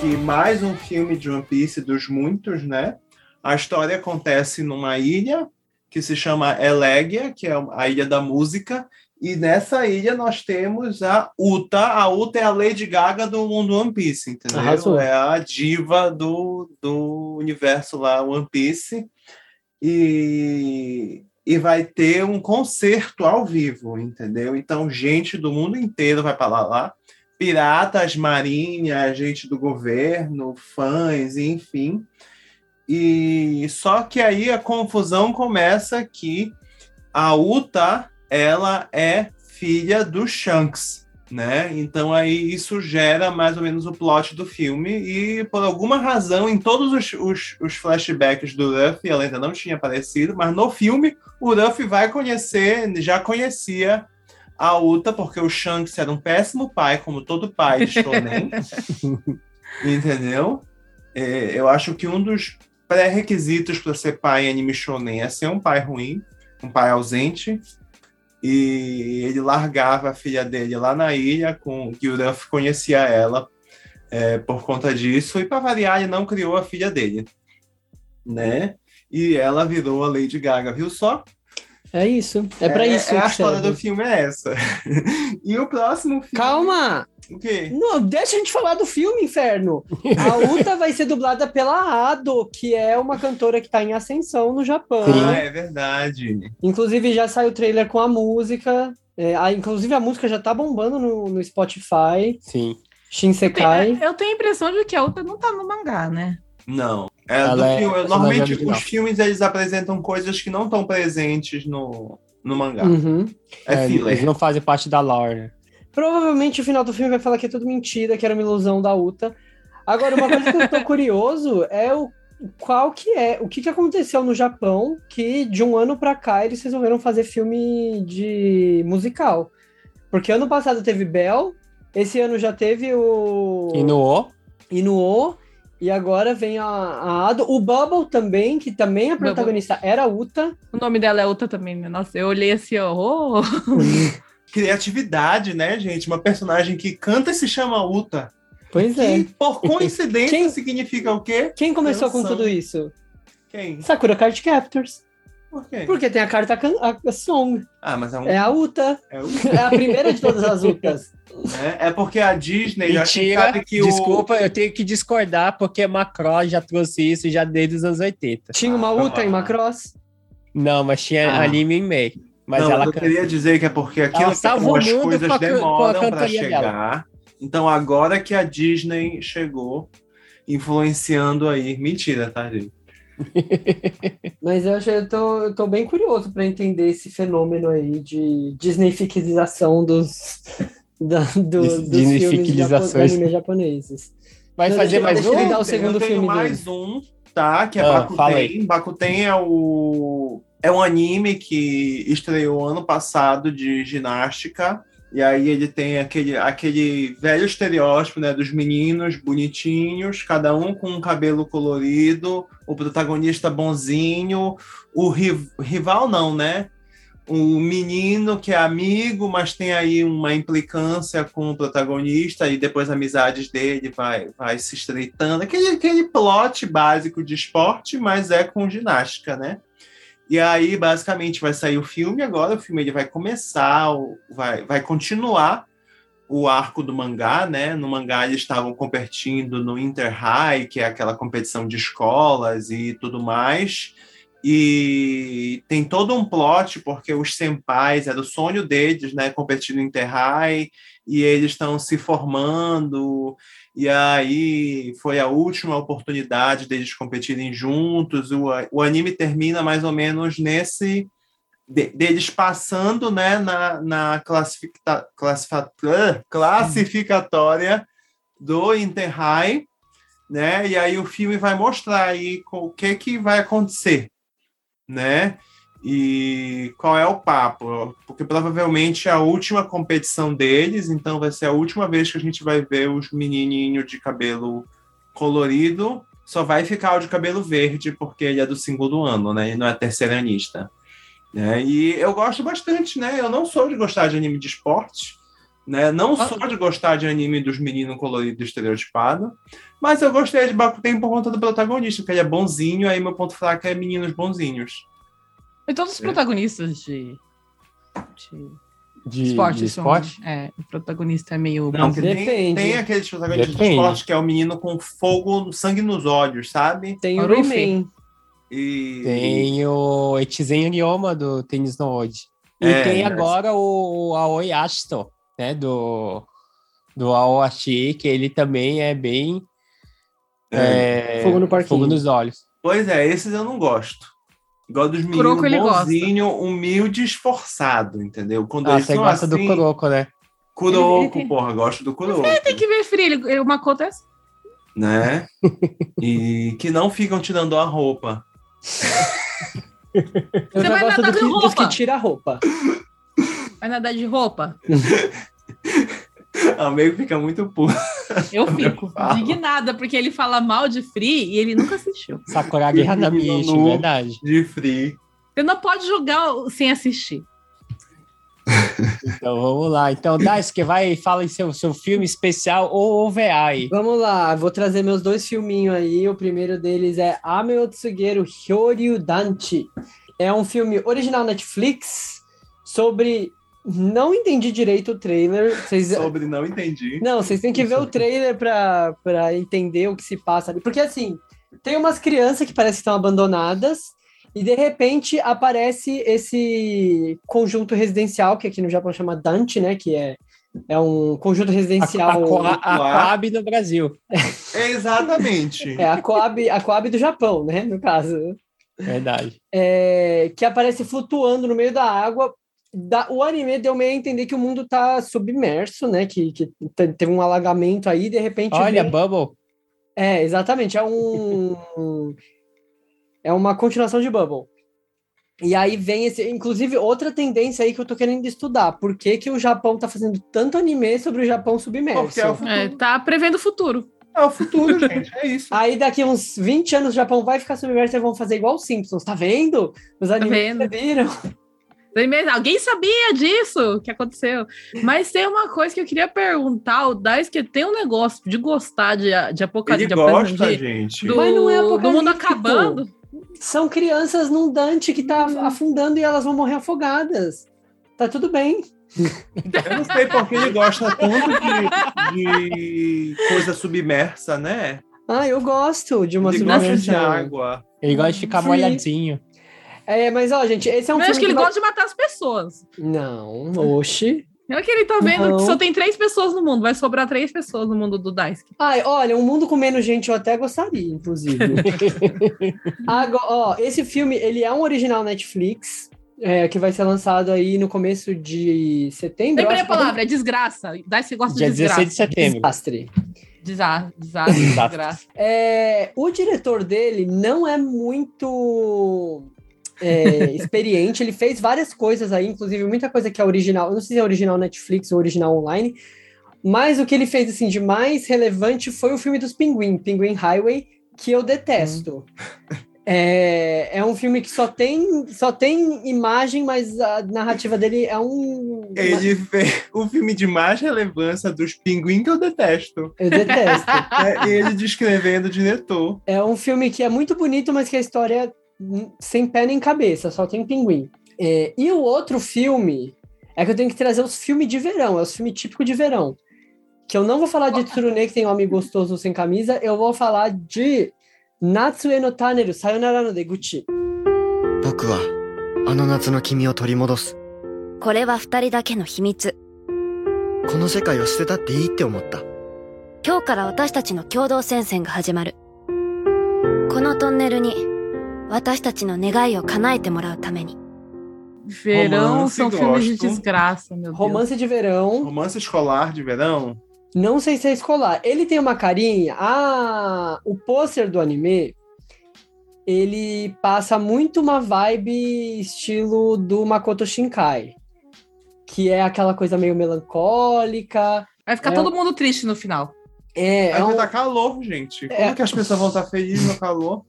[0.05, 2.97] E mais um filme de One Piece dos muitos, né?
[3.41, 5.49] A história acontece numa ilha
[5.89, 8.89] que se chama Elegia, que é a ilha da música.
[9.21, 11.87] E nessa ilha nós temos a Uta.
[11.87, 14.59] A Uta é a Lady Gaga do mundo One Piece, entendeu?
[14.59, 14.99] Arrasou.
[14.99, 19.07] É a diva do, do universo lá One Piece.
[19.81, 24.57] E, e vai ter um concerto ao vivo, entendeu?
[24.57, 26.95] Então, gente do mundo inteiro vai para lá, lá.
[27.43, 32.07] Piratas, marinha, gente do governo, fãs, enfim.
[32.89, 36.53] E só que aí a confusão começa que
[37.13, 41.69] a Uta, ela é filha do Shanks, né?
[41.73, 46.49] Então aí isso gera mais ou menos o plot do filme e por alguma razão
[46.49, 50.71] em todos os, os, os flashbacks do Ruffy ela ainda não tinha aparecido, mas no
[50.71, 54.07] filme o Ruffy vai conhecer, já conhecia
[54.59, 58.51] a Uta porque o Shanks era um péssimo pai, como todo pai de shonen,
[59.85, 60.63] entendeu?
[61.15, 62.59] É, eu acho que um dos
[62.89, 66.23] pré-requisitos para ser pai em anime shonen é ser um pai ruim,
[66.63, 67.61] um pai ausente.
[68.43, 73.49] E ele largava a filha dele lá na ilha, com que o Ruff conhecia ela
[74.11, 75.39] é, por conta disso.
[75.39, 77.25] E para variar, ele não criou a filha dele,
[78.27, 78.75] né?
[79.11, 81.23] E ela virou a Lady Gaga, viu só?
[81.93, 82.47] É isso.
[82.61, 83.15] É pra isso.
[83.15, 83.71] É, a história serve.
[83.71, 84.55] do filme é essa.
[85.45, 86.31] e o próximo filme.
[86.35, 87.07] Calma!
[87.31, 87.71] O quê?
[87.73, 89.85] Não, deixa a gente falar do filme, inferno.
[90.19, 94.53] A Uta vai ser dublada pela Ado, que é uma cantora que tá em ascensão
[94.53, 95.05] no Japão.
[95.05, 95.25] Sim.
[95.25, 96.41] Ah, é verdade.
[96.63, 98.93] Inclusive, já saiu o trailer com a música.
[99.17, 102.39] É, a- inclusive, a música já tá bombando no, no Spotify.
[102.41, 102.77] sim.
[103.11, 103.99] Shinsekai.
[104.01, 106.39] Eu tenho a impressão de que a outra não tá no mangá, né?
[106.67, 107.11] Não.
[107.29, 112.19] É, do é filme- normalmente os filmes eles apresentam coisas que não estão presentes no,
[112.43, 112.85] no mangá.
[112.85, 113.27] Uhum.
[113.67, 114.13] É, filler.
[114.15, 115.51] Eles não fazem parte da lore, né?
[115.93, 118.81] Provavelmente o final do filme vai falar que é tudo mentira, que era uma ilusão
[118.81, 119.35] da Uta.
[119.87, 122.11] Agora, uma coisa que eu tô curioso é o
[122.59, 126.45] qual que é, o que, que aconteceu no Japão que de um ano pra cá
[126.45, 129.51] eles resolveram fazer filme de musical.
[130.11, 131.55] Porque ano passado teve Bell,
[131.95, 134.27] esse ano já teve o E no O,
[134.71, 135.37] Inuo,
[135.83, 137.45] e agora vem a, a Ado.
[137.51, 139.35] O Bubble também, que também a Bubble.
[139.35, 140.57] protagonista era a Uta.
[140.73, 141.89] O nome dela é outra também, né?
[141.89, 142.95] Nossa, eu olhei assim, ó.
[142.95, 143.43] oh.
[144.53, 146.07] Criatividade, né, gente?
[146.07, 148.33] Uma personagem que canta e se chama Uta.
[148.71, 149.19] Pois é.
[149.19, 151.53] Que, por coincidência, Quem- significa o quê?
[151.57, 152.37] Quem começou com Canção.
[152.37, 152.93] tudo isso?
[153.49, 153.83] Quem?
[153.83, 155.02] Sakura Card Captors.
[155.53, 155.81] Por quê?
[155.85, 157.63] Porque tem a carta can- a, Song.
[157.83, 158.27] Ah, mas é um.
[158.27, 158.99] É a Uta.
[159.11, 161.13] é o- É a primeira de todas as Utas.
[161.31, 161.77] né?
[161.79, 163.85] É porque a Disney mentira, sabe que o.
[163.85, 168.51] desculpa, eu tenho que discordar, porque Macross já trouxe isso já desde os anos 80.
[168.55, 169.25] Tinha uma Ah, Uta tá.
[169.27, 169.95] em Macross.
[170.55, 171.43] Não, mas tinha Ah.
[171.43, 172.15] anime em May.
[172.47, 175.11] Mas não, ela eu queria dizer que é porque Ela o as coisas com a
[175.11, 177.05] can- com a demoram para chegar.
[177.39, 179.91] Então agora que a Disney chegou
[180.49, 181.77] influenciando aí.
[181.77, 182.73] Mentira, tá, gente?
[184.43, 188.55] Mas eu, acho, eu, tô, eu tô bem curioso pra entender esse fenômeno aí de
[188.59, 190.43] Disneyficização dos,
[191.01, 194.13] da, do, dos filmes japo, anime japoneses.
[194.57, 195.49] Vai Não, fazer mais um?
[195.49, 197.01] dar o Eu segundo tenho filme mais um,
[197.35, 197.67] tá?
[197.67, 198.67] Que é Ah, Bakuten.
[198.67, 204.85] Bakuten é o é um anime que estreou ano passado de ginástica.
[205.15, 210.89] E aí ele tem aquele, aquele velho estereótipo, né, dos meninos bonitinhos, cada um com
[210.91, 214.57] um cabelo colorido, o protagonista bonzinho,
[214.95, 216.69] o ri- rival não, né?
[217.29, 222.91] O menino que é amigo, mas tem aí uma implicância com o protagonista e depois
[222.91, 225.45] amizades dele vai, vai se estreitando.
[225.45, 229.59] Aquele, aquele plot básico de esporte, mas é com ginástica, né?
[230.33, 232.55] E aí, basicamente, vai sair o filme agora.
[232.55, 233.89] O filme ele vai começar,
[234.35, 235.67] vai, vai continuar
[236.27, 237.75] o arco do mangá, né?
[237.75, 242.95] No mangá eles estavam competindo no Inter High, que é aquela competição de escolas e
[242.95, 243.95] tudo mais.
[244.43, 249.29] E tem todo um plot, porque os senpais, era o sonho deles, né?
[249.29, 250.71] Competir no Inter High,
[251.07, 253.37] e eles estão se formando,
[253.75, 258.31] e aí foi a última oportunidade deles competirem juntos.
[258.31, 261.07] O, o anime termina mais ou menos nesse.
[261.67, 265.07] de- deles passando né, na, na classifica,
[266.29, 267.87] classificatória
[268.39, 269.65] do Inter High,
[270.29, 270.67] né?
[270.67, 274.11] E aí o filme vai mostrar aí o que, que vai acontecer,
[274.89, 275.39] né?
[275.85, 277.97] E qual é o papo?
[278.07, 282.21] Porque provavelmente é a última competição deles, então vai ser a última vez que a
[282.21, 284.65] gente vai ver os menininhos de cabelo
[285.13, 286.03] colorido.
[286.25, 289.49] Só vai ficar o de cabelo verde, porque ele é do segundo ano, né?
[289.49, 290.71] Ele não é terceiranista.
[291.35, 291.63] Né?
[291.65, 293.19] E eu gosto bastante, né?
[293.19, 295.19] Eu não sou de gostar de anime de esporte,
[295.67, 295.91] né?
[295.91, 296.29] Não Ah.
[296.29, 299.33] sou de gostar de anime dos meninos coloridos estereotipados,
[299.81, 303.15] mas eu gostei de Bakuten por conta do protagonista, porque ele é bonzinho, aí meu
[303.15, 304.87] ponto fraco é meninos bonzinhos.
[305.69, 306.03] E todos os É.
[306.03, 307.17] protagonistas de,
[308.17, 308.51] de
[309.07, 310.21] De, esporte, de são- esporte?
[310.25, 314.23] é, o protagonista é meio Não, tem, tem aqueles protagonistas de esporte que é o
[314.23, 316.99] menino com fogo, sangue nos olhos, sabe?
[317.01, 317.27] Tem o.
[317.27, 317.89] Rayman.
[318.51, 322.29] E Tem o Etizen Ryoma do Tênis no Ode.
[322.61, 325.55] E É, tem mas- agora o Aoi Ashito, né?
[325.55, 326.23] Do,
[326.95, 329.43] do Aoashi, que ele também é bem.
[330.51, 331.21] É.
[331.21, 331.69] é, Fogo no parquinho.
[331.81, 332.45] Fogo nos olhos.
[332.63, 334.12] Pois é, esses eu não gosto.
[334.73, 335.85] Gosto dos meninos gosta.
[335.85, 338.47] bonzinho, humilde, esforçado, entendeu?
[338.47, 340.07] Quando Ah, eles você são gosta do assim, Kuroko, né?
[340.55, 343.59] Kuroko, Ele- ele tem- porra, gosto do Kuroko, Tem que ver frio, ele, ele- uma
[343.59, 344.05] conta é assim.
[344.77, 345.27] né?
[346.01, 348.25] E que não ficam te dando a roupa.
[349.95, 350.03] Eu
[350.63, 351.57] Você vai gosto do nadar que, dos roupa.
[351.57, 352.41] que tira a roupa.
[353.61, 354.57] Vai nadar de roupa?
[356.59, 357.75] A meio fica muito puto.
[358.33, 362.21] Eu fico indignada, porque ele fala mal de Free e ele nunca assistiu.
[362.27, 363.65] Sakuragi Hanamichi, Nu.
[363.65, 364.19] verdade.
[364.23, 364.97] De free.
[365.35, 367.23] Você não pode julgar sem assistir.
[369.05, 369.93] Então vamos lá.
[369.93, 373.69] Então, Daisuke, vai e fala em seu, seu filme especial ou OVA aí.
[373.69, 376.09] Vamos lá, vou trazer meus dois filminhos aí.
[376.09, 379.69] O primeiro deles é Ame o Tsugeru Hyoryu Danchi.
[380.19, 382.23] É um filme original Netflix
[382.65, 383.33] sobre.
[383.65, 385.55] Não entendi direito o trailer.
[385.63, 385.89] Vocês...
[385.89, 386.99] Sobre não entendi.
[387.03, 390.61] Não, vocês têm que ver o trailer pra, pra entender o que se passa ali.
[390.61, 391.17] Porque assim,
[391.63, 393.79] tem umas crianças que parecem que estão abandonadas.
[394.35, 399.75] E de repente aparece esse conjunto residencial, que aqui no Japão chama Dante, né?
[399.77, 400.17] Que é
[400.69, 402.11] É um conjunto A, residencial.
[402.11, 403.07] a, Coa- a popular.
[403.07, 403.93] Coab no Brasil.
[404.71, 405.81] Exatamente.
[405.81, 407.63] É a Coab, a Coab do Japão, né?
[407.63, 408.19] No caso.
[408.79, 409.37] Verdade.
[409.55, 412.35] É, que aparece flutuando no meio da água.
[412.75, 416.07] Da- o anime deu meio a entender que o mundo tá submerso, né?
[416.07, 418.55] Que, que te- teve um alagamento aí, de repente.
[418.55, 419.35] Olha, vem- Bubble.
[419.95, 420.79] É, exatamente.
[420.79, 421.55] É um.
[423.23, 424.47] é uma continuação de Bubble.
[425.43, 426.29] E aí vem esse.
[426.31, 428.73] Inclusive, outra tendência aí que eu tô querendo estudar.
[428.73, 432.05] Por que, que o Japão tá fazendo tanto anime sobre o Japão submerso?
[432.05, 432.51] Porque é o futuro.
[432.51, 433.89] É, tá prevendo o futuro.
[434.17, 435.11] É o futuro, gente.
[435.19, 435.49] É isso.
[435.51, 438.65] Aí daqui uns 20 anos o Japão vai ficar submerso e vão fazer igual os
[438.65, 439.73] Simpsons, tá vendo?
[440.01, 440.69] Os animes vendo?
[440.71, 441.07] que viram.
[442.33, 444.47] Alguém sabia disso que aconteceu.
[444.83, 446.89] Mas tem uma coisa que eu queria perguntar.
[446.89, 449.95] O Daisuke tem um negócio de gostar de, de Ele apocalipse.
[449.95, 451.07] gosta, de, gente.
[451.07, 452.89] do, Mas não é do mundo acabando.
[453.39, 457.47] São crianças num Dante que tá afundando e elas vão morrer afogadas.
[457.99, 458.63] Tá tudo bem.
[458.97, 461.31] Eu não sei porque ele gosta tanto
[462.15, 464.81] de, de coisa submersa, né?
[465.09, 467.65] Ah, eu gosto de uma ele gosta de água.
[467.83, 468.49] Ele gosta de ficar Sim.
[468.49, 469.21] molhadinho.
[469.87, 471.67] É, mas ó, gente, esse é um Mas acho que filme ele vai- gosta de
[471.67, 472.67] matar as pessoas.
[472.79, 474.25] Não, oxi.
[474.51, 475.37] É que ele tá vendo Não.
[475.39, 476.61] que só tem três pessoas no mundo.
[476.61, 478.53] Vai sobrar três pessoas no mundo do Daisuke.
[478.59, 481.39] Ai, olha, um mundo com menos gente eu até gostaria, inclusive.
[482.87, 485.91] Agora, ó, esse filme, ele é um original Netflix,
[486.21, 489.37] é, que vai ser lançado aí no começo de setembro.
[489.43, 490.73] Lembrei eu a acho que é palavra, é desgraça.
[490.87, 491.81] Daisuke gosta Dia de desgraça.
[491.85, 492.41] 16 de setembro.
[492.41, 492.91] Desastre.
[493.43, 494.69] Desa- Desastre, Desastre.
[494.79, 495.07] desgraça.
[495.17, 499.23] É, o diretor dele não é muito
[499.83, 501.03] é, experiente.
[501.03, 503.69] Ele fez várias coisas aí, inclusive muita coisa que é original.
[503.69, 505.75] Eu não sei se é original Netflix ou original online.
[506.43, 510.15] Mas o que ele fez assim de mais relevante foi o filme dos Pinguim, Pinguim
[510.15, 512.05] Highway, que eu detesto.
[512.85, 517.97] É, é um filme que só tem, só tem imagem, mas a narrativa dele é
[517.97, 518.73] um.
[518.77, 522.93] Ele fez o filme de mais relevância dos pinguins que eu detesto.
[522.99, 523.71] Eu detesto.
[524.03, 526.01] É ele descrevendo o diretor.
[526.07, 528.42] É um filme que é muito bonito, mas que a história hum,
[529.00, 530.90] sem pé nem cabeça, só tem pinguim.
[531.20, 532.96] É, e o outro filme
[533.36, 535.74] é que eu tenho que trazer os filmes de verão, é os filmes típicos de
[535.74, 536.16] verão.
[536.88, 539.78] Que eu não vou falar de Tsurune, que tem um homem gostoso sem camisa, eu
[539.78, 540.92] vou falar de
[541.42, 543.66] Natsue no Taneru, Sayonara no Deguchi.
[544.64, 544.98] 僕は
[545.68, 547.16] あの夏の君を取り戻す
[547.80, 549.38] これは二人だけの秘密
[550.50, 552.22] この世界を捨てたっていいって思った
[553.06, 555.36] 今日から私たちの共同戦線が始まる
[556.70, 557.71] このトンネルに
[558.32, 560.56] 私たちの願いを叶えてもらうために
[561.48, 563.08] Verão Romance, são filmes de gosto.
[563.08, 563.98] desgraça, meu Deus.
[563.98, 566.58] Romance de verão, Romance escolar de verão.
[566.94, 568.02] não sei se é escolar.
[568.04, 569.16] Ele tem uma carinha.
[569.18, 571.56] Ah, o pôster do anime.
[572.66, 577.54] Ele passa muito uma vibe estilo do Makoto Shinkai.
[578.46, 581.08] Que é aquela coisa meio melancólica.
[581.26, 581.56] Vai ficar É.
[581.56, 582.74] todo mundo triste no final.
[583.16, 584.86] É, é Aí vai um- tá calor, gente.
[584.90, 585.14] Como É.
[585.16, 586.84] que as pessoas vão estar felizes no calor?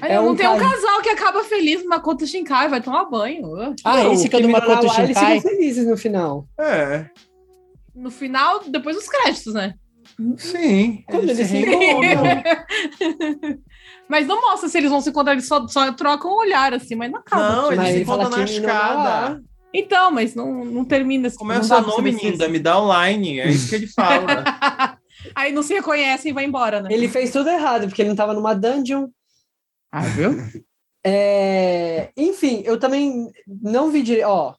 [0.00, 2.80] Aí É não um tem um cara- casal que acaba feliz numa conta Shinkai, vai
[2.80, 3.74] tomar banho.
[3.84, 5.36] Ah, Não, esse que é Makoto Na wa, Eles Shinkai?
[5.40, 6.46] ficam felizes no final.
[6.58, 7.06] É,
[7.94, 9.74] No final, depois dos créditos, né?
[10.36, 11.02] sim.
[11.08, 12.22] Quando eles se reencontram.
[14.08, 16.94] Mas não mostra se eles vão se encontrar, eles só, só trocam um olhar assim,
[16.96, 17.48] mas não acaba.
[17.56, 19.42] Não, eles se encontram na escada.
[19.72, 21.36] Então, mas não, não termina assim.
[21.36, 23.38] Como é não o nome, eles- Me dá online.
[23.38, 24.98] É isso que ele fala.
[25.34, 26.88] Aí não se reconhecem e vai embora, né?
[26.90, 29.06] Ele fez tudo errado, porque ele não tava numa dungeon.
[29.92, 30.30] Ah, viu?
[31.04, 34.26] É, Enfim, eu também não vi direito.
[34.28, 34.54] Ó,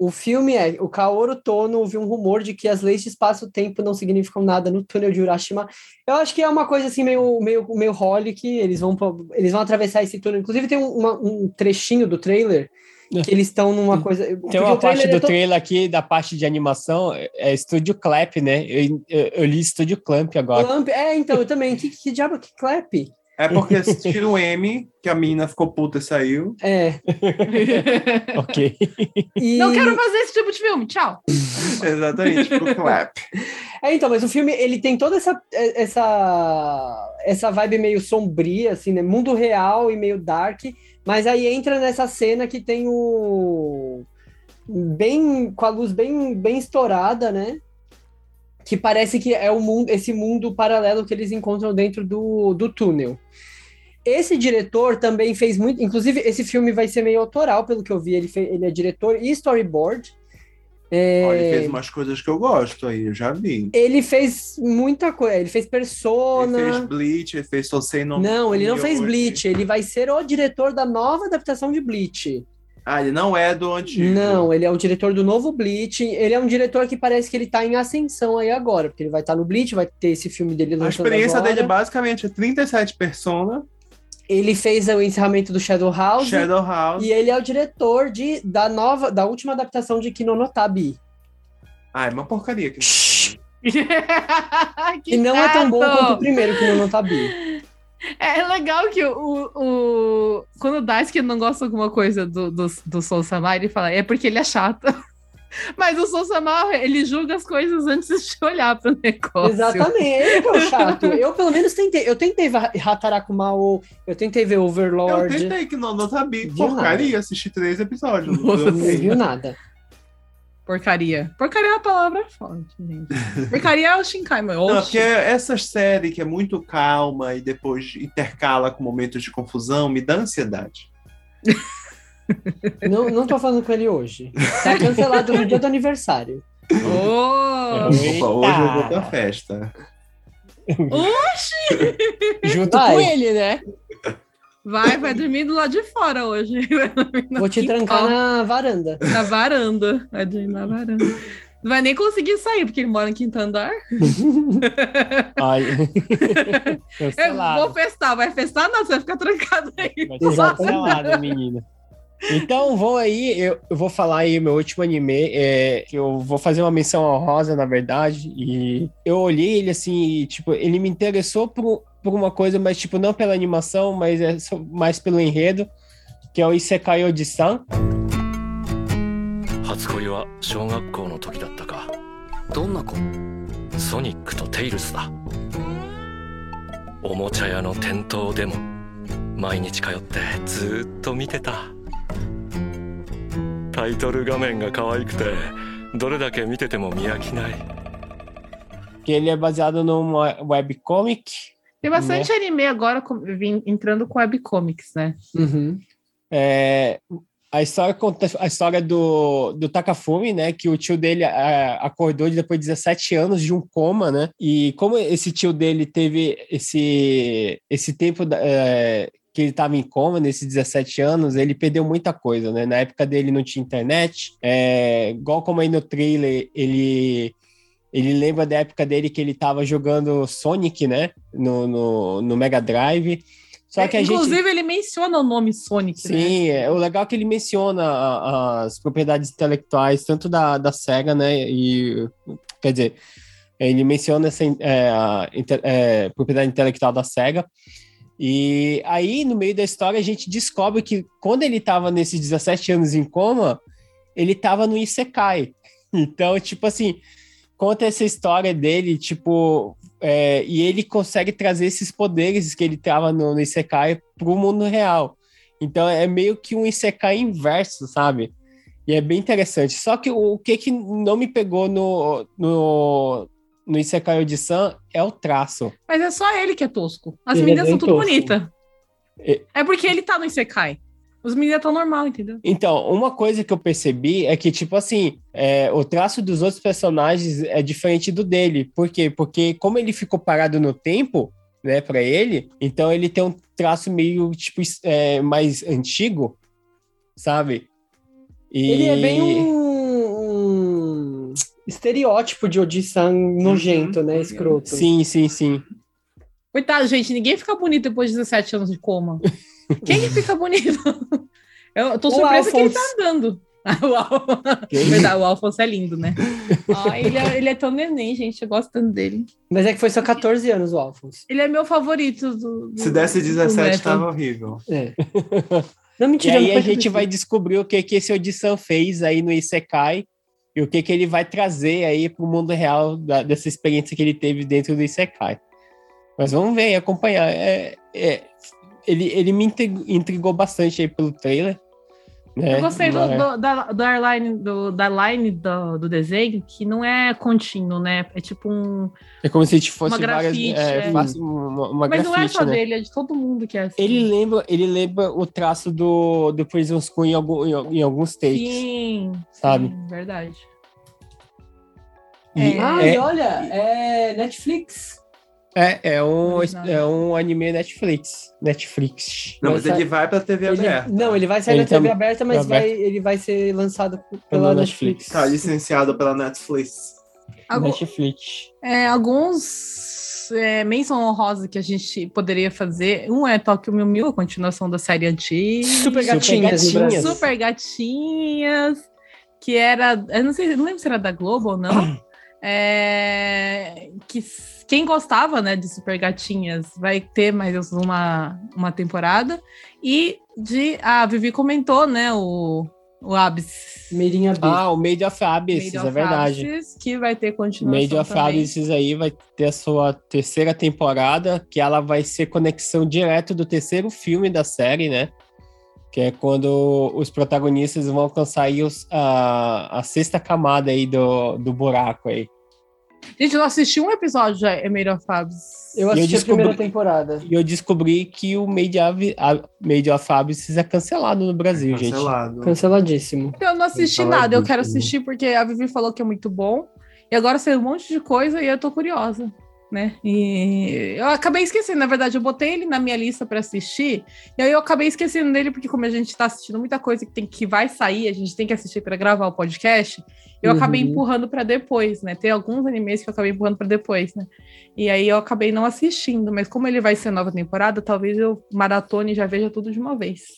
[0.00, 0.76] o filme é.
[0.80, 4.70] O Kaoru Tono ouviu um rumor de que as leis de espaço-tempo não significam nada
[4.70, 5.68] no túnel de Urashima.
[6.06, 8.96] Eu acho que é uma coisa assim meio, meio, meio Holly que eles vão,
[9.34, 10.40] eles vão atravessar esse túnel.
[10.40, 12.70] Inclusive, tem um, uma- um trechinho do trailer
[13.10, 14.24] que eles estão numa coisa.
[14.50, 18.36] Tem uma parte é do todo- trailer aqui, da parte de animação, é Estúdio Clap,
[18.36, 18.64] né?
[18.66, 20.64] Eu, eu, eu li Estúdio Clamp agora.
[20.66, 21.74] Clamp- É, então, eu também.
[21.74, 22.92] Que, que diabo que clap?
[23.38, 26.56] É porque assistiram o M, que a menina ficou puta e saiu.
[26.60, 26.94] É.
[28.36, 28.76] ok.
[29.36, 29.56] E...
[29.58, 31.22] Não quero fazer esse tipo de filme, tchau.
[31.80, 33.16] Exatamente, pro clap.
[33.80, 38.92] É, então, mas o filme, ele tem toda essa, essa, essa vibe meio sombria, assim,
[38.92, 39.02] né?
[39.02, 40.62] Mundo real e meio dark,
[41.06, 44.02] mas aí entra nessa cena que tem o...
[44.68, 47.60] bem, com a luz bem, bem estourada, né?
[48.68, 52.68] Que parece que é o mundo, esse mundo paralelo que eles encontram dentro do, do
[52.68, 53.18] túnel.
[54.04, 55.82] Esse diretor também fez muito.
[55.82, 58.14] Inclusive, esse filme vai ser meio autoral, pelo que eu vi.
[58.14, 60.12] Ele, fe- ele é diretor e storyboard.
[60.90, 63.68] É, Olha, ele fez umas coisas que eu gosto aí, eu já vi.
[63.74, 65.36] ele fez muita coisa.
[65.36, 66.58] Ele fez Persona.
[66.58, 69.46] Ele fez Bleach, ele fez Sosei no Não, ele não fez Bleach.
[69.48, 72.42] Ele vai ser o diretor da nova adaptação de Bleach.
[72.90, 74.14] Ah, ele não é do antigo.
[74.14, 76.02] Não, ele é o diretor do novo Bleach.
[76.02, 79.10] Ele é um diretor que parece que ele tá em ascensão aí agora, porque ele
[79.10, 81.54] vai estar no Bleach, vai ter esse filme dele A experiência agora.
[81.54, 83.62] dele basicamente é 37 Persona,
[84.26, 86.28] Ele fez o encerramento do Shadow House.
[86.28, 87.04] Shadow House.
[87.04, 90.98] E ele é o diretor de, da nova, da última adaptação de Kinonotabi.
[91.92, 92.72] Ah, é uma porcaria.
[93.60, 95.10] Que...
[95.10, 97.60] Que não é tão bom quanto o primeiro Kinonotabi.
[98.18, 102.66] É legal que o, o, quando o Daisuke não gosta de alguma coisa do, do,
[102.86, 104.86] do Soul Samar, ele fala, é porque ele é chato.
[105.76, 109.52] Mas o Soul Samar, ele julga as coisas antes de olhar pro negócio.
[109.54, 111.06] Exatamente, ele que é o chato.
[111.18, 112.08] Eu pelo menos tentei.
[112.08, 112.70] Eu tentei ver
[113.30, 115.36] Mao, eu tentei ver Eu Overlord.
[115.36, 116.52] tentei que não, não sabia.
[116.54, 118.38] Porcaria, assisti três episódios.
[118.42, 119.56] Nossa, Eu Não viu nada.
[120.68, 121.34] Porcaria.
[121.38, 123.48] Porcaria é uma palavra forte, gente.
[123.48, 124.66] Porcaria é o Shinkai, meu.
[124.66, 129.88] Não, porque essa série que é muito calma e depois intercala com momentos de confusão
[129.88, 130.90] me dá ansiedade.
[132.82, 134.30] Não, não tô falando com ele hoje.
[134.62, 136.44] Tá cancelado no dia do aniversário.
[136.70, 137.86] Oh!
[137.86, 139.72] Opa, hoje eu vou pra festa.
[142.44, 142.92] Junto Vai.
[142.92, 143.62] com ele, né?
[144.70, 146.68] Vai, vai dormir do lado de fora hoje.
[147.38, 148.98] Vou te trancar na varanda.
[149.00, 150.06] na varanda.
[150.12, 151.04] Vai dormir na varanda.
[151.62, 153.72] Não vai nem conseguir sair, porque ele mora em quinto andar.
[155.40, 155.66] Olha.
[157.00, 158.68] Eu vou festar, vai festar?
[158.70, 160.06] Não, você vai ficar trancado aí.
[160.06, 161.64] Vai ser cancelado, menina.
[162.30, 166.36] Então, vou aí, eu, eu vou falar aí meu último anime, é, que eu vou
[166.36, 170.88] fazer uma menção honrosa, na verdade, e eu olhei ele assim, e, tipo, ele me
[170.88, 174.36] interessou por, por uma coisa, mas, tipo, não pela animação, mas é
[174.70, 175.68] mais pelo enredo,
[176.32, 177.64] que é o Isekai Oji-san.
[179.64, 181.86] 初恋は小学校の時だったか
[182.54, 182.96] どんな子
[183.78, 185.10] ソニックとテイルスだ
[187.02, 188.54] おもちゃ屋の店頭でも
[189.36, 191.66] 毎日通ってずーっと見てた
[193.72, 195.34] タイトル画面が可愛くて
[195.94, 197.78] どれだけ見てても見飽きない
[199.12, 201.57] ele é baseado numa webcomic.
[201.80, 205.14] Tem bastante anime agora com- vim- entrando com webcomics, né?
[205.34, 205.78] Uhum.
[206.30, 207.00] É,
[207.50, 210.52] a história conta a história do, do Takafumi, né?
[210.52, 214.28] Que o tio dele é, acordou depois de 17 anos de um coma, né?
[214.38, 220.18] E como esse tio dele teve esse, esse tempo é, que ele estava em coma,
[220.20, 222.66] nesses 17 anos, ele perdeu muita coisa, né?
[222.66, 224.32] Na época dele não tinha internet.
[224.42, 227.34] É, igual como aí no trailer, ele.
[227.98, 231.10] Ele lembra da época dele que ele estava jogando Sonic, né?
[231.34, 233.24] No, no, no Mega Drive.
[233.68, 234.12] Só que a gente.
[234.12, 236.16] Inclusive, ele menciona o nome Sonic, né?
[236.16, 240.70] Sim, é, o legal é que ele menciona a- as propriedades intelectuais, tanto da, da
[240.70, 241.50] SEGA, né?
[241.50, 242.08] E,
[242.62, 242.94] quer dizer,
[243.58, 245.28] ele menciona essa é, a
[245.64, 247.44] é, propriedade intelectual da SEGA.
[248.18, 252.70] E aí, no meio da história, a gente descobre que quando ele estava nesses 17
[252.72, 253.60] anos em coma,
[254.14, 255.52] ele estava no Isekai.
[255.90, 256.96] Então, tipo assim,
[257.58, 263.12] conta essa história dele, tipo, é, e ele consegue trazer esses poderes que ele tava
[263.12, 265.18] no, no Isekai pro mundo real.
[265.60, 268.32] Então é meio que um Isekai inverso, sabe?
[268.86, 269.74] E é bem interessante.
[269.74, 273.28] Só que o, o que que não me pegou no, no,
[273.66, 275.70] no Isekai Oji-san é o traço.
[275.86, 277.18] Mas é só ele que é tosco.
[277.26, 278.42] As Ele é meninas bem são tudo bonitas.
[279.18, 280.78] É- É porque ele tá no Isekai.
[281.22, 282.38] Os meninos estão normal, entendeu?
[282.44, 286.60] Então, uma coisa que eu percebi é que, tipo assim, é, o traço dos outros
[286.60, 288.70] personagens é diferente do dele.
[288.74, 289.10] Por quê?
[289.10, 291.32] Porque como ele ficou parado no tempo,
[291.62, 296.38] né, pra ele, então ele tem um traço meio, tipo, é, mais antigo,
[297.16, 297.68] sabe?
[298.50, 298.70] E...
[298.70, 299.70] Ele é bem um,
[301.30, 301.34] um
[301.66, 304.20] estereótipo de Oji-san nojento, né?
[304.20, 304.68] Escroto.
[304.68, 305.62] Sim, sim, sim.
[306.52, 309.20] Coitado, gente, ninguém fica bonito depois de 17 anos de coma.
[309.84, 310.78] Quem que fica bonito?
[311.74, 313.40] Eu tô O surpresa que ele tá andando.
[313.82, 314.24] O Al-
[314.72, 316.14] Verdade, o Alfonso é lindo, né?
[316.74, 318.40] Ah, ele, é, ele é tão neném, gente.
[318.40, 319.26] Eu gosto tanto dele.
[319.50, 321.24] Mas é que foi só 14 anos o Alphonse.
[321.28, 322.34] Ele é meu favorito.
[322.34, 323.78] Do, do- Se desse do 17, Metal.
[323.92, 324.56] tava horrível.
[324.70, 324.92] É.
[326.00, 326.36] Não, E mentira.
[326.38, 326.88] aí não a gente 14.
[326.90, 330.04] vai descobrir o que que esse Odissan fez aí no Isekai
[330.54, 334.02] e o que que ele vai trazer aí pro mundo real da- dessa experiência que
[334.02, 335.38] ele teve dentro do Isekai.
[336.16, 337.28] Mas vamos ver e acompanhar.
[337.28, 338.22] É, é,
[338.88, 341.58] ele, ele me intrig- intrigou bastante aí pelo trailer.
[342.36, 342.56] né?
[342.56, 346.64] Eu gostei do, Mas- do- da, da line, do, da line do, do desenho, que
[346.64, 348.06] não é contínuo, né?
[348.14, 348.88] É tipo um.
[349.24, 350.22] É como se fosse Uma várias.
[350.32, 350.92] grafite, É, é.
[350.92, 352.52] fácil- uma, uma Mas não é grafite, só né?
[352.52, 353.74] dele, é de todo mundo que é assim.
[353.82, 358.14] Ele lembra, ele lembra o traço do, do Prison School em, algum, em, em alguns
[358.14, 359.66] takes, Sim, sabe?
[359.68, 360.36] sim, verdade.
[362.36, 362.60] E É.
[362.60, 365.00] Ai, é- olha, é Netflix.
[365.56, 368.32] É, é um, é um anime Netflix.
[368.40, 369.38] Netflix.
[369.42, 370.90] Não, mas Mas ele vai pra TV Ele- aberta.
[370.92, 372.62] não, ele vai sair Ele na TV aberta, mas aberto.
[372.62, 373.98] vai, ele vai ser lançado
[374.30, 374.98] Pela Netflix.
[374.98, 375.06] Netflix.
[375.08, 376.96] Tá licenciado pela Netflix.
[377.48, 378.50] Algu- Netflix.
[378.62, 383.10] é, alguns é, menção honrosa que a gente poderia fazer.
[383.10, 385.66] Um é Tokyo Mew Mew, a continuação da série antiga.
[385.66, 387.04] Super Super gatinhas no gatinhas.
[387.04, 388.78] Super Gatinhas,
[389.40, 390.04] que era.
[390.10, 391.98] Eu não sei, não lembro se era da Globo ou não.
[392.40, 394.24] É, que
[394.68, 399.42] quem gostava né, de Super Gatinhas vai ter mais uma, uma temporada.
[399.82, 400.78] E de.
[400.82, 402.12] A Vivi comentou, né?
[402.12, 402.66] O,
[403.02, 403.88] o Abs.
[403.90, 404.40] Mirinha B.
[404.42, 406.40] Ah, o Made of Abysses, Made é verdade.
[406.46, 407.80] Abysses, que vai ter O continuação.
[407.80, 408.24] Made of também.
[408.24, 413.46] Abysses aí vai ter a sua terceira temporada, que ela vai ser conexão direto do
[413.46, 415.08] terceiro filme da série, né?
[415.90, 421.38] Que é quando os protagonistas vão alcançar aí os- a, a sexta camada aí do,
[421.38, 422.28] do buraco aí.
[423.18, 425.58] Gente, eu assisti um episódio já, é Made of Abysses.
[425.76, 427.20] Eu eu assisti a descobri- primeira temporada.
[427.28, 431.76] E eu descobri que o Made of, a- Made of Abysses é cancelado no Brasil,
[431.76, 431.92] gente.
[431.92, 432.40] Cancelado.
[432.40, 433.34] Canceladíssimo.
[433.40, 436.66] Eu não assisti nada, eu quero assistir porque a Vivi falou que é muito bom.
[437.10, 439.32] E agora saiu um monte de coisa e eu tô curiosa,
[439.70, 439.96] né?
[440.02, 444.04] E eu acabei esquecendo, na verdade, eu botei ele na minha lista pra assistir,
[444.36, 447.12] e aí eu acabei esquecendo dele porque como a gente tá assistindo muita coisa que
[447.12, 450.02] tem que vai sair, a gente tem que assistir pra gravar o podcast,
[450.42, 450.56] eu Uhum.
[450.56, 452.14] acabei empurrando pra depois, né?
[452.14, 454.24] Tem alguns animes que eu acabei empurrando pra depois, né?
[454.76, 458.42] E aí eu acabei não assistindo, mas como ele vai ser nova temporada, talvez eu
[458.52, 460.36] maratone e já veja tudo de uma vez.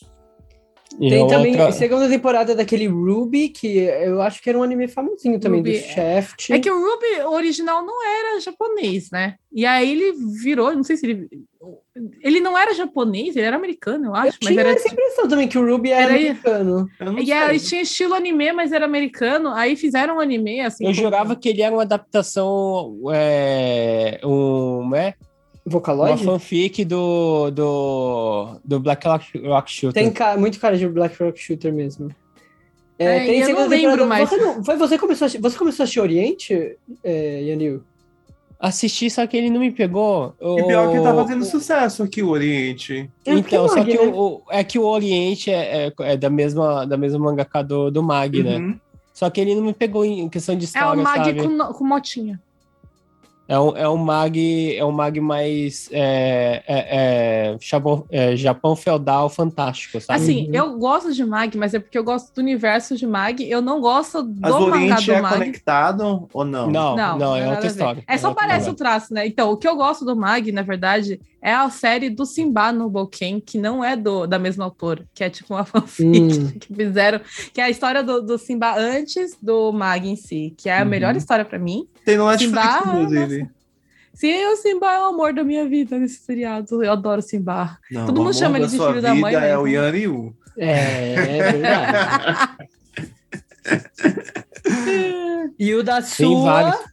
[0.99, 4.87] E Tem também outra- segunda temporada daquele Ruby, que eu acho que era um anime
[4.87, 6.51] famosinho também, Ruby, do Shaft.
[6.51, 9.35] É que o Ruby original não era japonês, né?
[9.53, 10.13] E aí ele
[10.43, 11.27] virou, não sei se ele.
[12.21, 14.71] Ele não era japonês, ele era americano, eu eu acho, mas tinha era.
[14.71, 16.87] essa impressão também que o Ruby era, Era- americano.
[16.99, 17.33] Eu não E sei.
[17.33, 19.49] aí tinha estilo anime, mas era americano.
[19.49, 20.85] Aí fizeram um anime assim.
[20.85, 25.13] Eu como- jurava que ele era uma adaptação, é, um, é,
[25.75, 26.23] uma Vocaloid?
[26.23, 30.03] fanfic do, do, do Black Rock, Rock Shooter.
[30.03, 32.09] Tem ca- muito cara de Black Rock Shooter mesmo.
[32.99, 34.29] É, É, tem eu não lembro temporada- mais.
[34.29, 37.81] Você, não- foi você começou a assistir, você começou a assistir Oriente, é, Yanil?
[38.59, 40.35] Assisti, só que ele não me pegou.
[40.39, 43.09] E pior que tá O- fazendo sucesso aqui o Oriente.
[43.25, 44.03] É Então, é só Mag, que né?
[44.03, 47.89] o, o- é que o Oriente é, é, é da mesma da mesma mangaka do,
[47.89, 48.57] do Mag, né?
[48.57, 48.79] Uhum.
[49.11, 51.41] Só que ele não me pegou em questão de É história, o Mag sabe?
[51.41, 52.39] com, com motinha.
[53.51, 58.77] É um, é um mag, é um mag mais é, é, é, Japão, é, Japão
[58.77, 60.21] feudal fantástico, sabe?
[60.23, 60.55] Assim, Uhum.
[60.55, 63.43] eu gosto de Mag, mas é porque eu gosto do universo de Mag.
[63.43, 65.33] Eu não gosto do Mas o Oriente do é Mag.
[65.37, 66.71] conectado ou não?
[66.71, 68.03] não, não, Não, é outra história.
[68.07, 69.27] É só outra parece o traço, né?
[69.27, 72.89] Então, o que eu gosto do Mag, na verdade, é a série do Simba no
[72.89, 76.51] Boken, que não é do, da mesma autora, que é tipo uma fanfic Hum.
[76.57, 77.19] que fizeram,
[77.53, 80.83] que é a história do, do Simba antes do Mag em si, que é a
[80.83, 80.89] Uhum.
[80.89, 81.85] melhor história pra mim.
[82.05, 83.49] Tem no Netflix, Simba, inclusive.
[84.13, 86.83] Sim, o Simba é o amor da minha vida nesse seriado.
[86.83, 87.77] Eu adoro Simba.
[87.89, 90.35] Não, Todo mundo chama ele de filho da mãe, vida É o Yan Ryu.
[90.57, 92.49] É, é verdade.
[95.57, 96.51] e o da Tem sua...
[96.51, 96.91] vários.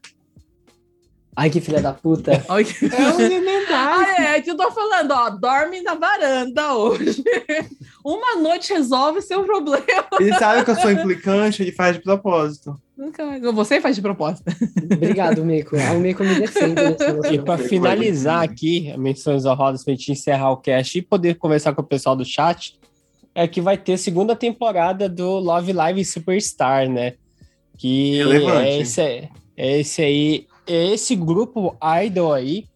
[1.40, 2.44] Ai, que filha da puta.
[2.50, 3.98] Olha que- É um elementar.
[4.00, 7.22] Ah, é, que eu tô falando, ó, dorme na varanda hoje.
[8.04, 9.84] Uma noite resolve seu problema.
[10.18, 12.74] Ele sabe que eu sou implicante, ele faz de propósito.
[12.96, 13.40] Nunca mais.
[13.40, 14.50] Você faz de propósito.
[14.92, 15.76] Obrigado, Meiko.
[15.76, 16.74] O Meiko me defende
[17.32, 21.72] E para finalizar aqui, menções honrosas para a gente encerrar o cast e poder conversar
[21.72, 22.76] com o pessoal do chat,
[23.32, 27.12] é que vai ter segunda temporada do Love Live Superstar, né?
[27.76, 28.66] Que Relevante.
[28.66, 29.00] é esse,
[29.56, 32.66] é esse aí, é esse grupo idol aí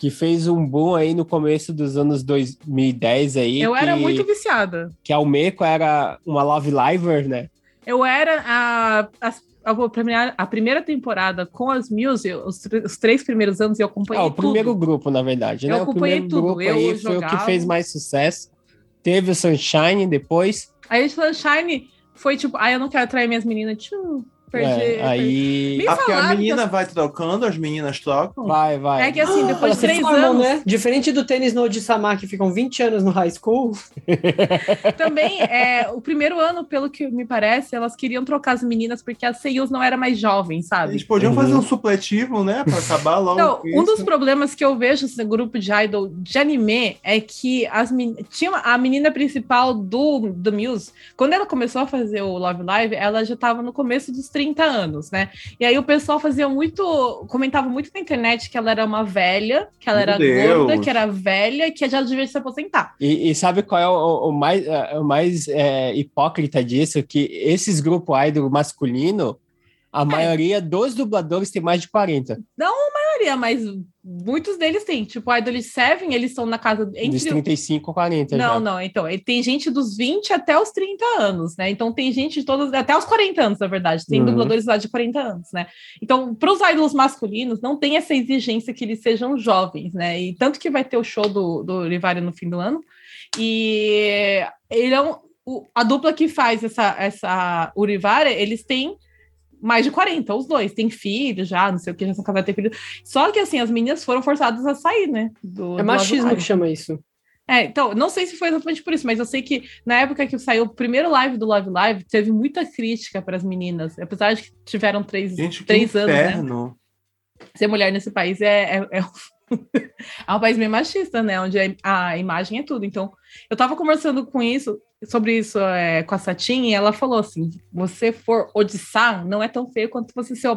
[0.00, 3.60] que fez um boom aí no começo dos anos 2010 aí.
[3.60, 4.90] Eu que, era muito viciada.
[5.04, 7.48] que a Almeco era uma Love Liver, né?
[7.86, 9.34] Eu era a, a,
[9.64, 14.22] a, primeira, a primeira temporada com as Muse, os, os três primeiros anos eu acompanhei
[14.22, 14.78] Ah, o primeiro tudo.
[14.80, 15.78] grupo, na verdade, Eu né?
[15.80, 18.50] O acompanhei primeiro tudo, grupo eu aí foi o que fez mais sucesso.
[19.02, 20.72] Teve o Sunshine depois.
[20.88, 23.76] Aí a Sunshine foi tipo, ah, eu não quero trair minhas meninas.
[23.76, 24.82] Tchum, perdi.
[24.94, 25.76] É, aí.
[25.78, 28.46] Me Ah, porque a menina que vai trocando, as meninas trocam.
[28.46, 29.08] Vai, vai.
[29.08, 30.62] É que assim, depois Elas de três formam, anos, né?
[30.64, 33.72] Diferente do tênis no Odisama, que ficam 20 anos no high school.
[34.96, 39.24] também, é, o primeiro ano, pelo que me parece, elas queriam trocar as meninas porque
[39.24, 40.92] as Seiyus não era mais jovem, sabe?
[40.92, 41.36] Eles podiam Uhum.
[41.36, 42.64] fazer um supletivo, né?
[42.64, 46.38] Pra acabar logo com um dos problemas que eu vejo nesse grupo de idol de
[46.38, 48.16] anime é que as men...
[48.30, 52.94] tinha a menina principal do, do Muse, quando ela começou a fazer o Love Live,
[52.94, 55.30] ela já estava no começo dos 30 anos, né?
[55.58, 59.68] E aí o pessoal fazia muito, comentava muito na internet que ela era uma velha,
[59.78, 60.56] que ela Meu era Deus.
[60.56, 62.94] gorda, que era velha, que já devia se aposentar.
[63.00, 67.02] E, e sabe qual é o, o mais, é, o mais é, hipócrita disso?
[67.02, 69.38] Que esses grupos idol masculino,
[69.92, 69.98] É.
[69.98, 72.38] a maioria dos dubladores tem mais de 40.
[72.56, 73.60] Maioria, maioria, mas
[74.04, 75.04] muitos deles têm.
[75.04, 78.60] Tipo, Idol Seven, eles estão na casa Dos entre 35 a 40 Não, já.
[78.60, 81.68] não, então, tem gente dos 20 até os 30 anos, né?
[81.70, 84.26] Então tem gente de todos, até os 40 anos, na verdade, tem Uhum.
[84.26, 85.66] dubladores lá de 40 anos, né?
[86.00, 90.20] Então, para os ídolos masculinos, não tem essa exigência que eles sejam jovens, né?
[90.20, 92.80] E tanto que vai ter o show do, do Rivário no fim do ano,
[93.38, 98.96] e ele é um, o- a dupla que faz essa, essa Urivária, eles têm
[99.60, 102.46] mais de 40, os dois, têm filhos já, não sei o que, já são casados,
[102.46, 102.76] têm filhos.
[103.04, 105.30] Só que, assim, as meninas foram forçadas a sair, né?
[105.42, 106.98] Do, É do machismo que chama isso.
[107.48, 110.26] é, então, não sei se foi exatamente por isso, mas eu sei que na época
[110.26, 114.34] que saiu o primeiro live do Love Live, teve muita crítica para as meninas, apesar
[114.34, 116.28] de que tiveram três, Gente, que três anos, né?
[116.30, 116.76] inferno.
[117.56, 119.08] Ser mulher nesse país é, é, é, um-
[120.28, 121.40] é um país meio machista, né?
[121.40, 122.84] Onde a, a imagem é tudo.
[122.84, 123.10] Então,
[123.50, 127.50] eu tava conversando com isso, sobre isso é, com a Satin, e ela falou assim:
[127.72, 130.48] você for Odissan, não é tão feio quanto você ser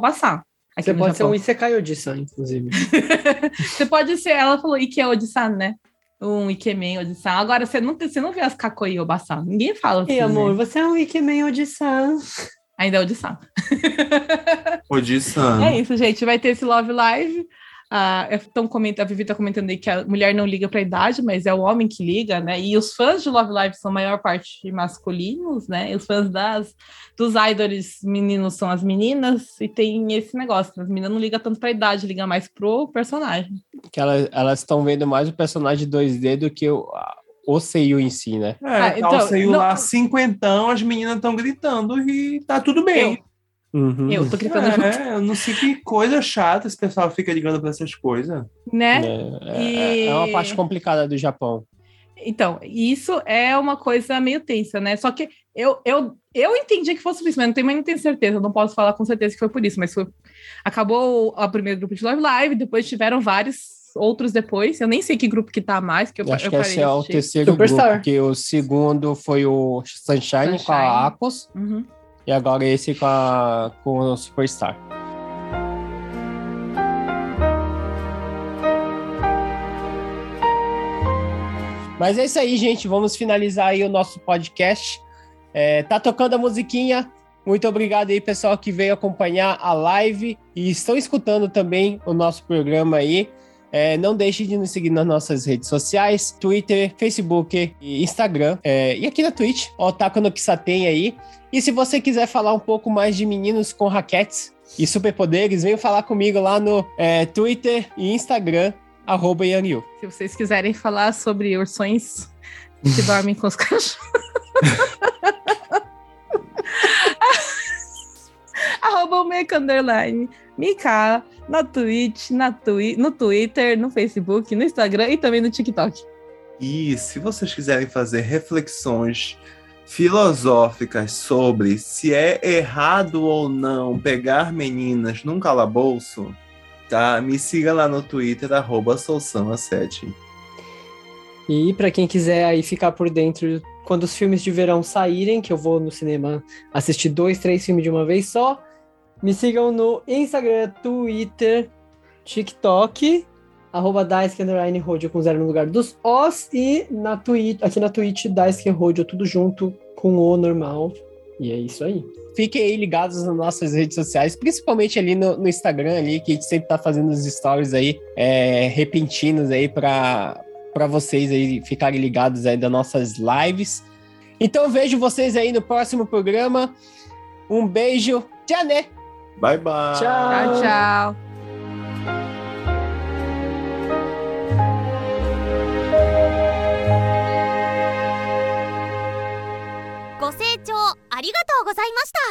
[0.76, 1.32] aqui Você pode ser Japão.
[1.32, 2.70] um Isekai Odissan, inclusive.
[3.60, 5.76] Você pode ser, ela falou Ike Odissan, né?
[6.20, 7.32] Um Ikemen Odissan.
[7.32, 9.44] Agora, você não, você não vê as Kakoi Obasan.
[9.46, 10.14] Ninguém fala assim.
[10.14, 10.66] Ei, amor, né?
[10.66, 12.18] você é um Ikemen Odissan.
[12.78, 13.38] Ainda é Odissan.
[14.90, 15.62] Odissan.
[15.64, 16.26] É isso, gente.
[16.26, 17.48] Vai ter esse Love Live.
[17.96, 21.22] Ah, tão comenta, a Vivi tá comentando aí que a mulher não liga pra idade,
[21.22, 22.60] mas é o homem que liga, né?
[22.60, 25.92] E os fãs de Love Live são a maior parte masculinos, né?
[25.92, 26.74] E os fãs das,
[27.16, 30.74] dos idols meninos são as meninas, e tem esse negócio.
[30.82, 33.54] As meninas não ligam tanto pra idade, ligam mais pro personagem.
[33.92, 37.16] Que elas estão vendo mais o personagem 2D do que o, a-
[37.48, 38.56] o seio em si, né?
[38.64, 42.60] É, Ah, tá então, o seio não- lá, cinquentão, as meninas estão gritando e tá
[42.60, 43.24] tudo bem.
[43.74, 44.12] Uhum.
[44.12, 47.60] Eu tô gritando junto, É, eu não sei que coisa chata esse pessoal fica ligando
[47.60, 48.46] pra essas coisas.
[48.72, 49.02] né?
[49.04, 51.64] É, é- é uma E- parte complicada do Japão.
[52.26, 54.96] Então, isso é uma coisa meio tensa, né?
[54.96, 57.84] Só que eu, eu, eu entendi que fosse por isso, mas não tenho, mas não
[57.84, 58.40] tenho certeza.
[58.40, 60.08] Não posso falar com certeza que foi por isso, mas foi...
[60.64, 63.58] acabou o primeiro grupo de Love Live, depois tiveram vários
[63.96, 64.80] outros depois.
[64.80, 66.80] Eu nem sei que grupo que tá mais, que eu, Eu acho eu que esse
[66.80, 67.86] é o terceiro Superstar.
[67.88, 70.76] grupo, porque o segundo foi o Sunshine, com Sunshine.
[70.78, 71.84] a Aquos, Uhum.
[72.26, 74.78] E agora esse com, a, com o Superstar.
[82.00, 82.88] Mas é isso aí, gente.
[82.88, 85.02] Vamos finalizar aí o nosso podcast.
[85.54, 87.10] É, tá tocando a musiquinha.
[87.46, 92.44] Muito obrigado aí, pessoal, que veio acompanhar a live e estão escutando também o nosso
[92.44, 93.30] programa aí.
[93.74, 98.60] É, não deixe de nos seguir nas nossas redes sociais, Twitter, Facebook e Instagram.
[98.64, 101.18] É, e aqui na Twitch, o Otaku no Kisaten aí.
[101.52, 105.78] E se você quiser falar um pouco mais de meninos com raquetes e superpoderes, venha
[105.78, 108.72] falar comigo lá no é, Twitter e Instagram,
[109.08, 109.84] arroba Yanyu.
[110.00, 112.30] Se vocês quiserem falar sobre ursões
[112.84, 113.98] que dormem com os cachorros.
[118.82, 125.10] Arroba o Meca Underline Mika na Twitch, na twi no Twitter, no Facebook, no Instagram
[125.10, 126.04] e também no TikTok.
[126.60, 129.38] E se vocês quiserem fazer reflexões
[129.86, 136.34] filosóficas sobre se é errado ou não pegar meninas num calabouço,
[136.90, 137.20] tá?
[137.22, 140.14] Me siga lá no Twitter, arroba Solsama7.
[141.50, 145.52] E pra quem quiser aí ficar por dentro quando os filmes de verão saírem, que
[145.52, 146.42] eu vou no cinema
[146.74, 148.64] assistir dois, três filmes de uma vez só,
[149.24, 151.70] me sigam no Instagram, Twitter,
[152.26, 153.26] TikTok,
[153.72, 154.06] arroba
[155.10, 158.70] com zero no lugar dos Os, e na Twitch, aqui na Twitch, Daisuke
[159.08, 160.92] tudo junto com o normal.
[161.40, 162.06] E é isso aí.
[162.36, 166.36] Fiquem aí ligados nas nossas redes sociais, principalmente ali no, no Instagram ali, que a
[166.36, 170.40] gente sempre tá fazendo os stories aí, é, repentinos aí para
[170.74, 173.84] para vocês aí ficarem ligados aí das nossas lives.
[174.40, 176.74] Então vejo vocês aí no próximo programa.
[177.48, 178.24] Um beijo.
[178.48, 178.86] Tchau, né?
[179.40, 180.00] バイバイ。
[180.00, 181.16] チャオチャオ。
[190.20, 190.74] ご清聴
[191.10, 192.24] ありがとうございました。